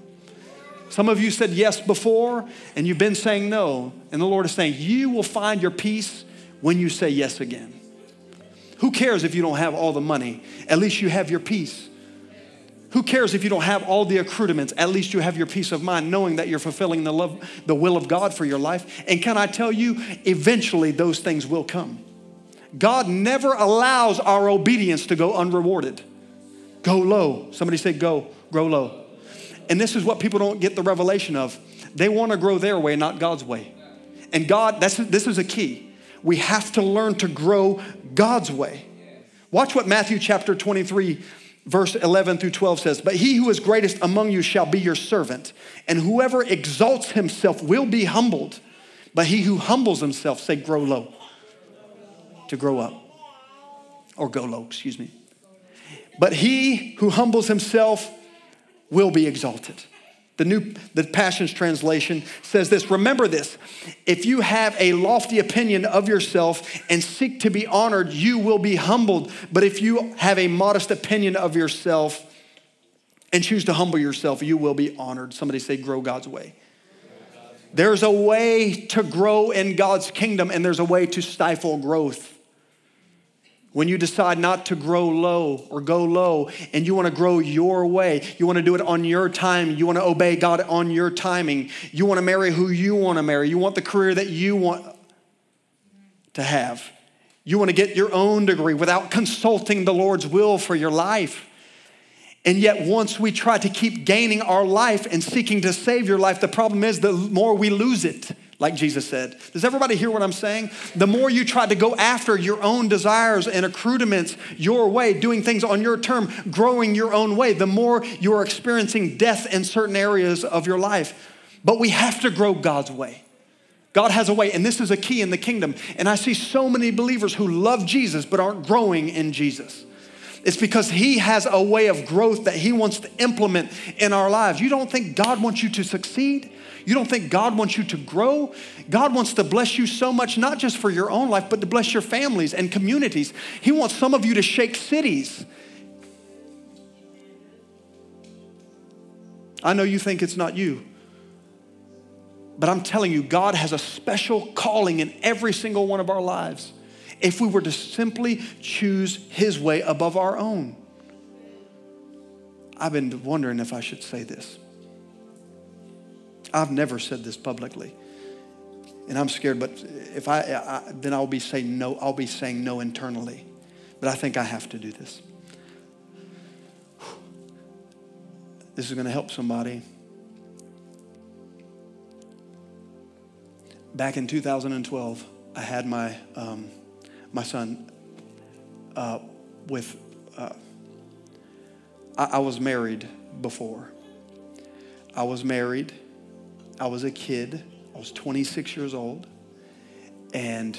Some 0.89 1.09
of 1.09 1.21
you 1.21 1.31
said 1.31 1.51
yes 1.51 1.81
before 1.81 2.49
and 2.77 2.87
you've 2.87 2.99
been 2.99 3.15
saying 3.15 3.51
no. 3.51 3.93
And 4.13 4.23
the 4.23 4.27
Lord 4.27 4.47
is 4.47 4.53
saying, 4.53 4.75
You 4.77 5.11
will 5.11 5.23
find 5.25 5.61
your 5.61 5.73
peace 5.73 6.25
when 6.61 6.79
you 6.79 6.89
say 6.89 7.09
yes 7.09 7.41
again. 7.41 7.79
Who 8.79 8.91
cares 8.91 9.25
if 9.25 9.35
you 9.35 9.43
don't 9.43 9.57
have 9.57 9.75
all 9.75 9.93
the 9.93 10.01
money? 10.01 10.43
At 10.69 10.79
least 10.79 11.01
you 11.01 11.09
have 11.09 11.31
your 11.31 11.41
peace. 11.41 11.89
Who 12.91 13.03
cares 13.03 13.35
if 13.35 13.43
you 13.45 13.51
don't 13.51 13.63
have 13.63 13.83
all 13.83 14.05
the 14.05 14.19
accoutrements? 14.19 14.73
At 14.77 14.91
least 14.91 15.13
you 15.13 15.21
have 15.21 15.37
your 15.37 15.47
peace 15.47 15.73
of 15.73 15.83
mind 15.83 16.11
knowing 16.11 16.37
that 16.37 16.49
you're 16.49 16.59
fulfilling 16.59 17.05
the 17.05 17.13
love, 17.13 17.47
the 17.67 17.75
will 17.75 17.97
of 17.97 18.09
God 18.09 18.33
for 18.33 18.45
your 18.45 18.59
life. 18.59 19.05
And 19.09 19.21
can 19.23 19.37
I 19.37 19.47
tell 19.47 19.73
you, 19.73 19.97
eventually 20.25 20.93
those 20.93 21.19
things 21.19 21.47
will 21.47 21.65
come. 21.65 22.03
God 22.79 23.09
never 23.09 23.53
allows 23.53 24.21
our 24.21 24.49
obedience 24.49 25.07
to 25.07 25.17
go 25.17 25.35
unrewarded. 25.35 26.01
Go 26.83 26.99
low. 26.99 27.49
Somebody 27.53 27.77
say, 27.79 27.93
go, 27.93 28.29
grow 28.53 28.67
low. 28.67 29.05
And 29.69 29.81
this 29.81 29.97
is 29.97 30.05
what 30.05 30.21
people 30.21 30.39
don't 30.39 30.61
get 30.61 30.77
the 30.77 30.83
revelation 30.83 31.37
of. 31.37 31.59
They 31.95 32.09
want 32.09 32.33
to 32.33 32.39
grow 32.39 32.59
their 32.59 32.79
way, 32.79 32.97
not 32.97 33.19
God's 33.19 33.43
way. 33.43 33.75
And 34.33 34.47
God, 34.47 34.81
that's, 34.81 34.97
this 34.97 35.27
is 35.27 35.39
a 35.39 35.45
key. 35.45 35.86
We 36.23 36.37
have 36.37 36.73
to 36.73 36.83
learn 36.83 37.15
to 37.17 37.29
grow 37.29 37.81
God's 38.15 38.51
way. 38.51 38.87
Watch 39.51 39.75
what 39.75 39.87
Matthew 39.87 40.19
chapter 40.19 40.55
23, 40.55 41.23
verse 41.67 41.95
11 41.95 42.39
through 42.39 42.51
12 42.51 42.81
says. 42.81 43.01
But 43.01 43.15
he 43.15 43.37
who 43.37 43.49
is 43.51 43.61
greatest 43.61 43.99
among 44.03 44.31
you 44.31 44.43
shall 44.43 44.67
be 44.67 44.79
your 44.79 44.95
servant, 44.95 45.53
and 45.87 46.01
whoever 46.01 46.43
exalts 46.43 47.13
himself 47.13 47.63
will 47.63 47.87
be 47.87 48.05
humbled. 48.05 48.61
But 49.15 49.27
he 49.27 49.43
who 49.43 49.57
humbles 49.57 50.01
himself, 50.01 50.41
say, 50.41 50.57
grow 50.57 50.83
low, 50.83 51.15
to 52.49 52.57
grow 52.57 52.79
up, 52.79 52.93
or 54.17 54.29
go 54.29 54.45
low, 54.45 54.65
excuse 54.65 54.99
me. 54.99 55.11
But 56.19 56.33
he 56.33 56.95
who 56.97 57.11
humbles 57.11 57.49
himself 57.49 58.11
will 58.91 59.11
be 59.11 59.27
exalted. 59.27 59.85
The 60.37 60.45
new 60.45 60.75
the 60.95 61.05
Passions 61.05 61.53
translation 61.53 62.23
says 62.43 62.69
this, 62.69 62.91
remember 62.91 63.27
this. 63.27 63.57
If 64.05 64.27
you 64.27 64.43
have 64.43 64.77
a 64.79 64.93
lofty 64.93 65.39
opinion 65.39 65.87
of 65.87 66.09
yourself 66.09 66.83
and 66.91 67.03
seek 67.03 67.41
to 67.41 67.51
be 67.51 67.67
honored, 67.67 68.13
you 68.13 68.39
will 68.39 68.59
be 68.59 68.77
humbled. 68.77 69.33
But 69.51 69.65
if 69.65 69.81
you 69.81 70.15
have 70.19 70.39
a 70.39 70.49
modest 70.49 70.91
opinion 70.91 71.37
of 71.37 71.57
yourself 71.57 72.35
and 73.33 73.43
choose 73.43 73.65
to 73.65 73.73
humble 73.73 73.99
yourself, 73.99 74.43
you 74.43 74.59
will 74.59 74.75
be 74.75 74.95
honored. 74.99 75.33
Somebody 75.33 75.59
say 75.59 75.79
grow 75.79 76.03
God's 76.03 76.29
way. 76.29 76.55
There's 77.73 78.03
a 78.03 78.11
way 78.11 78.87
to 78.87 79.03
grow 79.03 79.51
in 79.51 79.77
God's 79.77 80.11
kingdom 80.11 80.51
and 80.51 80.65
there's 80.65 80.81
a 80.81 80.85
way 80.85 81.07
to 81.07 81.23
stifle 81.23 81.79
growth. 81.79 82.36
When 83.77 83.89
you 83.89 83.99
decide 83.99 84.39
not 84.39 84.65
to 84.67 84.75
grow 84.75 85.07
low 85.07 85.67
or 85.69 85.83
go 85.83 86.05
low 86.05 86.49
and 86.73 86.87
you 86.87 86.95
want 86.95 87.09
to 87.09 87.15
grow 87.15 87.41
your 87.41 87.87
way, 87.87 88.27
you 88.39 88.47
want 88.47 88.57
to 88.57 88.63
do 88.63 88.75
it 88.75 88.81
on 88.81 89.05
your 89.05 89.29
time, 89.29 89.77
you 89.77 89.85
want 89.85 89.99
to 89.99 90.03
obey 90.03 90.37
God 90.37 90.63
on 90.63 90.91
your 90.91 91.11
timing, 91.11 91.69
you 91.93 92.07
want 92.07 92.17
to 92.17 92.23
marry 92.23 92.51
who 92.51 92.71
you 92.71 92.95
want 92.95 93.19
to 93.19 93.23
marry, 93.23 93.51
you 93.51 93.59
want 93.59 93.75
the 93.75 93.83
career 93.83 94.15
that 94.15 94.31
you 94.31 94.57
want 94.57 94.87
to 96.33 96.43
have. 96.43 96.91
You 97.45 97.59
want 97.59 97.69
to 97.69 97.77
get 97.77 97.95
your 97.95 98.11
own 98.15 98.47
degree 98.47 98.73
without 98.73 99.11
consulting 99.11 99.85
the 99.85 99.93
Lord's 99.93 100.27
will 100.27 100.57
for 100.57 100.75
your 100.75 100.91
life. 100.91 101.45
And 102.47 102.57
yet, 102.57 102.87
once 102.87 103.21
we 103.21 103.31
try 103.31 103.59
to 103.59 103.69
keep 103.69 104.07
gaining 104.07 104.41
our 104.41 104.65
life 104.65 105.07
and 105.11 105.23
seeking 105.23 105.61
to 105.61 105.75
save 105.75 106.09
your 106.09 106.19
life, 106.19 106.41
the 106.41 106.49
problem 106.49 106.83
is 106.83 107.01
the 107.01 107.13
more 107.13 107.55
we 107.55 107.69
lose 107.69 108.07
it 108.07 108.31
like 108.59 108.75
Jesus 108.75 109.09
said. 109.09 109.37
Does 109.53 109.65
everybody 109.65 109.97
hear 109.97 110.11
what 110.11 110.23
I'm 110.23 110.33
saying? 110.33 110.71
The 110.95 111.07
more 111.07 111.29
you 111.29 111.45
try 111.45 111.67
to 111.67 111.75
go 111.75 111.95
after 111.97 112.37
your 112.39 112.63
own 112.63 112.89
desires 112.89 113.47
and 113.47 113.67
accoutrements 113.67 114.37
your 114.57 114.89
way, 114.89 115.13
doing 115.13 115.43
things 115.43 115.63
on 115.63 115.83
your 115.83 115.99
term, 115.99 116.33
growing 116.51 116.95
your 116.95 117.13
own 117.13 117.37
way, 117.37 117.53
the 117.53 117.67
more 117.67 118.05
you 118.05 118.33
are 118.33 118.43
experiencing 118.43 119.19
death 119.19 119.53
in 119.53 119.65
certain 119.65 119.97
areas 119.97 120.45
of 120.45 120.67
your 120.67 120.79
life. 120.79 121.33
But 121.65 121.79
we 121.79 121.91
have 121.91 122.21
to 122.23 122.31
grow 122.31 122.55
God's 122.55 122.91
way. 122.91 123.23
God 123.93 124.11
has 124.11 124.29
a 124.29 124.35
way, 124.35 124.53
and 124.53 124.65
this 124.65 124.81
is 124.81 124.91
a 124.91 124.97
key 124.97 125.23
in 125.23 125.31
the 125.31 125.39
kingdom. 125.39 125.75
And 125.97 126.09
I 126.09 126.17
see 126.17 126.35
so 126.35 126.69
many 126.69 126.91
believers 126.91 127.35
who 127.35 127.49
love 127.49 127.87
Jesus 127.87 128.27
but 128.27 128.41
aren't 128.41 128.67
growing 128.67 129.09
in 129.09 129.33
Jesus. 129.33 129.85
It's 130.45 130.57
because 130.57 130.91
He 130.91 131.19
has 131.19 131.47
a 131.51 131.63
way 131.63 131.87
of 131.87 132.07
growth 132.07 132.45
that 132.45 132.55
He 132.55 132.73
wants 132.73 133.01
to 133.01 133.11
implement 133.19 133.73
in 133.99 134.13
our 134.13 134.31
lives. 134.31 134.61
You 134.61 134.69
don't 134.69 134.91
think 134.91 135.17
God 135.17 135.43
wants 135.43 135.63
you 135.63 135.71
to 135.71 135.83
succeed? 135.83 136.53
You 136.87 136.95
don't 136.95 137.11
think 137.11 137.31
God 137.31 137.59
wants 137.59 137.77
you 137.77 137.83
to 137.85 137.97
grow? 137.97 138.55
God 138.89 139.13
wants 139.13 139.35
to 139.35 139.45
bless 139.45 139.77
you 139.77 139.89
so 139.89 140.13
much, 140.13 140.39
not 140.39 140.59
just 140.59 140.79
for 140.79 140.89
your 140.89 141.11
own 141.11 141.29
life, 141.29 141.51
but 141.51 141.61
to 141.61 141.67
bless 141.67 141.93
your 141.93 142.01
families 142.01 142.55
and 142.55 142.71
communities. 142.71 143.35
He 143.61 143.73
wants 143.73 143.97
some 143.97 144.15
of 144.15 144.25
you 144.25 144.35
to 144.35 144.43
shake 144.43 144.77
cities. 144.77 145.45
I 149.65 149.73
know 149.73 149.83
you 149.83 149.99
think 149.99 150.23
it's 150.23 150.37
not 150.37 150.57
you, 150.57 150.85
but 152.57 152.69
I'm 152.69 152.85
telling 152.85 153.11
you, 153.11 153.25
God 153.25 153.57
has 153.57 153.73
a 153.73 153.79
special 153.79 154.47
calling 154.53 155.01
in 155.01 155.13
every 155.23 155.53
single 155.53 155.89
one 155.89 155.99
of 155.99 156.09
our 156.09 156.23
lives 156.23 156.73
if 157.21 157.41
we 157.41 157.49
were 157.49 157.63
to 157.63 157.73
simply 157.73 158.43
choose 158.61 159.17
His 159.31 159.59
way 159.59 159.81
above 159.81 160.17
our 160.17 160.39
own. 160.39 160.77
I've 162.77 162.93
been 162.93 163.25
wondering 163.25 163.59
if 163.59 163.73
I 163.73 163.81
should 163.81 164.05
say 164.05 164.23
this. 164.23 164.59
I've 166.53 166.71
never 166.71 166.99
said 166.99 167.25
this 167.25 167.37
publicly. 167.37 167.95
And 169.09 169.19
I'm 169.19 169.29
scared, 169.29 169.61
but 169.61 169.71
if 170.15 170.27
I, 170.27 170.41
I, 170.41 170.93
then 170.93 171.13
I'll 171.13 171.27
be 171.27 171.39
saying 171.39 171.79
no, 171.79 171.97
I'll 171.97 172.13
be 172.13 172.27
saying 172.27 172.65
no 172.65 172.81
internally. 172.81 173.45
But 174.01 174.09
I 174.09 174.15
think 174.15 174.37
I 174.37 174.43
have 174.43 174.69
to 174.71 174.79
do 174.79 174.93
this. 174.93 175.23
This 178.75 178.89
is 178.89 178.95
going 178.95 179.07
to 179.07 179.13
help 179.13 179.31
somebody. 179.31 179.81
Back 183.95 184.19
in 184.19 184.27
2012, 184.27 185.25
I 185.55 185.61
had 185.61 185.87
my, 185.87 186.17
um, 186.35 186.69
my 187.33 187.43
son 187.43 187.91
uh, 188.95 189.21
with, 189.69 189.97
uh, 190.37 190.51
I, 192.19 192.25
I 192.25 192.39
was 192.39 192.61
married 192.61 193.09
before. 193.41 193.91
I 195.15 195.23
was 195.23 195.43
married 195.43 195.95
I 196.79 196.87
was 196.89 197.05
a 197.05 197.11
kid, 197.11 197.63
I 197.95 197.99
was 197.99 198.13
26 198.13 198.77
years 198.77 198.95
old, 198.95 199.27
and 200.35 200.79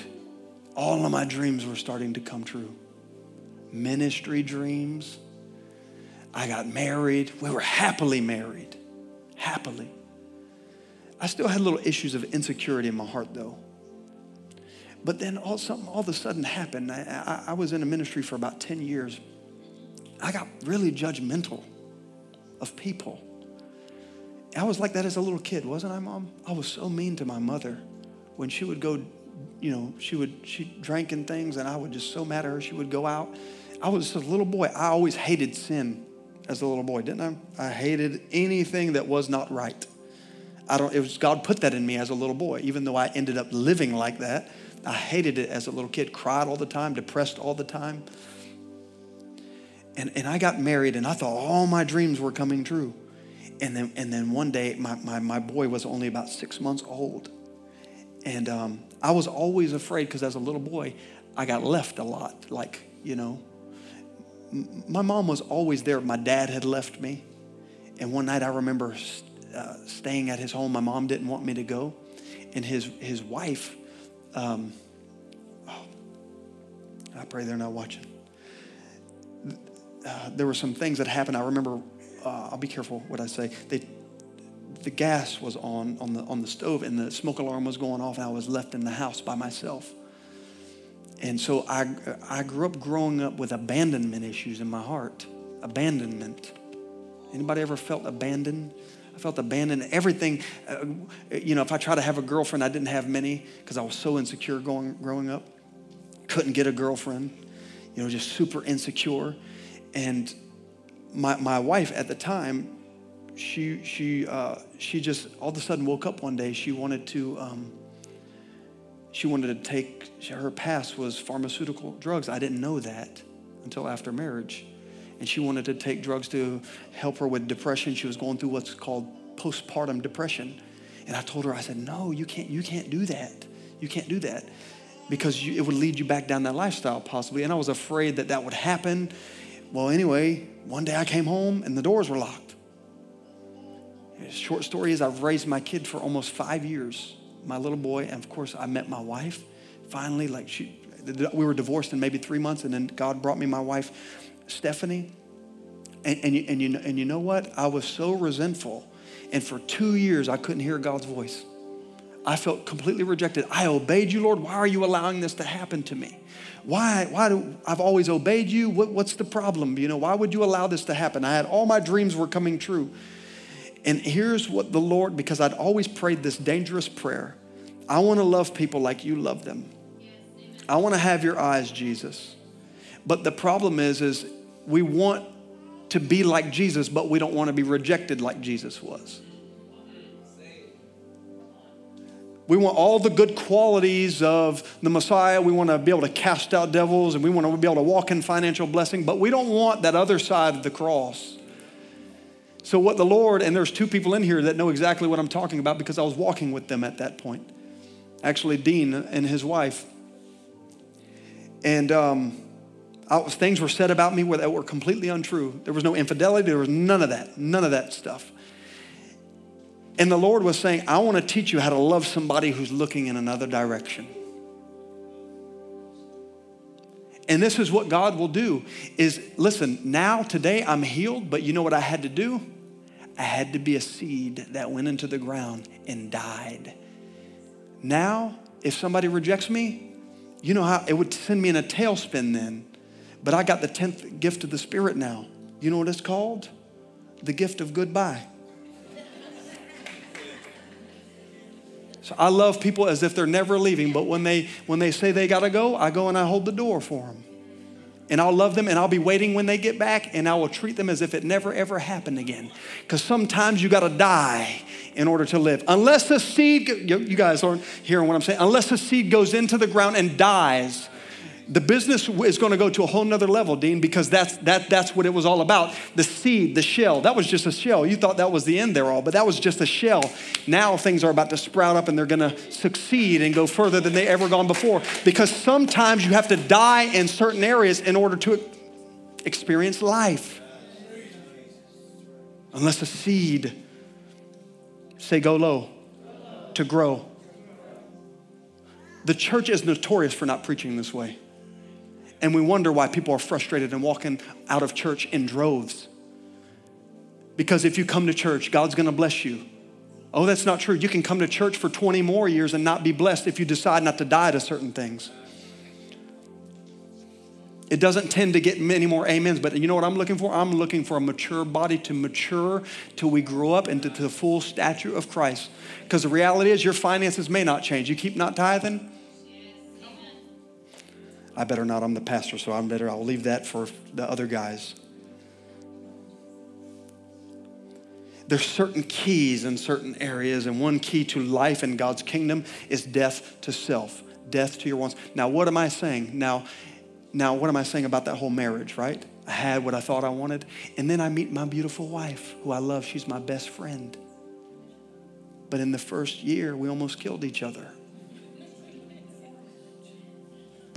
all 0.76 1.04
of 1.04 1.12
my 1.12 1.26
dreams 1.26 1.66
were 1.66 1.76
starting 1.76 2.14
to 2.14 2.20
come 2.20 2.44
true. 2.44 2.74
Ministry 3.72 4.44
dreams. 4.44 5.18
I 6.34 6.48
got 6.48 6.68
married. 6.68 7.32
We 7.42 7.50
were 7.50 7.60
happily 7.60 8.22
married. 8.22 8.76
Happily. 9.36 9.90
I 11.20 11.26
still 11.26 11.48
had 11.48 11.62
little 11.62 11.80
issues 11.84 12.14
of 12.14 12.24
insecurity 12.26 12.90
in 12.90 12.96
my 12.96 13.06
heart, 13.06 13.34
though. 13.34 13.58
But 15.04 15.20
then 15.20 15.38
all, 15.38 15.58
something 15.58 15.88
all 15.88 16.02
of 16.02 16.10
a 16.10 16.14
sudden 16.14 16.44
happened. 16.44 16.92
I, 16.92 17.44
I, 17.48 17.52
I 17.52 17.54
was 17.54 17.74
in 17.74 17.82
a 17.82 17.86
ministry 17.86 18.22
for 18.22 18.36
about 18.36 18.60
10 18.60 18.82
years. 18.82 19.20
I 20.22 20.32
got 20.32 20.48
really 20.64 20.92
judgmental 20.92 21.64
of 22.62 22.76
people. 22.76 23.27
I 24.60 24.64
was 24.64 24.80
like 24.80 24.94
that 24.94 25.06
as 25.06 25.18
a 25.18 25.22
little 25.22 25.40
kid, 25.40 25.66
wasn't 25.66 25.94
I, 25.94 26.00
Mom? 26.00 26.32
I 26.46 26.52
was 26.52 26.68
so 26.68 26.90
mean 26.90 27.16
to 27.18 27.26
my 27.26 27.40
mother 27.40 27.78
when 28.38 28.50
she 28.50 28.64
would 28.64 28.80
go, 28.80 29.04
you 29.60 29.72
know, 29.72 29.94
she 30.00 30.16
would, 30.16 30.40
she 30.44 30.66
drank 30.82 31.12
in 31.12 31.26
things 31.26 31.58
and 31.58 31.68
I 31.68 31.76
would 31.76 31.92
just 31.92 32.12
so 32.12 32.24
mad 32.24 32.46
at 32.46 32.52
her. 32.52 32.62
She 32.62 32.74
would 32.74 32.90
go 32.90 33.06
out. 33.06 33.36
I 33.82 33.90
was 33.90 34.16
a 34.16 34.20
little 34.20 34.46
boy. 34.46 34.72
I 34.76 34.88
always 34.88 35.16
hated 35.16 35.56
sin 35.56 36.06
as 36.48 36.62
a 36.62 36.66
little 36.66 36.84
boy, 36.84 37.02
didn't 37.02 37.40
I? 37.58 37.66
I 37.68 37.70
hated 37.70 38.22
anything 38.32 38.94
that 38.94 39.08
was 39.08 39.30
not 39.30 39.52
right. 39.52 39.86
I 40.70 40.78
don't, 40.78 40.94
it 40.94 41.00
was 41.00 41.18
God 41.18 41.44
put 41.44 41.62
that 41.62 41.74
in 41.74 41.86
me 41.86 41.98
as 41.98 42.10
a 42.10 42.14
little 42.14 42.36
boy, 42.36 42.62
even 42.64 42.84
though 42.84 42.96
I 42.96 43.08
ended 43.08 43.38
up 43.38 43.48
living 43.52 43.94
like 43.94 44.20
that. 44.20 44.52
I 44.86 44.94
hated 44.94 45.38
it 45.38 45.50
as 45.50 45.68
a 45.68 45.72
little 45.72 45.90
kid, 45.90 46.14
cried 46.14 46.48
all 46.48 46.56
the 46.56 46.66
time, 46.66 46.94
depressed 46.94 47.40
all 47.40 47.54
the 47.54 47.64
time. 47.64 48.04
And, 49.96 50.12
and 50.16 50.28
I 50.28 50.38
got 50.38 50.60
married 50.60 50.96
and 50.96 51.06
I 51.06 51.14
thought 51.14 51.36
all 51.36 51.68
my 51.68 51.84
dreams 51.84 52.20
were 52.20 52.32
coming 52.32 52.64
true. 52.64 52.94
And 53.60 53.76
then, 53.76 53.94
and 53.96 54.14
then 54.14 54.32
one 54.32 54.52
day, 54.52 54.76
my, 54.78 54.96
my, 54.96 55.20
my 55.20 55.40
boy 55.40 55.68
was 55.68 55.86
only 55.86 56.08
about 56.08 56.30
six 56.30 56.62
months 56.62 56.84
old. 56.86 57.30
And 58.26 58.50
um, 58.50 58.84
I 59.02 59.12
was 59.12 59.28
always 59.28 59.74
afraid 59.74 60.06
because 60.06 60.22
as 60.24 60.36
a 60.36 60.40
little 60.40 60.62
boy, 60.62 60.94
I 61.36 61.46
got 61.46 61.64
left 61.64 61.98
a 61.98 62.04
lot. 62.04 62.52
Like, 62.52 62.80
you 63.04 63.16
know, 63.16 63.40
M- 64.52 64.84
my 64.88 65.02
mom 65.02 65.28
was 65.28 65.42
always 65.42 65.84
there. 65.84 66.00
My 66.02 66.18
dad 66.18 66.50
had 66.50 66.66
left 66.66 67.00
me. 67.00 67.24
And 68.00 68.14
one 68.14 68.26
night 68.26 68.44
I 68.44 68.48
remember 68.48 68.96
uh, 69.56 69.74
staying 69.88 70.30
at 70.30 70.40
his 70.40 70.52
home. 70.52 70.72
My 70.72 70.80
mom 70.80 71.08
didn't 71.08 71.28
want 71.28 71.44
me 71.44 71.54
to 71.56 71.64
go. 71.64 71.94
And 72.54 72.64
his, 72.64 72.86
his 73.00 73.22
wife, 73.22 73.76
um, 74.34 74.74
oh, 75.68 75.86
I 77.18 77.26
pray 77.26 77.44
they're 77.44 77.58
not 77.58 77.72
watching. 77.72 78.06
Uh, 80.06 80.30
there 80.30 80.46
were 80.46 80.54
some 80.54 80.74
things 80.74 81.00
that 81.00 81.08
happened. 81.08 81.36
I 81.36 81.44
remember, 81.46 81.82
uh, 82.28 82.50
I'll 82.52 82.58
be 82.58 82.68
careful 82.68 83.00
what 83.08 83.20
I 83.20 83.28
say. 83.28 83.52
They, 83.70 83.88
the 84.84 84.90
gas 84.92 85.42
was 85.42 85.56
on 85.56 85.98
on 86.00 86.14
the, 86.14 86.22
on 86.22 86.42
the 86.42 86.48
stove 86.48 86.84
and 86.84 87.00
the 87.00 87.12
smoke 87.12 87.40
alarm 87.40 87.66
was 87.66 87.78
going 87.78 88.02
off, 88.02 88.18
and 88.18 88.26
I 88.26 88.30
was 88.30 88.48
left 88.48 88.76
in 88.76 88.84
the 88.84 88.92
house 88.92 89.22
by 89.22 89.36
myself. 89.36 89.90
And 91.20 91.42
so 91.42 91.66
I, 91.68 91.88
I 92.30 92.44
grew 92.44 92.68
up 92.68 92.80
growing 92.80 93.22
up 93.22 93.34
with 93.38 93.52
abandonment 93.52 94.24
issues 94.24 94.62
in 94.62 94.70
my 94.70 94.82
heart. 94.82 95.26
Abandonment. 95.64 96.52
Anybody 97.34 97.62
ever 97.62 97.76
felt 97.76 98.06
abandoned? 98.06 98.74
I 99.16 99.20
felt 99.20 99.40
abandoned. 99.40 99.88
Everything, 99.92 100.44
uh, 100.68 100.86
you 101.32 101.56
know, 101.56 101.64
if 101.64 101.72
I 101.72 101.78
tried 101.78 101.96
to 101.96 102.02
have 102.02 102.20
a 102.20 102.22
girlfriend, 102.22 102.64
I 102.64 102.70
didn't 102.70 102.90
have 102.90 103.10
many 103.10 103.48
because 103.60 103.78
I 103.78 103.82
was 103.82 103.96
so 103.96 104.20
insecure 104.20 104.60
going, 104.60 104.94
growing 105.02 105.30
up. 105.30 105.44
Couldn't 106.28 106.54
get 106.54 106.68
a 106.68 106.72
girlfriend, 106.72 107.36
you 107.96 108.04
know, 108.04 108.10
just 108.10 108.34
super 108.34 108.64
insecure. 108.64 109.36
And 109.96 110.32
my, 111.18 111.36
my 111.38 111.60
wife 111.60 111.92
at 111.94 112.08
the 112.08 112.16
time, 112.16 112.78
she, 113.36 113.84
she, 113.84 114.28
uh, 114.28 114.56
she 114.78 115.02
just 115.02 115.28
all 115.40 115.50
of 115.50 115.58
a 115.58 115.60
sudden 115.60 115.86
woke 115.86 116.06
up 116.06 116.22
one 116.22 116.36
day. 116.36 116.54
She 116.54 116.72
wanted 116.72 117.08
to, 117.08 117.40
um, 117.40 117.72
she 119.12 119.28
wanted 119.28 119.48
to 119.48 119.70
take, 119.70 120.24
her 120.30 120.52
past 120.52 120.98
was 120.98 121.18
pharmaceutical 121.18 121.94
drugs. 121.94 122.30
I 122.30 122.40
didn't 122.40 122.62
know 122.62 122.80
that 122.80 123.22
until 123.64 123.88
after 123.88 124.12
marriage 124.12 124.66
and 125.20 125.28
she 125.28 125.40
wanted 125.40 125.66
to 125.66 125.74
take 125.74 126.04
drugs 126.04 126.28
to 126.30 126.62
help 126.94 127.18
her 127.18 127.28
with 127.28 127.48
depression. 127.48 127.96
She 127.96 128.08
was 128.08 128.18
going 128.18 128.38
through 128.38 128.50
what's 128.50 128.74
called 128.74 129.36
postpartum 129.36 130.02
depression. 130.02 130.62
And 131.08 131.16
I 131.16 131.22
told 131.22 131.46
her, 131.46 131.54
I 131.54 131.62
said, 131.62 131.78
no, 131.78 132.12
you 132.12 132.26
can't, 132.26 132.50
you 132.50 132.62
can't 132.62 132.90
do 132.90 133.06
that. 133.06 133.46
You 133.80 133.88
can't 133.88 134.08
do 134.08 134.20
that 134.20 134.48
because 135.10 135.44
you, 135.44 135.56
it 135.56 135.66
would 135.66 135.76
lead 135.76 135.98
you 135.98 136.06
back 136.06 136.28
down 136.28 136.44
that 136.44 136.56
lifestyle 136.56 137.02
possibly. 137.02 137.44
And 137.44 137.52
I 137.52 137.56
was 137.56 137.70
afraid 137.70 138.18
that 138.18 138.28
that 138.28 138.44
would 138.44 138.54
happen. 138.54 139.12
Well, 139.72 139.90
anyway, 139.90 140.48
one 140.66 140.86
day 140.86 140.96
I 140.96 141.06
came 141.06 141.26
home 141.26 141.64
and 141.64 141.78
the 141.78 141.82
doors 141.82 142.10
were 142.10 142.18
locked. 142.18 142.56
Short 144.30 144.64
story 144.64 144.92
is 144.92 145.02
I've 145.02 145.24
raised 145.24 145.48
my 145.48 145.60
kid 145.60 145.88
for 145.88 145.98
almost 145.98 146.32
five 146.32 146.66
years, 146.66 147.16
my 147.46 147.58
little 147.58 147.78
boy. 147.78 148.06
And 148.06 148.14
of 148.14 148.30
course, 148.30 148.56
I 148.58 148.66
met 148.66 148.90
my 148.90 149.00
wife. 149.00 149.44
Finally, 149.90 150.28
like 150.28 150.50
she, 150.50 150.82
we 151.34 151.46
were 151.46 151.54
divorced 151.54 151.94
in 151.94 152.00
maybe 152.00 152.18
three 152.18 152.40
months, 152.40 152.64
and 152.64 152.74
then 152.74 152.88
God 152.88 153.22
brought 153.22 153.38
me 153.38 153.46
my 153.46 153.60
wife 153.60 153.92
Stephanie. 154.48 155.14
And, 156.04 156.24
and, 156.24 156.36
you, 156.36 156.46
and, 156.48 156.62
you, 156.62 156.80
and 156.84 157.00
you 157.00 157.06
know 157.06 157.20
what? 157.20 157.52
I 157.58 157.68
was 157.68 157.86
so 157.86 158.14
resentful. 158.14 158.90
And 159.32 159.44
for 159.44 159.60
two 159.60 159.96
years, 159.96 160.30
I 160.30 160.38
couldn't 160.38 160.62
hear 160.62 160.78
God's 160.78 161.06
voice. 161.06 161.44
I 162.28 162.36
felt 162.36 162.66
completely 162.66 163.06
rejected. 163.06 163.46
I 163.50 163.68
obeyed 163.68 164.12
you, 164.12 164.22
Lord. 164.22 164.42
Why 164.42 164.56
are 164.56 164.68
you 164.68 164.84
allowing 164.84 165.22
this 165.22 165.34
to 165.36 165.44
happen 165.44 165.82
to 165.84 165.96
me? 165.96 166.20
Why? 166.66 167.08
Why 167.10 167.30
do 167.30 167.56
I've 167.66 167.80
always 167.80 168.10
obeyed 168.10 168.50
you? 168.50 168.70
What, 168.70 168.90
what's 168.90 169.14
the 169.14 169.24
problem? 169.24 169.80
You 169.80 169.88
know, 169.88 169.96
why 169.96 170.14
would 170.14 170.34
you 170.34 170.44
allow 170.44 170.68
this 170.68 170.84
to 170.86 170.94
happen? 170.94 171.24
I 171.24 171.34
had 171.34 171.46
all 171.46 171.66
my 171.66 171.80
dreams 171.80 172.18
were 172.18 172.28
coming 172.28 172.60
true. 172.60 172.92
And 173.86 174.02
here's 174.02 174.50
what 174.50 174.74
the 174.74 174.82
Lord, 174.82 175.16
because 175.16 175.40
I'd 175.40 175.54
always 175.54 175.88
prayed 175.88 176.22
this 176.22 176.36
dangerous 176.36 176.90
prayer. 176.90 177.38
I 177.88 178.00
want 178.00 178.20
to 178.20 178.26
love 178.26 178.54
people 178.54 178.82
like 178.82 179.06
you 179.06 179.16
love 179.16 179.46
them. 179.46 179.70
I 180.68 180.76
want 180.76 180.96
to 180.96 181.00
have 181.00 181.24
your 181.24 181.40
eyes, 181.40 181.72
Jesus. 181.72 182.36
But 183.06 183.24
the 183.24 183.32
problem 183.32 183.80
is, 183.80 184.02
is 184.02 184.26
we 184.66 184.82
want 184.82 185.26
to 185.92 186.02
be 186.02 186.26
like 186.26 186.52
Jesus, 186.52 186.90
but 186.90 187.10
we 187.10 187.20
don't 187.20 187.34
want 187.34 187.48
to 187.48 187.54
be 187.54 187.64
rejected 187.64 188.20
like 188.20 188.42
Jesus 188.42 188.84
was. 188.84 189.22
We 192.48 192.56
want 192.56 192.78
all 192.78 192.98
the 193.00 193.10
good 193.10 193.36
qualities 193.36 194.22
of 194.22 194.78
the 194.82 194.90
Messiah. 194.90 195.42
We 195.42 195.52
want 195.52 195.70
to 195.70 195.78
be 195.78 195.92
able 195.92 196.02
to 196.02 196.10
cast 196.10 196.54
out 196.54 196.72
devils 196.72 197.14
and 197.14 197.24
we 197.24 197.30
want 197.30 197.46
to 197.46 197.58
be 197.58 197.68
able 197.68 197.76
to 197.76 197.82
walk 197.82 198.10
in 198.10 198.22
financial 198.22 198.68
blessing, 198.68 199.04
but 199.04 199.20
we 199.20 199.30
don't 199.30 199.50
want 199.50 199.82
that 199.82 199.96
other 199.96 200.18
side 200.18 200.56
of 200.56 200.64
the 200.64 200.70
cross. 200.70 201.38
So, 202.64 202.80
what 202.80 202.98
the 202.98 203.06
Lord, 203.06 203.42
and 203.42 203.56
there's 203.56 203.72
two 203.72 203.88
people 203.88 204.14
in 204.14 204.24
here 204.24 204.42
that 204.42 204.56
know 204.56 204.70
exactly 204.70 205.08
what 205.08 205.20
I'm 205.20 205.28
talking 205.28 205.60
about 205.60 205.78
because 205.78 205.98
I 205.98 206.02
was 206.02 206.16
walking 206.16 206.52
with 206.52 206.68
them 206.68 206.84
at 206.84 206.98
that 206.98 207.18
point. 207.18 207.50
Actually, 208.24 208.58
Dean 208.58 208.94
and 208.94 209.26
his 209.26 209.44
wife. 209.44 209.86
And 211.64 211.92
um, 211.92 212.42
I, 213.10 213.20
things 213.22 213.62
were 213.62 213.70
said 213.70 213.92
about 213.92 214.14
me 214.16 214.24
that 214.24 214.52
were 214.52 214.64
completely 214.64 215.10
untrue. 215.10 215.60
There 215.64 215.74
was 215.74 215.84
no 215.84 215.96
infidelity, 215.96 216.48
there 216.48 216.58
was 216.58 216.70
none 216.70 217.02
of 217.02 217.10
that, 217.10 217.38
none 217.38 217.64
of 217.64 217.72
that 217.72 217.94
stuff. 217.94 218.32
And 220.00 220.12
the 220.12 220.18
Lord 220.18 220.44
was 220.44 220.60
saying, 220.60 220.84
I 220.88 221.00
want 221.00 221.18
to 221.18 221.24
teach 221.24 221.52
you 221.52 221.60
how 221.60 221.70
to 221.70 221.78
love 221.78 222.06
somebody 222.06 222.52
who's 222.52 222.72
looking 222.72 223.08
in 223.08 223.18
another 223.18 223.48
direction. 223.48 224.08
And 227.30 227.42
this 227.42 227.60
is 227.60 227.72
what 227.72 227.90
God 227.90 228.18
will 228.18 228.28
do 228.28 228.64
is 228.98 229.22
listen, 229.36 229.80
now 229.84 230.24
today 230.24 230.64
I'm 230.64 230.82
healed, 230.82 231.30
but 231.30 231.44
you 231.44 231.52
know 231.52 231.62
what 231.62 231.74
I 231.74 231.80
had 231.80 232.04
to 232.04 232.10
do? 232.10 232.42
I 233.18 233.24
had 233.24 233.54
to 233.54 233.60
be 233.60 233.76
a 233.76 233.82
seed 233.82 234.48
that 234.52 234.72
went 234.72 234.88
into 234.88 235.08
the 235.08 235.18
ground 235.18 235.68
and 235.88 236.12
died. 236.12 236.74
Now, 237.82 238.40
if 238.62 238.76
somebody 238.76 239.08
rejects 239.08 239.50
me, 239.50 239.92
you 240.42 240.54
know 240.54 240.64
how 240.64 240.86
it 240.88 240.94
would 240.94 241.14
send 241.14 241.42
me 241.42 241.50
in 241.50 241.56
a 241.56 241.64
tailspin 241.64 242.34
then. 242.34 242.66
But 243.24 243.34
I 243.34 243.44
got 243.44 243.62
the 243.62 243.68
10th 243.68 244.20
gift 244.20 244.44
of 244.44 244.52
the 244.52 244.58
Spirit 244.58 244.96
now. 244.96 245.26
You 245.60 245.72
know 245.72 245.80
what 245.80 245.90
it's 245.90 246.02
called? 246.02 246.50
The 247.24 247.34
gift 247.34 247.60
of 247.60 247.74
goodbye. 247.74 248.28
So 252.08 252.16
I 252.18 252.30
love 252.30 252.62
people 252.62 252.88
as 252.88 253.04
if 253.04 253.14
they're 253.14 253.28
never 253.28 253.60
leaving, 253.60 253.92
but 253.92 254.04
when 254.04 254.24
they 254.24 254.48
when 254.66 254.80
they 254.80 254.92
say 254.92 255.12
they 255.12 255.28
got 255.28 255.42
to 255.42 255.50
go, 255.50 255.76
I 255.76 255.92
go 255.92 256.08
and 256.08 256.18
I 256.18 256.26
hold 256.26 256.46
the 256.46 256.54
door 256.54 256.80
for 256.80 257.06
them. 257.06 257.22
And 258.10 258.22
I'll 258.22 258.32
love 258.32 258.56
them 258.56 258.70
and 258.70 258.80
I'll 258.80 258.88
be 258.88 258.98
waiting 258.98 259.34
when 259.34 259.46
they 259.46 259.58
get 259.58 259.78
back 259.78 260.16
and 260.16 260.30
I 260.30 260.36
will 260.36 260.48
treat 260.48 260.78
them 260.78 260.90
as 260.90 261.02
if 261.02 261.14
it 261.14 261.26
never 261.26 261.54
ever 261.54 261.80
happened 261.80 262.18
again. 262.18 262.50
Cuz 262.88 263.04
sometimes 263.04 263.62
you 263.62 263.68
got 263.68 263.82
to 263.82 263.90
die 263.90 264.62
in 264.96 265.10
order 265.10 265.26
to 265.26 265.38
live. 265.38 265.66
Unless 265.68 266.08
the 266.08 266.18
seed 266.18 266.70
you 266.90 267.18
guys 267.18 267.44
aren't 267.44 267.62
hearing 267.84 268.08
what 268.08 268.16
I'm 268.16 268.22
saying. 268.22 268.40
Unless 268.40 268.70
the 268.70 268.78
seed 268.78 269.12
goes 269.12 269.34
into 269.34 269.58
the 269.58 269.68
ground 269.68 269.98
and 269.98 270.18
dies, 270.18 270.88
the 271.50 271.62
business 271.62 272.10
is 272.10 272.38
going 272.38 272.52
to 272.52 272.58
go 272.58 272.70
to 272.70 272.84
a 272.84 272.86
whole 272.86 273.06
nother 273.06 273.28
level, 273.28 273.56
Dean, 273.56 273.80
because 273.80 274.10
that's, 274.10 274.38
that, 274.38 274.70
that's 274.70 274.96
what 274.96 275.06
it 275.06 275.14
was 275.14 275.26
all 275.26 275.42
about. 275.42 275.74
The 275.96 276.04
seed, 276.04 276.56
the 276.56 276.62
shell, 276.62 277.02
that 277.02 277.16
was 277.16 277.26
just 277.26 277.46
a 277.46 277.52
shell. 277.52 277.86
You 277.86 277.96
thought 277.96 278.18
that 278.18 278.32
was 278.32 278.44
the 278.44 278.60
end 278.60 278.76
there 278.76 278.86
all, 278.86 279.02
but 279.02 279.14
that 279.14 279.26
was 279.26 279.40
just 279.40 279.62
a 279.62 279.66
shell. 279.66 280.04
Now 280.46 280.76
things 280.76 281.04
are 281.04 281.10
about 281.10 281.30
to 281.30 281.38
sprout 281.38 281.78
up 281.78 281.88
and 281.88 281.98
they're 281.98 282.06
going 282.06 282.20
to 282.20 282.52
succeed 282.52 283.22
and 283.22 283.34
go 283.34 283.48
further 283.48 283.80
than 283.80 283.94
they 283.94 284.08
ever 284.08 284.28
gone 284.28 284.48
before. 284.48 284.82
Because 285.06 285.32
sometimes 285.32 286.06
you 286.06 286.12
have 286.12 286.28
to 286.30 286.36
die 286.36 286.84
in 286.84 287.08
certain 287.08 287.44
areas 287.44 287.80
in 287.80 287.96
order 287.96 288.18
to 288.18 288.44
experience 289.24 289.82
life. 289.82 290.42
Unless 292.52 292.82
a 292.82 292.86
seed, 292.86 293.64
say 294.98 295.22
go 295.22 295.38
low, 295.38 295.70
to 296.56 296.66
grow. 296.66 297.08
The 299.06 299.14
church 299.14 299.50
is 299.50 299.64
notorious 299.64 300.14
for 300.14 300.26
not 300.26 300.44
preaching 300.44 300.76
this 300.76 300.94
way. 300.94 301.20
And 302.22 302.34
we 302.34 302.42
wonder 302.42 302.72
why 302.72 302.88
people 302.88 303.14
are 303.14 303.20
frustrated 303.20 303.74
and 303.74 303.84
walking 303.84 304.20
out 304.50 304.64
of 304.64 304.74
church 304.74 305.06
in 305.08 305.26
droves. 305.26 305.88
Because 307.36 307.64
if 307.64 307.78
you 307.78 307.86
come 307.86 308.08
to 308.08 308.14
church, 308.14 308.52
God's 308.52 308.76
gonna 308.76 308.92
bless 308.92 309.24
you. 309.24 309.46
Oh, 310.14 310.26
that's 310.26 310.46
not 310.46 310.60
true. 310.60 310.76
You 310.76 310.90
can 310.90 311.04
come 311.04 311.20
to 311.20 311.28
church 311.28 311.58
for 311.58 311.70
20 311.70 312.02
more 312.02 312.28
years 312.28 312.54
and 312.54 312.64
not 312.64 312.84
be 312.84 312.92
blessed 312.92 313.28
if 313.28 313.40
you 313.40 313.46
decide 313.46 313.84
not 313.84 314.00
to 314.00 314.06
die 314.06 314.32
to 314.32 314.40
certain 314.40 314.72
things. 314.72 315.12
It 317.70 317.82
doesn't 317.82 318.10
tend 318.10 318.34
to 318.34 318.40
get 318.40 318.62
many 318.62 318.86
more 318.86 319.10
amens, 319.10 319.40
but 319.42 319.58
you 319.58 319.68
know 319.68 319.76
what 319.76 319.84
I'm 319.84 319.98
looking 319.98 320.18
for? 320.18 320.34
I'm 320.34 320.54
looking 320.54 320.86
for 320.86 320.98
a 320.98 321.02
mature 321.02 321.44
body 321.44 321.78
to 321.80 321.94
mature 321.94 322.64
till 322.96 323.10
we 323.10 323.22
grow 323.22 323.52
up 323.52 323.68
into 323.68 323.90
the 323.90 324.10
full 324.10 324.40
stature 324.40 324.96
of 324.96 325.10
Christ. 325.10 325.52
Because 325.84 326.04
the 326.04 326.10
reality 326.10 326.52
is, 326.52 326.64
your 326.64 326.74
finances 326.74 327.30
may 327.30 327.44
not 327.44 327.64
change. 327.64 327.90
You 327.90 327.96
keep 327.98 328.16
not 328.16 328.38
tithing. 328.38 328.90
I 331.38 331.44
better 331.44 331.64
not. 331.64 331.84
I'm 331.84 331.94
the 331.94 332.02
pastor, 332.02 332.40
so 332.40 332.52
I'm 332.52 332.68
better. 332.68 332.90
I'll 332.90 333.06
leave 333.06 333.24
that 333.24 333.46
for 333.46 333.68
the 333.94 334.10
other 334.10 334.26
guys. 334.26 334.74
There's 338.28 338.46
certain 338.46 338.82
keys 338.82 339.46
in 339.46 339.58
certain 339.58 340.02
areas, 340.02 340.48
and 340.48 340.60
one 340.60 340.80
key 340.80 341.06
to 341.06 341.22
life 341.22 341.64
in 341.64 341.78
God's 341.78 342.02
kingdom 342.02 342.44
is 342.70 342.84
death 342.84 343.40
to 343.42 343.54
self, 343.54 344.02
death 344.30 344.60
to 344.60 344.68
your 344.68 344.78
wants. 344.78 344.96
Now, 345.14 345.30
what 345.30 345.48
am 345.48 345.58
I 345.58 345.70
saying? 345.70 346.18
Now, 346.18 346.46
now, 347.14 347.36
what 347.36 347.50
am 347.50 347.56
I 347.56 347.64
saying 347.64 347.86
about 347.86 348.06
that 348.06 348.16
whole 348.16 348.32
marriage, 348.32 348.76
right? 348.76 349.06
I 349.28 349.32
had 349.32 349.64
what 349.64 349.76
I 349.76 349.80
thought 349.80 350.04
I 350.04 350.10
wanted, 350.10 350.44
and 350.76 350.90
then 350.90 351.00
I 351.00 351.08
meet 351.08 351.32
my 351.32 351.46
beautiful 351.46 351.88
wife, 351.88 352.34
who 352.44 352.52
I 352.52 352.58
love. 352.58 352.84
She's 352.84 353.08
my 353.08 353.20
best 353.20 353.50
friend. 353.50 353.96
But 355.52 355.60
in 355.60 355.72
the 355.72 355.80
first 355.80 356.24
year, 356.24 356.58
we 356.58 356.68
almost 356.68 357.00
killed 357.00 357.24
each 357.24 357.44
other. 357.44 357.72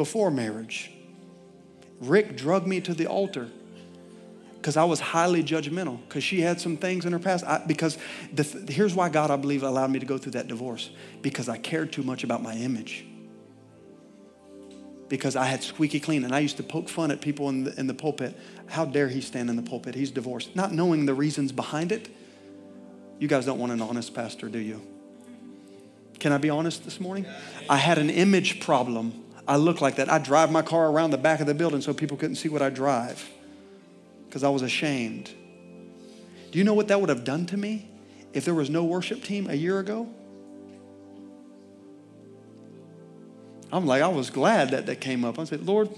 Before 0.01 0.31
marriage, 0.31 0.91
Rick 2.01 2.35
drugged 2.35 2.67
me 2.67 2.81
to 2.81 2.95
the 2.95 3.05
altar 3.05 3.51
because 4.57 4.79
I 4.79 4.85
was 4.85 4.99
highly 4.99 5.45
judgmental 5.45 6.01
because 6.09 6.25
she 6.25 6.41
had 6.41 6.59
some 6.59 6.79
things 6.79 7.05
in 7.05 7.13
her 7.13 7.19
past. 7.19 7.45
I, 7.45 7.63
because 7.67 7.99
the, 8.33 8.45
here's 8.73 8.95
why 8.95 9.11
God, 9.11 9.31
I 9.31 9.37
believe, 9.37 9.63
allowed 9.63 9.91
me 9.91 9.99
to 9.99 10.07
go 10.07 10.17
through 10.17 10.33
that 10.33 10.49
divorce 10.49 10.89
because 11.21 11.51
I 11.51 11.59
cared 11.59 11.93
too 11.93 12.03
much 12.03 12.25
about 12.25 12.43
my 12.43 12.55
image 12.55 13.05
because 15.11 15.37
I 15.37 15.45
had 15.45 15.63
squeaky 15.63 16.01
clean. 16.01 16.25
And 16.25 16.35
I 16.35 16.39
used 16.39 16.57
to 16.57 16.63
poke 16.63 16.89
fun 16.89 17.11
at 17.11 17.21
people 17.21 17.51
in 17.51 17.65
the, 17.65 17.79
in 17.79 17.87
the 17.87 17.93
pulpit. 17.93 18.35
How 18.69 18.87
dare 18.87 19.09
he 19.09 19.21
stand 19.21 19.51
in 19.51 19.57
the 19.57 19.63
pulpit? 19.63 19.95
He's 19.95 20.11
divorced. 20.11 20.57
Not 20.57 20.73
knowing 20.73 21.05
the 21.05 21.13
reasons 21.13 21.53
behind 21.53 21.93
it. 21.93 22.09
You 23.19 23.29
guys 23.29 23.45
don't 23.45 23.59
want 23.59 23.73
an 23.73 23.83
honest 23.83 24.15
pastor, 24.15 24.49
do 24.49 24.61
you? 24.61 24.81
Can 26.21 26.33
I 26.33 26.39
be 26.39 26.49
honest 26.49 26.87
this 26.87 27.01
morning? 27.01 27.27
I 27.69 27.77
had 27.77 27.99
an 27.99 28.09
image 28.09 28.61
problem. 28.61 29.27
I 29.51 29.57
look 29.57 29.81
like 29.81 29.97
that. 29.97 30.09
I 30.09 30.19
drive 30.19 30.53
my 30.53 30.63
car 30.63 30.89
around 30.89 31.11
the 31.11 31.19
back 31.19 31.41
of 31.41 31.49
the 31.49 31.55
building 31.55 31.81
so 31.81 31.93
people 31.93 32.17
couldn't 32.17 32.37
see 32.37 32.49
what 32.49 32.63
I 32.63 32.71
drive 32.71 33.29
because 34.29 34.45
I 34.45 34.49
was 34.49 34.63
ashamed. 34.63 35.29
Do 36.53 36.59
you 36.61 36.63
know 36.63 36.73
what 36.73 36.87
that 36.87 37.01
would 37.01 37.09
have 37.09 37.25
done 37.25 37.47
to 37.47 37.57
me 37.57 37.91
if 38.33 38.45
there 38.45 38.55
was 38.55 38.71
no 38.71 38.85
worship 38.85 39.25
team 39.25 39.51
a 39.51 39.55
year 39.55 39.81
ago? 39.81 40.09
I'm 43.73 43.87
like, 43.87 44.03
I 44.03 44.07
was 44.07 44.31
glad 44.31 44.71
that 44.71 44.87
that 44.87 45.01
came 45.01 45.25
up. 45.25 45.37
I 45.37 45.43
said, 45.43 45.67
Lord, 45.67 45.91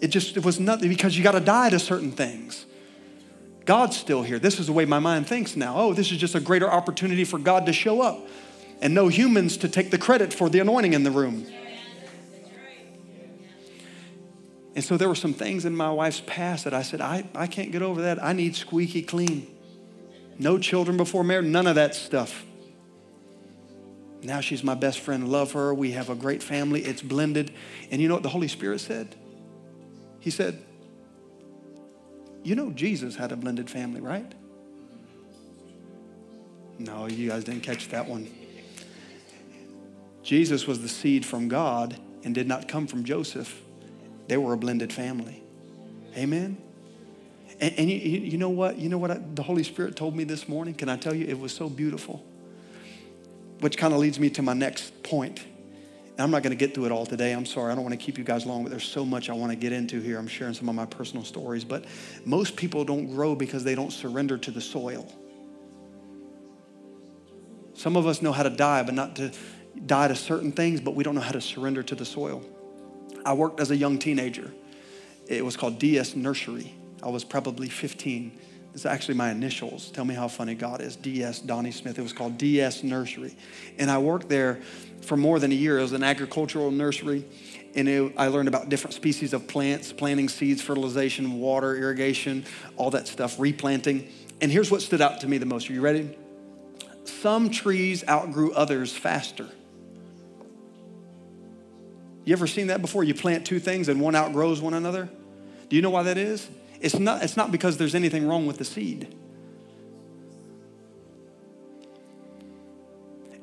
it 0.00 0.08
just 0.08 0.36
it 0.36 0.44
was 0.44 0.58
nothing 0.58 0.88
because 0.88 1.16
you 1.16 1.22
got 1.22 1.32
to 1.32 1.40
die 1.40 1.70
to 1.70 1.78
certain 1.78 2.10
things. 2.10 2.66
God's 3.66 3.96
still 3.96 4.24
here. 4.24 4.40
This 4.40 4.58
is 4.58 4.66
the 4.66 4.72
way 4.72 4.84
my 4.84 4.98
mind 4.98 5.28
thinks 5.28 5.54
now. 5.54 5.76
Oh, 5.76 5.94
this 5.94 6.10
is 6.10 6.18
just 6.18 6.34
a 6.34 6.40
greater 6.40 6.68
opportunity 6.68 7.22
for 7.22 7.38
God 7.38 7.66
to 7.66 7.72
show 7.72 8.00
up 8.00 8.26
and 8.80 8.96
no 8.96 9.06
humans 9.06 9.58
to 9.58 9.68
take 9.68 9.92
the 9.92 9.98
credit 9.98 10.34
for 10.34 10.48
the 10.50 10.58
anointing 10.58 10.92
in 10.92 11.04
the 11.04 11.12
room. 11.12 11.46
And 14.74 14.82
so 14.82 14.96
there 14.96 15.08
were 15.08 15.14
some 15.14 15.32
things 15.32 15.64
in 15.64 15.76
my 15.76 15.90
wife's 15.90 16.22
past 16.26 16.64
that 16.64 16.74
I 16.74 16.82
said, 16.82 17.00
I, 17.00 17.24
I 17.34 17.46
can't 17.46 17.70
get 17.70 17.82
over 17.82 18.02
that. 18.02 18.22
I 18.22 18.32
need 18.32 18.56
squeaky 18.56 19.02
clean. 19.02 19.46
No 20.38 20.58
children 20.58 20.96
before 20.96 21.22
marriage, 21.22 21.46
none 21.46 21.66
of 21.66 21.76
that 21.76 21.94
stuff. 21.94 22.44
Now 24.22 24.40
she's 24.40 24.64
my 24.64 24.74
best 24.74 25.00
friend. 25.00 25.28
Love 25.28 25.52
her. 25.52 25.72
We 25.72 25.92
have 25.92 26.10
a 26.10 26.14
great 26.14 26.42
family. 26.42 26.82
It's 26.82 27.02
blended. 27.02 27.52
And 27.90 28.00
you 28.00 28.08
know 28.08 28.14
what 28.14 28.22
the 28.22 28.30
Holy 28.30 28.48
Spirit 28.48 28.80
said? 28.80 29.14
He 30.18 30.30
said, 30.30 30.60
You 32.42 32.56
know, 32.56 32.70
Jesus 32.70 33.14
had 33.14 33.30
a 33.30 33.36
blended 33.36 33.70
family, 33.70 34.00
right? 34.00 34.34
No, 36.78 37.06
you 37.06 37.28
guys 37.28 37.44
didn't 37.44 37.62
catch 37.62 37.88
that 37.90 38.08
one. 38.08 38.28
Jesus 40.22 40.66
was 40.66 40.80
the 40.80 40.88
seed 40.88 41.24
from 41.24 41.48
God 41.48 41.96
and 42.24 42.34
did 42.34 42.48
not 42.48 42.66
come 42.66 42.86
from 42.86 43.04
Joseph. 43.04 43.60
They 44.28 44.36
were 44.36 44.52
a 44.52 44.56
blended 44.56 44.92
family. 44.92 45.42
Amen. 46.16 46.56
And, 47.60 47.74
and 47.78 47.90
you, 47.90 47.96
you, 47.96 48.38
know 48.38 48.48
what? 48.48 48.78
You 48.78 48.88
know 48.88 48.98
what 48.98 49.10
I, 49.10 49.20
the 49.34 49.42
Holy 49.42 49.62
Spirit 49.62 49.96
told 49.96 50.16
me 50.16 50.24
this 50.24 50.48
morning? 50.48 50.74
Can 50.74 50.88
I 50.88 50.96
tell 50.96 51.14
you? 51.14 51.26
It 51.26 51.38
was 51.38 51.52
so 51.52 51.68
beautiful 51.68 52.24
which 53.60 53.78
kind 53.78 53.94
of 53.94 54.00
leads 54.00 54.20
me 54.20 54.28
to 54.28 54.42
my 54.42 54.52
next 54.52 55.02
point. 55.02 55.40
And 55.40 56.20
I'm 56.20 56.30
not 56.30 56.42
going 56.42 56.50
to 56.50 56.56
get 56.56 56.74
through 56.74 56.84
it 56.84 56.92
all 56.92 57.06
today. 57.06 57.32
I'm 57.32 57.46
sorry. 57.46 57.72
I 57.72 57.74
don't 57.74 57.82
want 57.82 57.98
to 57.98 58.04
keep 58.04 58.18
you 58.18 58.24
guys 58.24 58.44
long, 58.44 58.62
but 58.62 58.68
there's 58.68 58.84
so 58.84 59.06
much 59.06 59.30
I 59.30 59.32
want 59.32 59.52
to 59.52 59.56
get 59.56 59.72
into 59.72 60.00
here. 60.00 60.18
I'm 60.18 60.28
sharing 60.28 60.52
some 60.52 60.68
of 60.68 60.74
my 60.74 60.84
personal 60.84 61.24
stories. 61.24 61.64
But 61.64 61.86
most 62.26 62.56
people 62.56 62.84
don't 62.84 63.06
grow 63.06 63.34
because 63.34 63.64
they 63.64 63.74
don't 63.74 63.90
surrender 63.90 64.36
to 64.38 64.50
the 64.50 64.60
soil. 64.60 65.10
Some 67.72 67.96
of 67.96 68.06
us 68.06 68.20
know 68.20 68.32
how 68.32 68.42
to 68.42 68.50
die, 68.50 68.82
but 68.82 68.94
not 68.94 69.16
to 69.16 69.32
die 69.86 70.08
to 70.08 70.14
certain 70.14 70.52
things, 70.52 70.80
but 70.80 70.94
we 70.94 71.02
don't 71.02 71.14
know 71.14 71.20
how 71.20 71.32
to 71.32 71.40
surrender 71.40 71.82
to 71.82 71.94
the 71.94 72.04
soil. 72.04 72.44
I 73.24 73.32
worked 73.34 73.60
as 73.60 73.70
a 73.70 73.76
young 73.76 73.98
teenager. 73.98 74.52
It 75.26 75.44
was 75.44 75.56
called 75.56 75.78
DS 75.78 76.14
Nursery. 76.14 76.74
I 77.02 77.08
was 77.08 77.24
probably 77.24 77.68
15 77.68 78.38
it's 78.74 78.84
actually 78.84 79.14
my 79.14 79.30
initials. 79.30 79.90
Tell 79.92 80.04
me 80.04 80.14
how 80.14 80.26
funny 80.26 80.56
God 80.56 80.80
is. 80.80 80.96
DS 80.96 81.38
Donnie 81.38 81.70
Smith. 81.70 81.96
It 81.96 82.02
was 82.02 82.12
called 82.12 82.36
DS 82.38 82.82
Nursery. 82.82 83.36
And 83.78 83.88
I 83.88 83.98
worked 83.98 84.28
there 84.28 84.60
for 85.02 85.16
more 85.16 85.38
than 85.38 85.52
a 85.52 85.54
year. 85.54 85.78
It 85.78 85.82
was 85.82 85.92
an 85.92 86.02
agricultural 86.02 86.72
nursery. 86.72 87.24
And 87.76 87.88
it, 87.88 88.12
I 88.16 88.26
learned 88.26 88.48
about 88.48 88.68
different 88.68 88.94
species 88.94 89.32
of 89.32 89.46
plants, 89.46 89.92
planting 89.92 90.28
seeds, 90.28 90.60
fertilization, 90.60 91.38
water, 91.38 91.76
irrigation, 91.76 92.44
all 92.76 92.90
that 92.90 93.06
stuff, 93.06 93.38
replanting. 93.38 94.10
And 94.40 94.50
here's 94.50 94.72
what 94.72 94.82
stood 94.82 95.00
out 95.00 95.20
to 95.20 95.28
me 95.28 95.38
the 95.38 95.46
most. 95.46 95.70
Are 95.70 95.72
you 95.72 95.80
ready? 95.80 96.18
Some 97.04 97.50
trees 97.50 98.02
outgrew 98.08 98.52
others 98.54 98.92
faster. 98.92 99.48
You 102.24 102.32
ever 102.32 102.46
seen 102.46 102.68
that 102.68 102.80
before? 102.80 103.04
You 103.04 103.14
plant 103.14 103.46
two 103.46 103.58
things 103.58 103.88
and 103.88 104.00
one 104.00 104.14
outgrows 104.14 104.60
one 104.60 104.74
another? 104.74 105.08
Do 105.68 105.76
you 105.76 105.82
know 105.82 105.90
why 105.90 106.04
that 106.04 106.16
is? 106.16 106.48
It's 106.80 106.98
not, 106.98 107.22
it's 107.22 107.36
not 107.36 107.52
because 107.52 107.76
there's 107.76 107.94
anything 107.94 108.26
wrong 108.26 108.46
with 108.46 108.58
the 108.58 108.64
seed. 108.64 109.14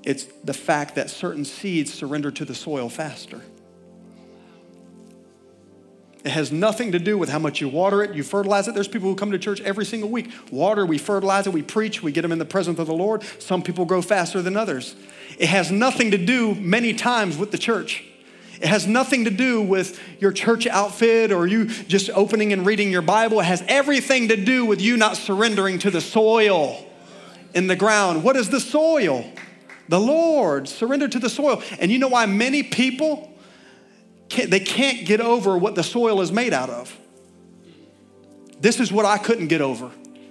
It's 0.03 0.25
the 0.43 0.53
fact 0.53 0.95
that 0.95 1.09
certain 1.09 1.45
seeds 1.45 1.93
surrender 1.93 2.31
to 2.31 2.45
the 2.45 2.55
soil 2.55 2.89
faster. 2.89 3.41
It 6.23 6.31
has 6.31 6.51
nothing 6.51 6.91
to 6.91 6.99
do 6.99 7.17
with 7.17 7.29
how 7.29 7.39
much 7.39 7.61
you 7.61 7.67
water 7.67 8.03
it, 8.03 8.13
you 8.13 8.21
fertilize 8.21 8.67
it. 8.67 8.75
There's 8.75 8.87
people 8.87 9.09
who 9.09 9.15
come 9.15 9.31
to 9.31 9.39
church 9.39 9.59
every 9.61 9.85
single 9.85 10.09
week. 10.09 10.31
Water, 10.51 10.85
we 10.85 10.99
fertilize 10.99 11.47
it, 11.47 11.53
we 11.53 11.63
preach, 11.63 12.03
we 12.03 12.11
get 12.11 12.21
them 12.21 12.31
in 12.31 12.37
the 12.37 12.45
presence 12.45 12.77
of 12.77 12.85
the 12.85 12.93
Lord. 12.93 13.23
Some 13.39 13.63
people 13.63 13.85
grow 13.85 14.03
faster 14.03 14.41
than 14.41 14.55
others. 14.55 14.95
It 15.39 15.49
has 15.49 15.71
nothing 15.71 16.11
to 16.11 16.17
do 16.17 16.53
many 16.55 16.93
times 16.93 17.37
with 17.37 17.51
the 17.51 17.57
church. 17.57 18.03
It 18.61 18.67
has 18.67 18.85
nothing 18.85 19.25
to 19.25 19.31
do 19.31 19.59
with 19.59 19.99
your 20.19 20.31
church 20.31 20.67
outfit 20.67 21.31
or 21.31 21.47
you 21.47 21.65
just 21.65 22.11
opening 22.11 22.53
and 22.53 22.63
reading 22.63 22.91
your 22.91 23.01
Bible. 23.01 23.39
It 23.39 23.45
has 23.45 23.63
everything 23.67 24.27
to 24.27 24.35
do 24.35 24.65
with 24.65 24.79
you 24.79 24.97
not 24.97 25.17
surrendering 25.17 25.79
to 25.79 25.89
the 25.89 25.99
soil 25.99 26.85
in 27.55 27.65
the 27.65 27.75
ground. 27.75 28.23
What 28.23 28.35
is 28.35 28.49
the 28.49 28.59
soil? 28.59 29.25
The 29.89 29.99
Lord. 29.99 30.69
Surrender 30.69 31.07
to 31.07 31.17
the 31.17 31.29
soil. 31.29 31.63
And 31.79 31.91
you 31.91 31.97
know 31.97 32.09
why 32.09 32.27
many 32.27 32.61
people 32.61 33.35
can't, 34.29 34.51
they 34.51 34.59
can't 34.59 35.07
get 35.07 35.21
over 35.21 35.57
what 35.57 35.73
the 35.73 35.83
soil 35.83 36.21
is 36.21 36.31
made 36.31 36.53
out 36.53 36.69
of. 36.69 36.95
This 38.59 38.79
is 38.79 38.91
what 38.91 39.05
I 39.05 39.17
couldn't 39.17 39.47
get 39.47 39.61
over. 39.61 39.89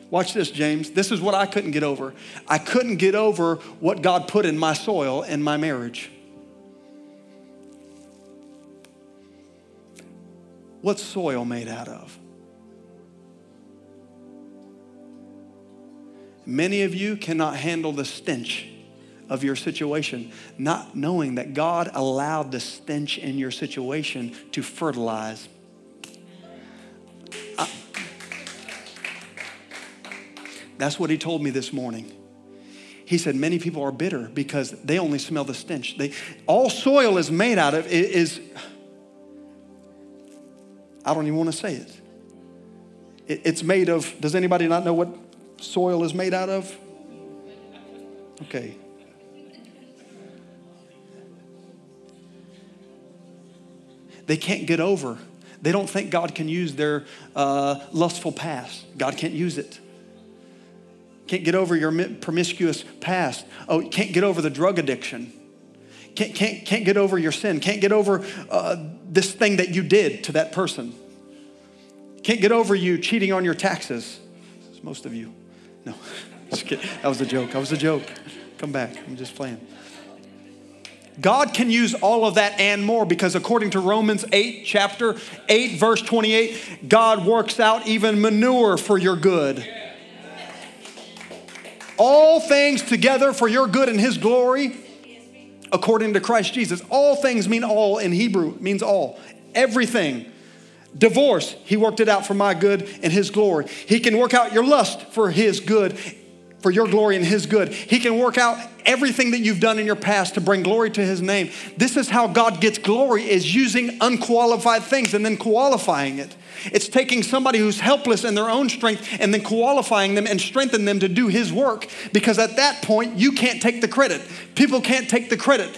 Watch 0.09 0.35
this, 0.35 0.53
James. 0.53 0.93
This 0.93 1.11
is 1.11 1.21
what 1.21 1.35
I 1.35 1.47
couldn't 1.47 1.73
get 1.73 1.83
over. 1.83 2.15
I 2.47 2.59
couldn't 2.59 2.97
get 2.99 3.17
over 3.17 3.57
what 3.81 4.03
God 4.03 4.29
put 4.29 4.47
in 4.47 4.57
my 4.57 4.73
soil 4.73 5.23
in 5.23 5.43
my 5.43 5.57
marriage. 5.57 6.13
What's 10.81 11.03
soil 11.03 11.45
made 11.45 11.69
out 11.69 11.89
of? 11.89 12.19
Many 16.47 16.83
of 16.83 16.95
you 16.95 17.17
cannot 17.17 17.57
handle 17.57 17.93
the 17.93 18.05
stench 18.05 18.67
of 19.29 19.45
your 19.45 19.55
situation, 19.55 20.33
not 20.59 20.97
knowing 20.97 21.37
that 21.37 21.55
God 21.55 21.91
allowed 21.95 22.51
the 22.51 22.61
stench 22.61 23.19
in 23.19 23.39
your 23.39 23.51
situation 23.53 24.35
to 24.53 24.63
fertilize. 24.63 25.49
That's 30.81 30.99
what 30.99 31.11
he 31.11 31.19
told 31.19 31.43
me 31.43 31.51
this 31.51 31.75
morning. 31.75 32.11
He 33.05 33.19
said 33.19 33.37
many 33.37 33.59
people 33.59 33.83
are 33.83 33.93
bitter 33.93 34.31
because 34.33 34.71
they 34.83 34.99
only 34.99 35.19
smell 35.19 35.45
the 35.45 35.53
stench. 35.53 35.99
They, 35.99 36.15
all 36.47 36.71
soil 36.71 37.19
is 37.19 37.31
made 37.31 37.59
out 37.59 37.75
of 37.75 37.87
is 37.87 38.41
I 41.05 41.15
don't 41.15 41.27
even 41.27 41.39
want 41.39 41.51
to 41.51 41.57
say 41.57 41.75
it. 41.75 42.01
it. 43.27 43.41
It's 43.45 43.63
made 43.63 43.89
of, 43.89 44.15
does 44.21 44.35
anybody 44.35 44.69
not 44.69 44.85
know 44.85 44.95
what 44.95 45.09
soil 45.59 46.05
is 46.05 46.15
made 46.15 46.35
out 46.35 46.49
of? 46.49 46.77
Okay. 48.43 48.77
They 54.27 54.37
can't 54.37 54.67
get 54.67 54.81
over. 54.81 55.19
They 55.63 55.73
don't 55.73 55.91
think 55.91 56.11
God 56.11 56.35
can 56.35 56.49
use 56.49 56.75
their 56.75 57.05
uh, 57.35 57.81
lustful 57.93 58.33
past. 58.33 58.85
God 58.97 59.17
can't 59.17 59.35
use 59.35 59.59
it. 59.59 59.79
Can't 61.27 61.45
get 61.45 61.55
over 61.55 61.77
your 61.77 61.93
promiscuous 62.21 62.85
past. 63.01 63.45
Oh, 63.69 63.87
can't 63.89 64.13
get 64.13 64.25
over 64.25 64.41
the 64.41 64.51
drug 64.51 64.79
addiction. 64.79 65.33
Can't, 66.15 66.35
can't, 66.35 66.67
can't 66.67 66.85
get 66.85 66.97
over 66.97 67.19
your 67.19 67.33
sin. 67.33 67.61
Can't 67.61 67.81
get 67.81 67.93
over 67.93 68.27
uh, 68.51 68.77
this 69.11 69.33
thing 69.33 69.57
that 69.57 69.75
you 69.75 69.83
did 69.83 70.25
to 70.25 70.33
that 70.33 70.53
person. 70.53 70.95
Can't 72.23 72.41
get 72.41 72.53
over 72.53 72.75
you 72.75 72.97
cheating 72.97 73.33
on 73.33 73.45
your 73.45 73.55
taxes. 73.55 74.21
Most 74.83 75.05
of 75.05 75.15
you. 75.15 75.35
No, 75.85 75.95
just 76.51 76.67
kidding. 76.67 76.89
That 77.03 77.09
was 77.09 77.21
a 77.21 77.27
joke. 77.27 77.51
That 77.51 77.59
was 77.59 77.73
a 77.73 77.77
joke. 77.77 78.03
Come 78.57 78.73
back. 78.73 78.97
I'm 79.07 79.17
just 79.17 79.35
playing. 79.35 79.61
God 81.21 81.53
can 81.53 81.71
use 81.71 81.93
all 81.95 82.25
of 82.25 82.37
that 82.37 82.59
and 82.59 82.85
more 82.85 83.05
because 83.05 83.35
according 83.35 83.71
to 83.71 83.81
Romans 83.81 84.25
8, 84.33 84.63
chapter 84.65 85.17
8, 85.49 85.79
verse 85.79 86.01
28, 86.01 86.89
God 86.89 87.27
works 87.27 87.61
out 87.61 87.87
even 87.87 88.21
manure 88.21 88.79
for 88.79 88.97
your 88.97 89.17
good. 89.17 89.67
All 91.99 92.41
things 92.41 92.81
together 92.81 93.35
for 93.35 93.49
your 93.49 93.67
good 93.67 93.91
and 93.91 94.01
His 94.01 94.17
glory, 94.17 94.77
according 95.73 96.15
to 96.15 96.21
Christ 96.21 96.55
Jesus. 96.55 96.83
All 96.91 97.17
things 97.17 97.49
mean 97.49 97.65
all 97.65 97.99
in 97.99 98.13
Hebrew, 98.13 98.57
means 98.61 98.83
all. 98.83 99.19
Everything. 99.55 100.31
Divorce, 100.97 101.55
He 101.65 101.77
worked 101.77 102.01
it 102.01 102.09
out 102.09 102.27
for 102.27 102.35
my 102.35 102.55
good 102.55 102.83
and 103.03 103.13
His 103.13 103.31
glory. 103.31 103.67
He 103.69 104.01
can 104.01 104.19
work 104.19 104.35
out 104.35 104.53
your 104.53 104.65
lust 104.65 105.03
for 105.13 105.31
His 105.31 105.61
good 105.61 105.97
for 106.61 106.71
your 106.71 106.87
glory 106.87 107.17
and 107.17 107.25
His 107.25 107.47
good. 107.47 107.73
He 107.73 107.99
can 107.99 108.19
work 108.19 108.39
out 108.39 108.59
everything 108.85 109.33
that 109.33 109.41
you've 109.41 109.61
done 109.61 109.79
in 109.79 109.87
your 109.87 109.97
past 109.97 110.35
to 110.35 110.41
bring 110.41 110.63
glory 110.63 110.91
to 110.91 111.01
His 111.01 111.21
name. 111.21 111.51
This 111.77 111.97
is 111.97 112.09
how 112.09 112.27
God 112.27 112.61
gets 112.61 112.79
glory 112.79 113.29
is 113.29 113.55
using 113.55 113.99
unqualified 114.01 114.83
things 114.83 115.15
and 115.15 115.25
then 115.25 115.37
qualifying 115.37 116.19
it. 116.19 116.35
It's 116.67 116.89
taking 116.89 117.23
somebody 117.23 117.59
who's 117.59 117.81
helpless 117.81 118.25
in 118.25 118.35
their 118.35 118.51
own 118.51 118.69
strength 118.69 119.09
and 119.19 119.33
then 119.33 119.43
qualifying 119.43 120.15
them 120.15 120.27
and 120.27 120.41
strengthen 120.41 120.85
them 120.85 121.01
to 121.01 121.09
do 121.09 121.29
His 121.29 121.53
work 121.53 121.87
because 122.13 122.39
at 122.39 122.57
that 122.57 122.83
point 122.83 123.17
you 123.17 123.33
can't 123.33 123.63
take 123.63 123.81
the 123.81 123.89
credit. 123.89 124.23
People 124.55 124.81
can't 124.81 125.09
take 125.09 125.31
the 125.31 125.37
credit. 125.37 125.77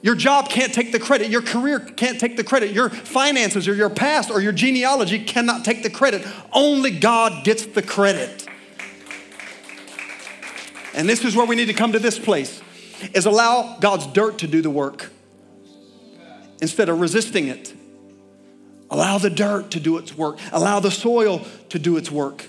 Your 0.00 0.16
job 0.16 0.48
can't 0.48 0.74
take 0.74 0.90
the 0.90 0.98
credit. 0.98 1.30
Your 1.30 1.42
career 1.42 1.78
can't 1.78 2.18
take 2.18 2.36
the 2.36 2.42
credit. 2.42 2.72
Your 2.72 2.90
finances 2.90 3.68
or 3.68 3.74
your 3.74 3.90
past 3.90 4.30
or 4.30 4.40
your 4.40 4.52
genealogy 4.52 5.24
cannot 5.24 5.64
take 5.64 5.84
the 5.84 5.90
credit. 5.90 6.26
Only 6.52 6.90
God 6.90 7.44
gets 7.44 7.66
the 7.66 7.82
credit. 7.82 8.48
And 10.94 11.08
this 11.08 11.24
is 11.24 11.34
where 11.34 11.46
we 11.46 11.56
need 11.56 11.66
to 11.66 11.74
come 11.74 11.92
to 11.92 11.98
this 11.98 12.18
place 12.18 12.60
is 13.14 13.26
allow 13.26 13.78
God's 13.80 14.06
dirt 14.06 14.38
to 14.38 14.46
do 14.46 14.62
the 14.62 14.70
work 14.70 15.10
instead 16.60 16.88
of 16.88 17.00
resisting 17.00 17.48
it. 17.48 17.74
Allow 18.90 19.18
the 19.18 19.30
dirt 19.30 19.70
to 19.72 19.80
do 19.80 19.98
its 19.98 20.16
work. 20.16 20.38
Allow 20.52 20.80
the 20.80 20.90
soil 20.90 21.44
to 21.70 21.78
do 21.78 21.96
its 21.96 22.10
work. 22.10 22.46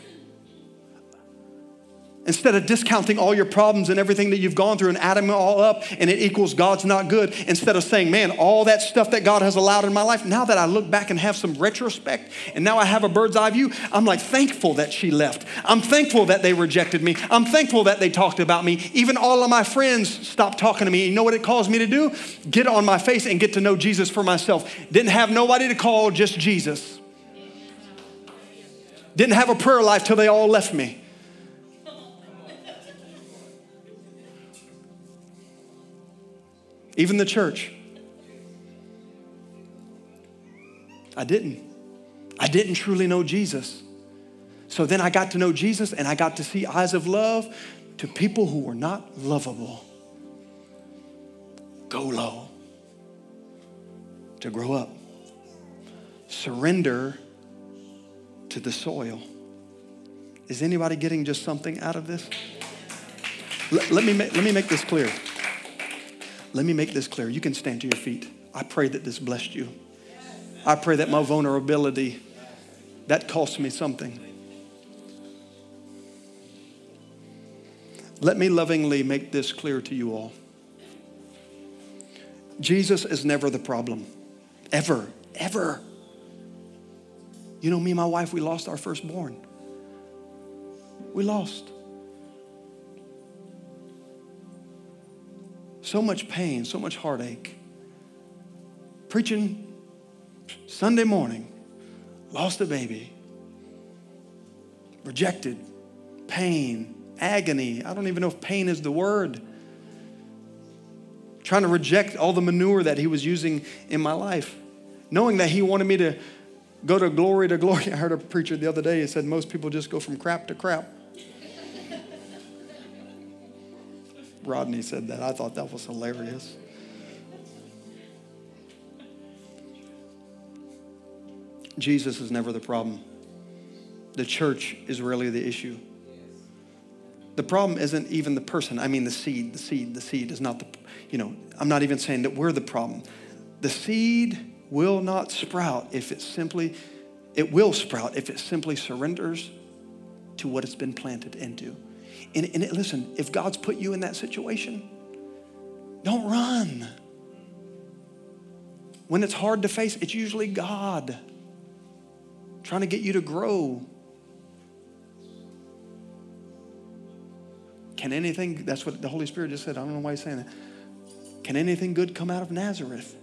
Instead 2.25 2.55
of 2.55 2.65
discounting 2.65 3.19
all 3.19 3.35
your 3.35 3.43
problems 3.43 3.89
and 3.89 3.99
everything 3.99 4.29
that 4.29 4.37
you've 4.37 4.55
gone 4.55 4.77
through 4.77 4.87
and 4.87 4.97
adding 4.99 5.27
them 5.27 5.35
all 5.35 5.59
up 5.59 5.83
and 5.99 6.09
it 6.09 6.19
equals 6.19 6.53
God's 6.53 6.85
not 6.85 7.09
good, 7.09 7.33
instead 7.47 7.75
of 7.75 7.83
saying, 7.83 8.09
man, 8.11 8.31
all 8.31 8.63
that 8.63 8.81
stuff 8.81 9.11
that 9.11 9.25
God 9.25 9.41
has 9.41 9.57
allowed 9.57 9.83
in 9.83 9.91
my 9.91 10.03
life, 10.03 10.23
now 10.23 10.45
that 10.45 10.57
I 10.57 10.65
look 10.65 10.89
back 10.89 11.09
and 11.09 11.19
have 11.19 11.35
some 11.35 11.55
retrospect 11.55 12.31
and 12.55 12.63
now 12.63 12.77
I 12.77 12.85
have 12.85 13.03
a 13.03 13.09
bird's 13.09 13.35
eye 13.35 13.49
view, 13.49 13.71
I'm 13.91 14.05
like 14.05 14.21
thankful 14.21 14.75
that 14.75 14.93
she 14.93 15.11
left. 15.11 15.45
I'm 15.65 15.81
thankful 15.81 16.27
that 16.27 16.41
they 16.41 16.53
rejected 16.53 17.03
me. 17.03 17.17
I'm 17.29 17.43
thankful 17.43 17.83
that 17.85 17.99
they 17.99 18.09
talked 18.09 18.39
about 18.39 18.63
me. 18.63 18.89
Even 18.93 19.17
all 19.17 19.43
of 19.43 19.49
my 19.49 19.65
friends 19.65 20.25
stopped 20.25 20.59
talking 20.59 20.85
to 20.85 20.91
me. 20.91 21.05
You 21.05 21.13
know 21.13 21.23
what 21.23 21.33
it 21.33 21.43
caused 21.43 21.69
me 21.69 21.79
to 21.79 21.87
do? 21.87 22.15
Get 22.49 22.67
on 22.67 22.85
my 22.85 22.99
face 22.99 23.25
and 23.25 23.37
get 23.37 23.53
to 23.53 23.61
know 23.61 23.75
Jesus 23.75 24.09
for 24.09 24.23
myself. 24.23 24.73
Didn't 24.93 25.11
have 25.11 25.29
nobody 25.29 25.67
to 25.67 25.75
call, 25.75 26.09
just 26.09 26.39
Jesus. 26.39 27.01
Didn't 29.17 29.33
have 29.33 29.49
a 29.49 29.55
prayer 29.55 29.83
life 29.83 30.05
till 30.05 30.15
they 30.15 30.29
all 30.29 30.47
left 30.47 30.73
me. 30.73 31.02
Even 36.95 37.17
the 37.17 37.25
church. 37.25 37.71
I 41.15 41.23
didn't. 41.23 41.61
I 42.39 42.47
didn't 42.47 42.75
truly 42.75 43.07
know 43.07 43.23
Jesus. 43.23 43.81
So 44.67 44.85
then 44.85 45.01
I 45.01 45.09
got 45.09 45.31
to 45.31 45.37
know 45.37 45.53
Jesus 45.53 45.93
and 45.93 46.07
I 46.07 46.15
got 46.15 46.37
to 46.37 46.43
see 46.43 46.65
eyes 46.65 46.93
of 46.93 47.05
love 47.05 47.55
to 47.97 48.07
people 48.07 48.47
who 48.47 48.61
were 48.61 48.75
not 48.75 49.19
lovable. 49.19 49.83
Go 51.89 52.03
low. 52.03 52.47
To 54.39 54.49
grow 54.49 54.73
up. 54.73 54.89
Surrender 56.27 57.17
to 58.49 58.59
the 58.59 58.71
soil. 58.71 59.21
Is 60.47 60.61
anybody 60.61 60.95
getting 60.95 61.23
just 61.23 61.43
something 61.43 61.79
out 61.79 61.95
of 61.95 62.07
this? 62.07 62.29
Let, 63.71 63.91
let 63.91 64.03
me, 64.03 64.13
let 64.13 64.43
me 64.43 64.51
make 64.51 64.67
this 64.67 64.83
clear. 64.83 65.11
Let 66.53 66.65
me 66.65 66.73
make 66.73 66.93
this 66.93 67.07
clear. 67.07 67.29
You 67.29 67.41
can 67.41 67.53
stand 67.53 67.81
to 67.81 67.87
your 67.87 67.97
feet. 67.97 68.29
I 68.53 68.63
pray 68.63 68.87
that 68.87 69.03
this 69.03 69.17
blessed 69.17 69.55
you. 69.55 69.69
I 70.65 70.75
pray 70.75 70.97
that 70.97 71.09
my 71.09 71.23
vulnerability, 71.23 72.21
that 73.07 73.27
cost 73.27 73.59
me 73.59 73.69
something. 73.69 74.19
Let 78.21 78.37
me 78.37 78.47
lovingly 78.47 79.03
make 79.03 79.31
this 79.31 79.51
clear 79.51 79.81
to 79.81 79.95
you 79.95 80.13
all. 80.13 80.31
Jesus 82.59 83.03
is 83.03 83.25
never 83.25 83.49
the 83.49 83.59
problem. 83.59 84.05
Ever, 84.71 85.07
ever. 85.35 85.81
You 87.59 87.71
know, 87.71 87.79
me 87.79 87.91
and 87.91 87.97
my 87.97 88.05
wife, 88.05 88.31
we 88.31 88.39
lost 88.39 88.69
our 88.69 88.77
firstborn. 88.77 89.35
We 91.13 91.23
lost. 91.23 91.72
So 95.83 96.01
much 96.01 96.29
pain, 96.29 96.65
so 96.65 96.79
much 96.79 96.97
heartache. 96.97 97.57
Preaching 99.09 99.71
Sunday 100.65 101.03
morning, 101.03 101.51
lost 102.31 102.61
a 102.61 102.65
baby, 102.65 103.13
rejected, 105.03 105.57
pain, 106.27 106.95
agony. 107.19 107.83
I 107.83 107.93
don't 107.93 108.07
even 108.07 108.21
know 108.21 108.29
if 108.29 108.41
pain 108.41 108.69
is 108.69 108.81
the 108.81 108.91
word. 108.91 109.41
Trying 111.43 111.63
to 111.63 111.67
reject 111.67 112.15
all 112.15 112.31
the 112.31 112.41
manure 112.41 112.83
that 112.83 112.97
he 112.97 113.05
was 113.05 113.25
using 113.25 113.65
in 113.89 114.01
my 114.01 114.13
life, 114.13 114.55
knowing 115.11 115.37
that 115.37 115.49
he 115.49 115.61
wanted 115.61 115.83
me 115.83 115.97
to 115.97 116.17
go 116.85 116.97
to 116.97 117.09
glory 117.09 117.49
to 117.49 117.57
glory. 117.57 117.83
I 117.93 117.97
heard 117.97 118.13
a 118.13 118.17
preacher 118.17 118.55
the 118.55 118.67
other 118.67 118.81
day, 118.81 119.01
he 119.01 119.07
said 119.07 119.25
most 119.25 119.49
people 119.49 119.69
just 119.69 119.89
go 119.89 119.99
from 119.99 120.15
crap 120.15 120.47
to 120.47 120.55
crap. 120.55 120.89
Rodney 124.45 124.81
said 124.81 125.07
that. 125.07 125.21
I 125.21 125.31
thought 125.31 125.55
that 125.55 125.71
was 125.71 125.85
hilarious. 125.85 126.55
Jesus 131.79 132.19
is 132.19 132.31
never 132.31 132.51
the 132.51 132.59
problem. 132.59 133.01
The 134.13 134.25
church 134.25 134.77
is 134.87 135.01
really 135.01 135.29
the 135.29 135.45
issue. 135.45 135.79
The 137.35 137.43
problem 137.43 137.79
isn't 137.79 138.07
even 138.09 138.35
the 138.35 138.41
person. 138.41 138.77
I 138.77 138.87
mean, 138.87 139.05
the 139.05 139.11
seed, 139.11 139.53
the 139.53 139.59
seed, 139.59 139.95
the 139.95 140.01
seed 140.01 140.31
is 140.31 140.39
not 140.39 140.59
the, 140.59 140.67
you 141.09 141.17
know, 141.17 141.35
I'm 141.59 141.67
not 141.67 141.81
even 141.81 141.97
saying 141.97 142.23
that 142.23 142.35
we're 142.35 142.51
the 142.51 142.61
problem. 142.61 143.01
The 143.61 143.69
seed 143.69 144.53
will 144.69 145.01
not 145.01 145.31
sprout 145.31 145.87
if 145.91 146.11
it 146.11 146.21
simply, 146.21 146.75
it 147.33 147.51
will 147.51 147.73
sprout 147.73 148.15
if 148.15 148.29
it 148.29 148.39
simply 148.39 148.75
surrenders 148.75 149.49
to 150.37 150.47
what 150.47 150.63
it's 150.63 150.75
been 150.75 150.93
planted 150.93 151.35
into. 151.35 151.75
And, 152.35 152.49
and 152.53 152.63
it, 152.63 152.73
listen, 152.73 153.13
if 153.17 153.31
God's 153.31 153.57
put 153.57 153.77
you 153.77 153.93
in 153.93 154.01
that 154.01 154.15
situation, 154.15 154.89
don't 156.03 156.29
run. 156.29 156.87
When 159.07 159.23
it's 159.23 159.33
hard 159.33 159.61
to 159.61 159.67
face, 159.67 159.95
it's 159.97 160.13
usually 160.13 160.47
God 160.47 161.17
trying 162.63 162.81
to 162.81 162.87
get 162.87 163.01
you 163.01 163.13
to 163.13 163.21
grow. 163.21 163.85
Can 167.97 168.11
anything, 168.11 168.65
that's 168.65 168.85
what 168.85 169.01
the 169.01 169.07
Holy 169.07 169.25
Spirit 169.25 169.51
just 169.51 169.63
said. 169.63 169.77
I 169.77 169.81
don't 169.81 169.93
know 169.93 169.99
why 169.99 170.11
he's 170.11 170.23
saying 170.23 170.37
that. 170.37 170.47
Can 171.43 171.55
anything 171.55 171.93
good 171.93 172.15
come 172.15 172.31
out 172.31 172.41
of 172.41 172.51
Nazareth? 172.51 173.15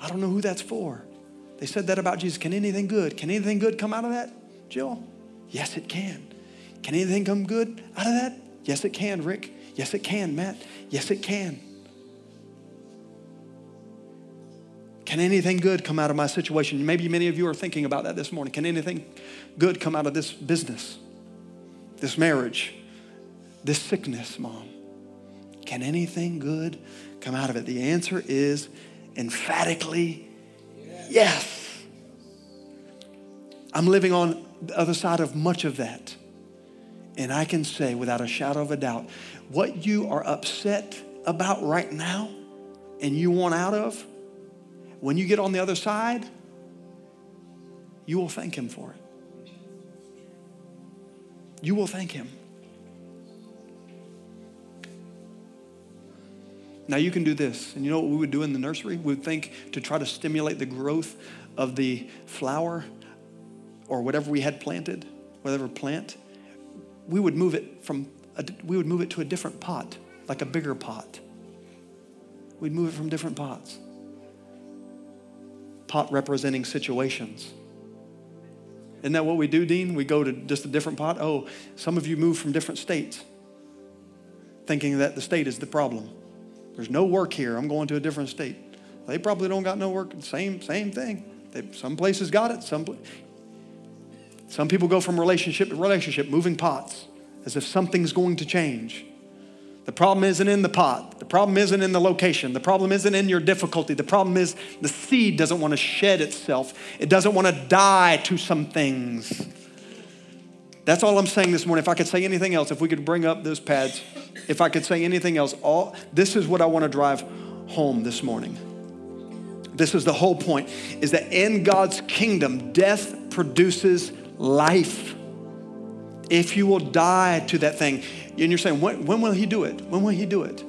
I 0.00 0.08
don't 0.08 0.20
know 0.20 0.28
who 0.28 0.40
that's 0.40 0.62
for. 0.62 1.04
They 1.58 1.66
said 1.66 1.88
that 1.88 1.98
about 1.98 2.18
Jesus. 2.18 2.38
Can 2.38 2.52
anything 2.52 2.86
good? 2.86 3.16
Can 3.16 3.30
anything 3.30 3.58
good 3.58 3.78
come 3.78 3.92
out 3.92 4.04
of 4.04 4.12
that, 4.12 4.30
Jill? 4.68 5.02
Yes, 5.50 5.76
it 5.76 5.88
can. 5.88 6.26
Can 6.82 6.94
anything 6.94 7.24
come 7.24 7.44
good 7.44 7.82
out 7.96 8.06
of 8.06 8.12
that? 8.12 8.38
Yes, 8.64 8.84
it 8.84 8.90
can, 8.90 9.22
Rick. 9.22 9.52
Yes, 9.74 9.94
it 9.94 10.00
can, 10.00 10.34
Matt. 10.34 10.56
Yes, 10.88 11.10
it 11.10 11.22
can. 11.22 11.60
Can 15.04 15.18
anything 15.18 15.56
good 15.56 15.84
come 15.84 15.98
out 15.98 16.10
of 16.10 16.16
my 16.16 16.28
situation? 16.28 16.86
Maybe 16.86 17.08
many 17.08 17.26
of 17.26 17.36
you 17.36 17.46
are 17.48 17.54
thinking 17.54 17.84
about 17.84 18.04
that 18.04 18.14
this 18.14 18.30
morning. 18.30 18.52
Can 18.52 18.64
anything 18.64 19.04
good 19.58 19.80
come 19.80 19.96
out 19.96 20.06
of 20.06 20.14
this 20.14 20.32
business, 20.32 20.98
this 21.96 22.16
marriage, 22.16 22.74
this 23.64 23.80
sickness, 23.80 24.38
mom, 24.38 24.68
can 25.66 25.82
anything 25.82 26.38
good 26.38 26.78
come 27.20 27.34
out 27.34 27.50
of 27.50 27.56
it? 27.56 27.66
The 27.66 27.82
answer 27.90 28.22
is 28.26 28.68
emphatically 29.16 30.28
yes. 31.08 31.82
I'm 33.72 33.86
living 33.86 34.12
on 34.12 34.44
the 34.62 34.78
other 34.78 34.94
side 34.94 35.20
of 35.20 35.34
much 35.34 35.64
of 35.64 35.76
that. 35.78 36.14
And 37.16 37.32
I 37.32 37.44
can 37.44 37.64
say 37.64 37.94
without 37.94 38.20
a 38.20 38.26
shadow 38.26 38.62
of 38.62 38.70
a 38.70 38.76
doubt, 38.76 39.08
what 39.48 39.84
you 39.84 40.08
are 40.08 40.24
upset 40.24 40.96
about 41.26 41.62
right 41.62 41.90
now 41.90 42.30
and 43.00 43.16
you 43.16 43.30
want 43.30 43.54
out 43.54 43.74
of, 43.74 44.04
when 45.00 45.16
you 45.16 45.26
get 45.26 45.38
on 45.38 45.52
the 45.52 45.58
other 45.58 45.74
side, 45.74 46.26
you 48.06 48.18
will 48.18 48.28
thank 48.28 48.56
Him 48.56 48.68
for 48.68 48.92
it. 48.92 49.52
You 51.62 51.74
will 51.74 51.86
thank 51.86 52.12
Him. 52.12 52.28
Now 56.88 56.96
you 56.96 57.10
can 57.10 57.22
do 57.22 57.34
this. 57.34 57.76
And 57.76 57.84
you 57.84 57.90
know 57.90 58.00
what 58.00 58.10
we 58.10 58.16
would 58.16 58.30
do 58.30 58.42
in 58.42 58.52
the 58.52 58.58
nursery? 58.58 58.96
We 58.96 59.14
would 59.14 59.24
think 59.24 59.52
to 59.72 59.80
try 59.80 59.98
to 59.98 60.06
stimulate 60.06 60.58
the 60.58 60.66
growth 60.66 61.16
of 61.56 61.76
the 61.76 62.08
flower 62.26 62.84
or 63.90 64.00
whatever 64.00 64.30
we 64.30 64.40
had 64.40 64.60
planted, 64.60 65.04
whatever 65.42 65.68
plant. 65.68 66.16
We 67.08 67.20
would 67.20 67.36
move 67.36 67.54
it 67.54 67.84
from 67.84 68.08
a, 68.36 68.44
we 68.64 68.76
would 68.76 68.86
move 68.86 69.02
it 69.02 69.10
to 69.10 69.20
a 69.20 69.24
different 69.24 69.60
pot, 69.60 69.98
like 70.28 70.40
a 70.40 70.46
bigger 70.46 70.74
pot. 70.74 71.18
We'd 72.60 72.72
move 72.72 72.94
it 72.94 72.96
from 72.96 73.08
different 73.08 73.36
pots. 73.36 73.78
Pot 75.88 76.12
representing 76.12 76.64
situations. 76.64 77.50
Isn't 79.00 79.12
that 79.12 79.26
what 79.26 79.36
we 79.36 79.48
do, 79.48 79.66
Dean? 79.66 79.94
We 79.94 80.04
go 80.04 80.22
to 80.22 80.32
just 80.32 80.64
a 80.64 80.68
different 80.68 80.96
pot. 80.96 81.18
Oh, 81.20 81.48
some 81.74 81.96
of 81.96 82.06
you 82.06 82.16
move 82.16 82.38
from 82.38 82.52
different 82.52 82.78
states, 82.78 83.24
thinking 84.66 84.98
that 84.98 85.16
the 85.16 85.22
state 85.22 85.48
is 85.48 85.58
the 85.58 85.66
problem. 85.66 86.08
There's 86.76 86.90
no 86.90 87.04
work 87.04 87.32
here. 87.32 87.56
I'm 87.56 87.66
going 87.66 87.88
to 87.88 87.96
a 87.96 88.00
different 88.00 88.28
state. 88.28 88.56
They 89.06 89.18
probably 89.18 89.48
don't 89.48 89.64
got 89.64 89.78
no 89.78 89.90
work. 89.90 90.12
Same, 90.20 90.62
same 90.62 90.92
thing. 90.92 91.48
They, 91.50 91.72
some 91.72 91.96
places 91.96 92.30
got 92.30 92.52
it. 92.52 92.62
Some, 92.62 92.86
some 94.50 94.66
people 94.66 94.88
go 94.88 95.00
from 95.00 95.18
relationship 95.18 95.68
to 95.68 95.76
relationship, 95.76 96.28
moving 96.28 96.56
pots, 96.56 97.06
as 97.44 97.56
if 97.56 97.64
something's 97.64 98.12
going 98.12 98.36
to 98.36 98.44
change. 98.44 99.06
The 99.84 99.92
problem 99.92 100.24
isn't 100.24 100.46
in 100.46 100.62
the 100.62 100.68
pot. 100.68 101.20
The 101.20 101.24
problem 101.24 101.56
isn't 101.56 101.80
in 101.80 101.92
the 101.92 102.00
location. 102.00 102.52
The 102.52 102.60
problem 102.60 102.90
isn't 102.90 103.14
in 103.14 103.28
your 103.28 103.38
difficulty. 103.38 103.94
The 103.94 104.04
problem 104.04 104.36
is 104.36 104.56
the 104.80 104.88
seed 104.88 105.38
doesn't 105.38 105.60
want 105.60 105.72
to 105.72 105.76
shed 105.76 106.20
itself. 106.20 106.74
It 106.98 107.08
doesn't 107.08 107.32
want 107.32 107.46
to 107.46 107.52
die 107.52 108.18
to 108.24 108.36
some 108.36 108.66
things. 108.66 109.48
That's 110.84 111.04
all 111.04 111.16
I'm 111.16 111.28
saying 111.28 111.52
this 111.52 111.64
morning. 111.64 111.84
If 111.84 111.88
I 111.88 111.94
could 111.94 112.08
say 112.08 112.24
anything 112.24 112.54
else, 112.54 112.72
if 112.72 112.80
we 112.80 112.88
could 112.88 113.04
bring 113.04 113.24
up 113.24 113.44
those 113.44 113.60
pads, 113.60 114.02
if 114.48 114.60
I 114.60 114.68
could 114.68 114.84
say 114.84 115.04
anything 115.04 115.36
else, 115.36 115.54
all 115.62 115.94
this 116.12 116.34
is 116.34 116.48
what 116.48 116.60
I 116.60 116.66
want 116.66 116.82
to 116.82 116.88
drive 116.88 117.24
home 117.68 118.02
this 118.02 118.24
morning. 118.24 118.58
This 119.74 119.94
is 119.94 120.04
the 120.04 120.12
whole 120.12 120.34
point 120.34 120.68
is 121.00 121.12
that 121.12 121.32
in 121.32 121.62
God's 121.62 122.00
kingdom, 122.02 122.72
death 122.72 123.30
produces 123.30 124.12
life. 124.40 125.14
If 126.30 126.56
you 126.56 126.66
will 126.66 126.78
die 126.78 127.40
to 127.48 127.58
that 127.58 127.78
thing, 127.78 128.02
and 128.30 128.50
you're 128.50 128.58
saying, 128.58 128.80
when, 128.80 129.04
when 129.04 129.20
will 129.20 129.32
he 129.32 129.46
do 129.46 129.64
it? 129.64 129.80
When 129.82 130.02
will 130.02 130.10
he 130.10 130.26
do 130.26 130.44
it? 130.44 130.64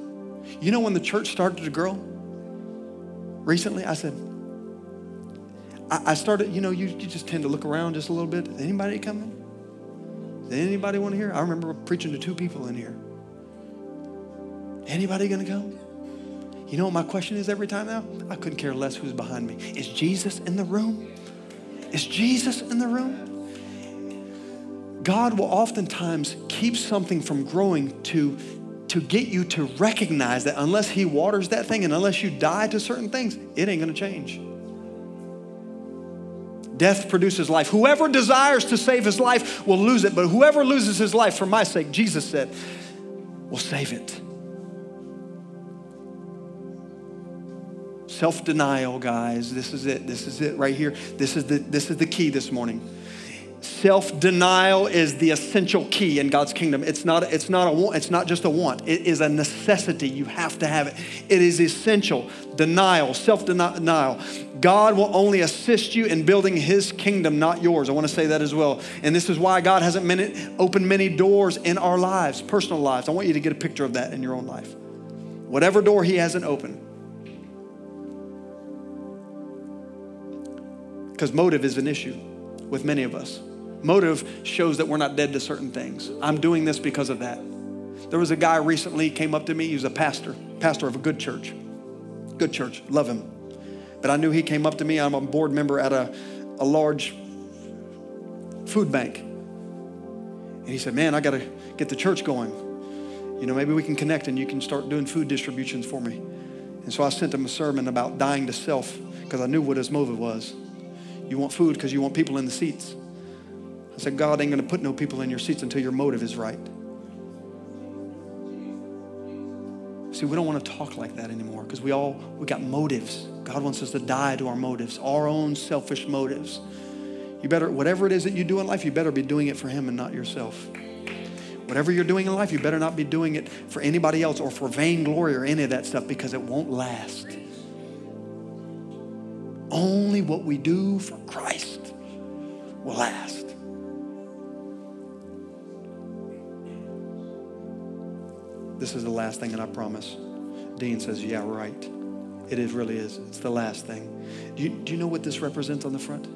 You 0.60 0.70
know, 0.70 0.80
when 0.80 0.92
the 0.92 1.00
church 1.00 1.30
started 1.30 1.64
to 1.64 1.70
grow 1.70 1.92
recently, 3.44 3.84
I 3.84 3.94
said, 3.94 4.12
I, 5.90 6.10
I 6.10 6.14
started, 6.14 6.52
you 6.52 6.60
know, 6.60 6.70
you, 6.70 6.86
you 6.86 7.06
just 7.06 7.26
tend 7.26 7.44
to 7.44 7.48
look 7.48 7.64
around 7.64 7.94
just 7.94 8.10
a 8.10 8.12
little 8.12 8.28
bit. 8.28 8.46
Is 8.48 8.60
anybody 8.60 8.98
coming? 8.98 9.38
Does 10.48 10.58
anybody 10.58 10.98
want 10.98 11.12
to 11.12 11.16
hear? 11.16 11.32
I 11.32 11.40
remember 11.40 11.72
preaching 11.72 12.12
to 12.12 12.18
two 12.18 12.34
people 12.34 12.66
in 12.66 12.74
here. 12.74 12.94
Anybody 14.86 15.28
going 15.28 15.44
to 15.44 15.50
come? 15.50 15.78
You 16.68 16.76
know 16.76 16.84
what 16.84 16.92
my 16.92 17.04
question 17.04 17.36
is 17.36 17.48
every 17.48 17.66
time 17.66 17.86
now? 17.86 18.04
I 18.28 18.36
couldn't 18.36 18.58
care 18.58 18.74
less 18.74 18.96
who's 18.96 19.12
behind 19.12 19.46
me. 19.46 19.54
Is 19.76 19.88
Jesus 19.88 20.40
in 20.40 20.56
the 20.56 20.64
room? 20.64 21.10
Is 21.92 22.04
Jesus 22.04 22.60
in 22.60 22.78
the 22.78 22.88
room? 22.88 23.31
God 25.02 25.38
will 25.38 25.46
oftentimes 25.46 26.36
keep 26.48 26.76
something 26.76 27.20
from 27.20 27.44
growing 27.44 28.02
to, 28.04 28.38
to 28.88 29.00
get 29.00 29.28
you 29.28 29.44
to 29.44 29.64
recognize 29.78 30.44
that 30.44 30.54
unless 30.58 30.88
He 30.88 31.04
waters 31.04 31.48
that 31.48 31.66
thing 31.66 31.84
and 31.84 31.92
unless 31.92 32.22
you 32.22 32.30
die 32.30 32.68
to 32.68 32.78
certain 32.78 33.08
things, 33.08 33.36
it 33.56 33.68
ain't 33.68 33.80
gonna 33.80 33.92
change. 33.92 34.40
Death 36.76 37.08
produces 37.08 37.50
life. 37.50 37.68
Whoever 37.68 38.08
desires 38.08 38.64
to 38.66 38.76
save 38.76 39.04
his 39.04 39.20
life 39.20 39.66
will 39.66 39.78
lose 39.78 40.04
it, 40.04 40.14
but 40.14 40.28
whoever 40.28 40.64
loses 40.64 40.98
his 40.98 41.14
life 41.14 41.36
for 41.36 41.46
my 41.46 41.64
sake, 41.64 41.90
Jesus 41.90 42.28
said, 42.28 42.52
will 43.50 43.58
save 43.58 43.92
it. 43.92 44.20
Self 48.10 48.44
denial, 48.44 48.98
guys. 48.98 49.54
This 49.54 49.72
is 49.72 49.86
it. 49.86 50.06
This 50.06 50.26
is 50.26 50.40
it 50.40 50.56
right 50.56 50.74
here. 50.74 50.90
This 51.16 51.36
is 51.36 51.44
the, 51.44 51.58
this 51.58 51.90
is 51.90 51.98
the 51.98 52.06
key 52.06 52.30
this 52.30 52.50
morning. 52.50 52.80
Self 53.62 54.18
denial 54.18 54.88
is 54.88 55.18
the 55.18 55.30
essential 55.30 55.86
key 55.88 56.18
in 56.18 56.30
God's 56.30 56.52
kingdom. 56.52 56.82
It's 56.82 57.04
not, 57.04 57.22
it's, 57.22 57.48
not 57.48 57.72
a, 57.72 57.90
it's 57.92 58.10
not 58.10 58.26
just 58.26 58.44
a 58.44 58.50
want, 58.50 58.82
it 58.88 59.02
is 59.02 59.20
a 59.20 59.28
necessity. 59.28 60.08
You 60.08 60.24
have 60.24 60.58
to 60.58 60.66
have 60.66 60.88
it. 60.88 60.94
It 61.28 61.40
is 61.40 61.60
essential. 61.60 62.28
Denial, 62.56 63.14
self 63.14 63.44
denial. 63.44 64.20
God 64.60 64.96
will 64.96 65.14
only 65.14 65.42
assist 65.42 65.94
you 65.94 66.06
in 66.06 66.24
building 66.24 66.56
His 66.56 66.90
kingdom, 66.90 67.38
not 67.38 67.62
yours. 67.62 67.88
I 67.88 67.92
want 67.92 68.08
to 68.08 68.12
say 68.12 68.26
that 68.26 68.42
as 68.42 68.52
well. 68.52 68.80
And 69.04 69.14
this 69.14 69.30
is 69.30 69.38
why 69.38 69.60
God 69.60 69.82
hasn't 69.82 70.04
opened 70.58 70.88
many 70.88 71.08
doors 71.08 71.56
in 71.56 71.78
our 71.78 71.98
lives, 71.98 72.42
personal 72.42 72.80
lives. 72.80 73.08
I 73.08 73.12
want 73.12 73.28
you 73.28 73.34
to 73.34 73.40
get 73.40 73.52
a 73.52 73.56
picture 73.56 73.84
of 73.84 73.92
that 73.92 74.12
in 74.12 74.24
your 74.24 74.34
own 74.34 74.46
life. 74.46 74.74
Whatever 75.46 75.82
door 75.82 76.02
He 76.02 76.16
hasn't 76.16 76.44
opened. 76.44 76.80
Because 81.12 81.32
motive 81.32 81.64
is 81.64 81.78
an 81.78 81.86
issue 81.86 82.18
with 82.68 82.84
many 82.84 83.04
of 83.04 83.14
us. 83.14 83.40
Motive 83.82 84.40
shows 84.44 84.78
that 84.78 84.86
we're 84.86 84.96
not 84.96 85.16
dead 85.16 85.32
to 85.32 85.40
certain 85.40 85.70
things. 85.70 86.10
I'm 86.20 86.40
doing 86.40 86.64
this 86.64 86.78
because 86.78 87.10
of 87.10 87.18
that. 87.18 87.38
There 88.10 88.18
was 88.18 88.30
a 88.30 88.36
guy 88.36 88.56
recently 88.56 89.10
came 89.10 89.34
up 89.34 89.46
to 89.46 89.54
me. 89.54 89.68
He 89.68 89.74
was 89.74 89.84
a 89.84 89.90
pastor, 89.90 90.36
pastor 90.60 90.86
of 90.86 90.94
a 90.94 90.98
good 90.98 91.18
church. 91.18 91.54
Good 92.36 92.52
church, 92.52 92.82
love 92.88 93.08
him. 93.08 93.28
But 94.00 94.10
I 94.10 94.16
knew 94.16 94.30
he 94.30 94.42
came 94.42 94.66
up 94.66 94.78
to 94.78 94.84
me. 94.84 94.98
I'm 94.98 95.14
a 95.14 95.20
board 95.20 95.52
member 95.52 95.78
at 95.78 95.92
a, 95.92 96.14
a 96.58 96.64
large 96.64 97.14
food 98.66 98.92
bank. 98.92 99.18
And 99.18 100.68
he 100.68 100.78
said, 100.78 100.94
Man, 100.94 101.14
I 101.14 101.20
got 101.20 101.32
to 101.32 101.48
get 101.76 101.88
the 101.88 101.96
church 101.96 102.24
going. 102.24 102.50
You 103.40 103.46
know, 103.46 103.54
maybe 103.54 103.72
we 103.72 103.82
can 103.82 103.96
connect 103.96 104.28
and 104.28 104.38
you 104.38 104.46
can 104.46 104.60
start 104.60 104.88
doing 104.88 105.06
food 105.06 105.26
distributions 105.26 105.86
for 105.86 106.00
me. 106.00 106.16
And 106.84 106.92
so 106.92 107.02
I 107.04 107.08
sent 107.08 107.34
him 107.34 107.44
a 107.44 107.48
sermon 107.48 107.88
about 107.88 108.18
dying 108.18 108.46
to 108.46 108.52
self 108.52 108.96
because 109.24 109.40
I 109.40 109.46
knew 109.46 109.62
what 109.62 109.76
his 109.76 109.90
motive 109.90 110.18
was. 110.18 110.54
You 111.28 111.38
want 111.38 111.52
food 111.52 111.74
because 111.74 111.92
you 111.92 112.00
want 112.00 112.14
people 112.14 112.38
in 112.38 112.44
the 112.44 112.50
seats. 112.50 112.94
Said, 114.02 114.16
God 114.16 114.40
ain't 114.40 114.50
going 114.50 114.60
to 114.60 114.68
put 114.68 114.82
no 114.82 114.92
people 114.92 115.20
in 115.20 115.30
your 115.30 115.38
seats 115.38 115.62
until 115.62 115.80
your 115.80 115.92
motive 115.92 116.24
is 116.24 116.34
right. 116.34 116.58
See, 120.10 120.26
we 120.26 120.34
don't 120.34 120.44
want 120.44 120.64
to 120.64 120.72
talk 120.72 120.96
like 120.96 121.14
that 121.14 121.30
anymore 121.30 121.62
because 121.62 121.80
we 121.80 121.92
all 121.92 122.14
we 122.36 122.44
got 122.44 122.60
motives. 122.60 123.28
God 123.44 123.62
wants 123.62 123.80
us 123.80 123.92
to 123.92 124.00
die 124.00 124.34
to 124.34 124.48
our 124.48 124.56
motives, 124.56 124.98
our 124.98 125.28
own 125.28 125.54
selfish 125.54 126.08
motives. 126.08 126.58
You 127.42 127.48
better, 127.48 127.70
whatever 127.70 128.04
it 128.04 128.10
is 128.10 128.24
that 128.24 128.32
you 128.32 128.42
do 128.42 128.58
in 128.58 128.66
life, 128.66 128.84
you 128.84 128.90
better 128.90 129.12
be 129.12 129.22
doing 129.22 129.46
it 129.46 129.56
for 129.56 129.68
Him 129.68 129.86
and 129.86 129.96
not 129.96 130.12
yourself. 130.12 130.68
Whatever 131.66 131.92
you're 131.92 132.02
doing 132.02 132.26
in 132.26 132.34
life, 132.34 132.50
you 132.50 132.58
better 132.58 132.80
not 132.80 132.96
be 132.96 133.04
doing 133.04 133.36
it 133.36 133.48
for 133.48 133.80
anybody 133.80 134.20
else 134.20 134.40
or 134.40 134.50
for 134.50 134.66
vainglory 134.66 135.36
or 135.36 135.44
any 135.44 135.62
of 135.62 135.70
that 135.70 135.86
stuff 135.86 136.08
because 136.08 136.34
it 136.34 136.42
won't 136.42 136.70
last. 136.70 137.28
Only 139.70 140.22
what 140.22 140.42
we 140.42 140.58
do 140.58 140.98
for 140.98 141.16
Christ 141.28 141.94
will 142.82 142.96
last. 142.96 143.41
This 148.82 148.96
is 148.96 149.04
the 149.04 149.10
last 149.10 149.38
thing, 149.38 149.52
and 149.52 149.62
I 149.62 149.66
promise. 149.66 150.16
Dean 150.76 150.98
says, 150.98 151.24
Yeah, 151.24 151.44
right. 151.46 151.88
It 152.50 152.58
is, 152.58 152.72
really 152.72 152.96
is. 152.96 153.18
It's 153.28 153.38
the 153.38 153.48
last 153.48 153.86
thing. 153.86 154.26
Do 154.56 154.64
you, 154.64 154.70
do 154.70 154.90
you 154.92 154.98
know 154.98 155.06
what 155.06 155.22
this 155.22 155.38
represents 155.38 155.84
on 155.84 155.92
the 155.92 156.00
front? 156.00 156.26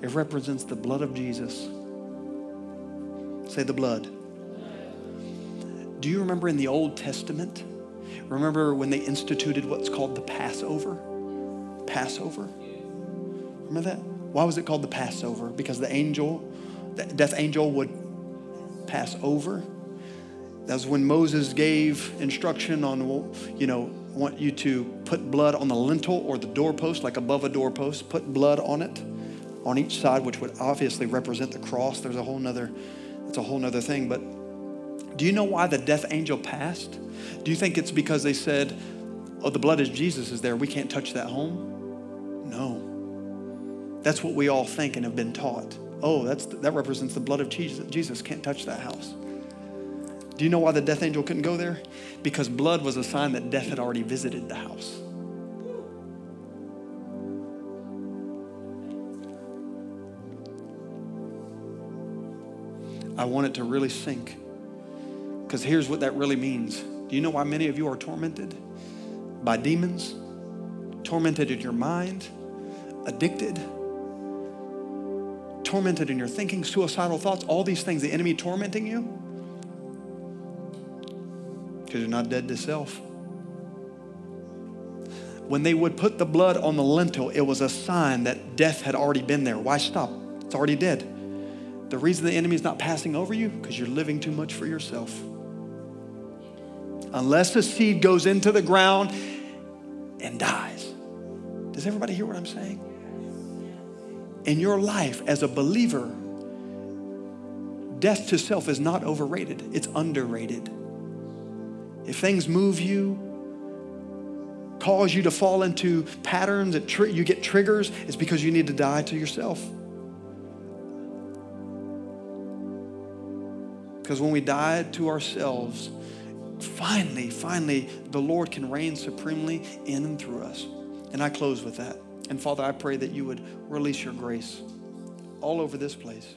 It 0.00 0.08
represents 0.12 0.64
the 0.64 0.74
blood 0.74 1.02
of 1.02 1.12
Jesus. 1.12 1.68
Say 3.52 3.62
the 3.62 3.74
blood. 3.74 4.04
Do 6.00 6.08
you 6.08 6.20
remember 6.20 6.48
in 6.48 6.56
the 6.56 6.68
Old 6.68 6.96
Testament? 6.96 7.62
Remember 8.26 8.74
when 8.74 8.88
they 8.88 9.00
instituted 9.00 9.66
what's 9.66 9.90
called 9.90 10.14
the 10.14 10.22
Passover? 10.22 10.96
Passover? 11.86 12.48
Remember 13.66 13.90
that? 13.90 13.98
Why 13.98 14.44
was 14.44 14.56
it 14.56 14.64
called 14.64 14.80
the 14.80 14.88
Passover? 14.88 15.50
Because 15.50 15.78
the 15.78 15.92
angel, 15.92 16.50
the 16.94 17.04
death 17.04 17.34
angel 17.36 17.70
would 17.72 18.86
pass 18.86 19.14
over 19.22 19.62
that's 20.66 20.84
when 20.84 21.04
Moses 21.04 21.52
gave 21.52 22.12
instruction 22.20 22.82
on, 22.84 23.00
you 23.56 23.66
know, 23.66 23.90
want 24.12 24.38
you 24.38 24.50
to 24.50 24.84
put 25.04 25.30
blood 25.30 25.54
on 25.54 25.68
the 25.68 25.74
lintel 25.74 26.24
or 26.26 26.38
the 26.38 26.46
doorpost, 26.46 27.04
like 27.04 27.16
above 27.16 27.44
a 27.44 27.48
doorpost, 27.48 28.08
put 28.08 28.32
blood 28.32 28.58
on 28.58 28.82
it 28.82 29.02
on 29.64 29.78
each 29.78 30.00
side, 30.00 30.24
which 30.24 30.40
would 30.40 30.58
obviously 30.58 31.06
represent 31.06 31.52
the 31.52 31.58
cross. 31.58 32.00
There's 32.00 32.16
a 32.16 32.22
whole 32.22 32.38
nother, 32.38 32.70
that's 33.24 33.36
a 33.38 33.42
whole 33.42 33.58
nother 33.58 33.80
thing. 33.80 34.08
But 34.08 34.20
Do 35.16 35.24
you 35.24 35.32
know 35.32 35.44
why 35.44 35.66
the 35.66 35.78
death 35.78 36.04
angel 36.10 36.38
passed? 36.38 36.98
Do 37.42 37.50
you 37.50 37.56
think 37.56 37.78
it's 37.78 37.90
because 37.90 38.22
they 38.22 38.34
said, 38.34 38.76
oh, 39.42 39.50
the 39.50 39.58
blood 39.58 39.80
of 39.80 39.92
Jesus 39.92 40.30
is 40.30 40.40
there, 40.40 40.56
we 40.56 40.66
can't 40.66 40.90
touch 40.90 41.14
that 41.14 41.26
home? 41.26 42.50
No. 42.50 44.00
That's 44.02 44.22
what 44.22 44.34
we 44.34 44.48
all 44.48 44.64
think 44.64 44.96
and 44.96 45.04
have 45.04 45.16
been 45.16 45.32
taught. 45.32 45.76
Oh, 46.02 46.24
that's, 46.24 46.46
that 46.46 46.72
represents 46.72 47.14
the 47.14 47.20
blood 47.20 47.40
of 47.40 47.48
Jesus. 47.48 47.88
Jesus 47.88 48.20
can't 48.20 48.42
touch 48.42 48.66
that 48.66 48.80
house. 48.80 49.14
Do 50.36 50.44
you 50.44 50.50
know 50.50 50.58
why 50.58 50.72
the 50.72 50.82
death 50.82 51.02
angel 51.02 51.22
couldn't 51.22 51.42
go 51.42 51.56
there? 51.56 51.80
Because 52.22 52.48
blood 52.48 52.82
was 52.82 52.96
a 52.96 53.04
sign 53.04 53.32
that 53.32 53.50
death 53.50 53.68
had 53.68 53.78
already 53.78 54.02
visited 54.02 54.48
the 54.48 54.54
house. 54.54 55.00
I 63.18 63.24
want 63.24 63.46
it 63.46 63.54
to 63.54 63.64
really 63.64 63.88
sink. 63.88 64.36
Because 65.46 65.62
here's 65.62 65.88
what 65.88 66.00
that 66.00 66.14
really 66.14 66.36
means. 66.36 66.80
Do 66.80 67.14
you 67.14 67.22
know 67.22 67.30
why 67.30 67.44
many 67.44 67.68
of 67.68 67.78
you 67.78 67.88
are 67.88 67.96
tormented? 67.96 68.54
By 69.42 69.56
demons, 69.56 70.14
tormented 71.02 71.50
in 71.50 71.60
your 71.60 71.72
mind, 71.72 72.26
addicted, 73.06 73.56
tormented 75.64 76.10
in 76.10 76.18
your 76.18 76.28
thinking, 76.28 76.62
suicidal 76.62 77.18
thoughts, 77.18 77.44
all 77.44 77.64
these 77.64 77.82
things, 77.82 78.02
the 78.02 78.12
enemy 78.12 78.34
tormenting 78.34 78.86
you? 78.86 79.15
Because 81.86 82.00
you're 82.00 82.10
not 82.10 82.28
dead 82.28 82.48
to 82.48 82.56
self. 82.56 83.00
When 85.48 85.62
they 85.62 85.74
would 85.74 85.96
put 85.96 86.18
the 86.18 86.26
blood 86.26 86.56
on 86.56 86.76
the 86.76 86.82
lintel, 86.82 87.30
it 87.30 87.40
was 87.40 87.60
a 87.60 87.68
sign 87.68 88.24
that 88.24 88.56
death 88.56 88.82
had 88.82 88.96
already 88.96 89.22
been 89.22 89.44
there. 89.44 89.56
Why 89.56 89.78
stop? 89.78 90.10
It's 90.40 90.54
already 90.54 90.74
dead. 90.74 91.06
The 91.90 91.98
reason 91.98 92.26
the 92.26 92.32
enemy 92.32 92.56
is 92.56 92.64
not 92.64 92.80
passing 92.80 93.14
over 93.14 93.32
you, 93.32 93.48
because 93.48 93.78
you're 93.78 93.86
living 93.86 94.18
too 94.18 94.32
much 94.32 94.54
for 94.54 94.66
yourself. 94.66 95.16
Unless 97.12 97.54
the 97.54 97.62
seed 97.62 98.02
goes 98.02 98.26
into 98.26 98.50
the 98.50 98.60
ground 98.60 99.12
and 100.20 100.40
dies. 100.40 100.92
Does 101.70 101.86
everybody 101.86 102.12
hear 102.12 102.26
what 102.26 102.34
I'm 102.34 102.46
saying? 102.46 102.80
In 104.46 104.58
your 104.58 104.80
life 104.80 105.22
as 105.28 105.44
a 105.44 105.48
believer, 105.48 106.12
death 108.00 108.28
to 108.28 108.38
self 108.38 108.68
is 108.68 108.80
not 108.80 109.04
overrated, 109.04 109.62
it's 109.72 109.88
underrated. 109.94 110.68
If 112.06 112.18
things 112.18 112.48
move 112.48 112.80
you, 112.80 113.18
cause 114.78 115.14
you 115.14 115.22
to 115.22 115.30
fall 115.30 115.62
into 115.62 116.04
patterns 116.22 116.74
that 116.74 116.86
tr- 116.86 117.06
you 117.06 117.24
get 117.24 117.42
triggers, 117.42 117.90
it's 118.06 118.16
because 118.16 118.44
you 118.44 118.50
need 118.50 118.68
to 118.68 118.72
die 118.72 119.02
to 119.02 119.16
yourself. 119.16 119.60
Because 124.02 124.20
when 124.20 124.30
we 124.30 124.40
die 124.40 124.84
to 124.92 125.08
ourselves, 125.08 125.90
finally, 126.60 127.28
finally, 127.28 127.88
the 128.10 128.20
Lord 128.20 128.52
can 128.52 128.70
reign 128.70 128.94
supremely 128.94 129.64
in 129.84 130.04
and 130.04 130.18
through 130.18 130.42
us. 130.42 130.64
And 131.12 131.20
I 131.20 131.28
close 131.28 131.64
with 131.64 131.76
that. 131.78 131.96
And 132.30 132.40
Father, 132.40 132.62
I 132.62 132.70
pray 132.70 132.96
that 132.96 133.10
you 133.10 133.24
would 133.24 133.40
release 133.68 134.04
your 134.04 134.12
grace 134.12 134.60
all 135.40 135.60
over 135.60 135.76
this 135.76 135.96
place. 135.96 136.36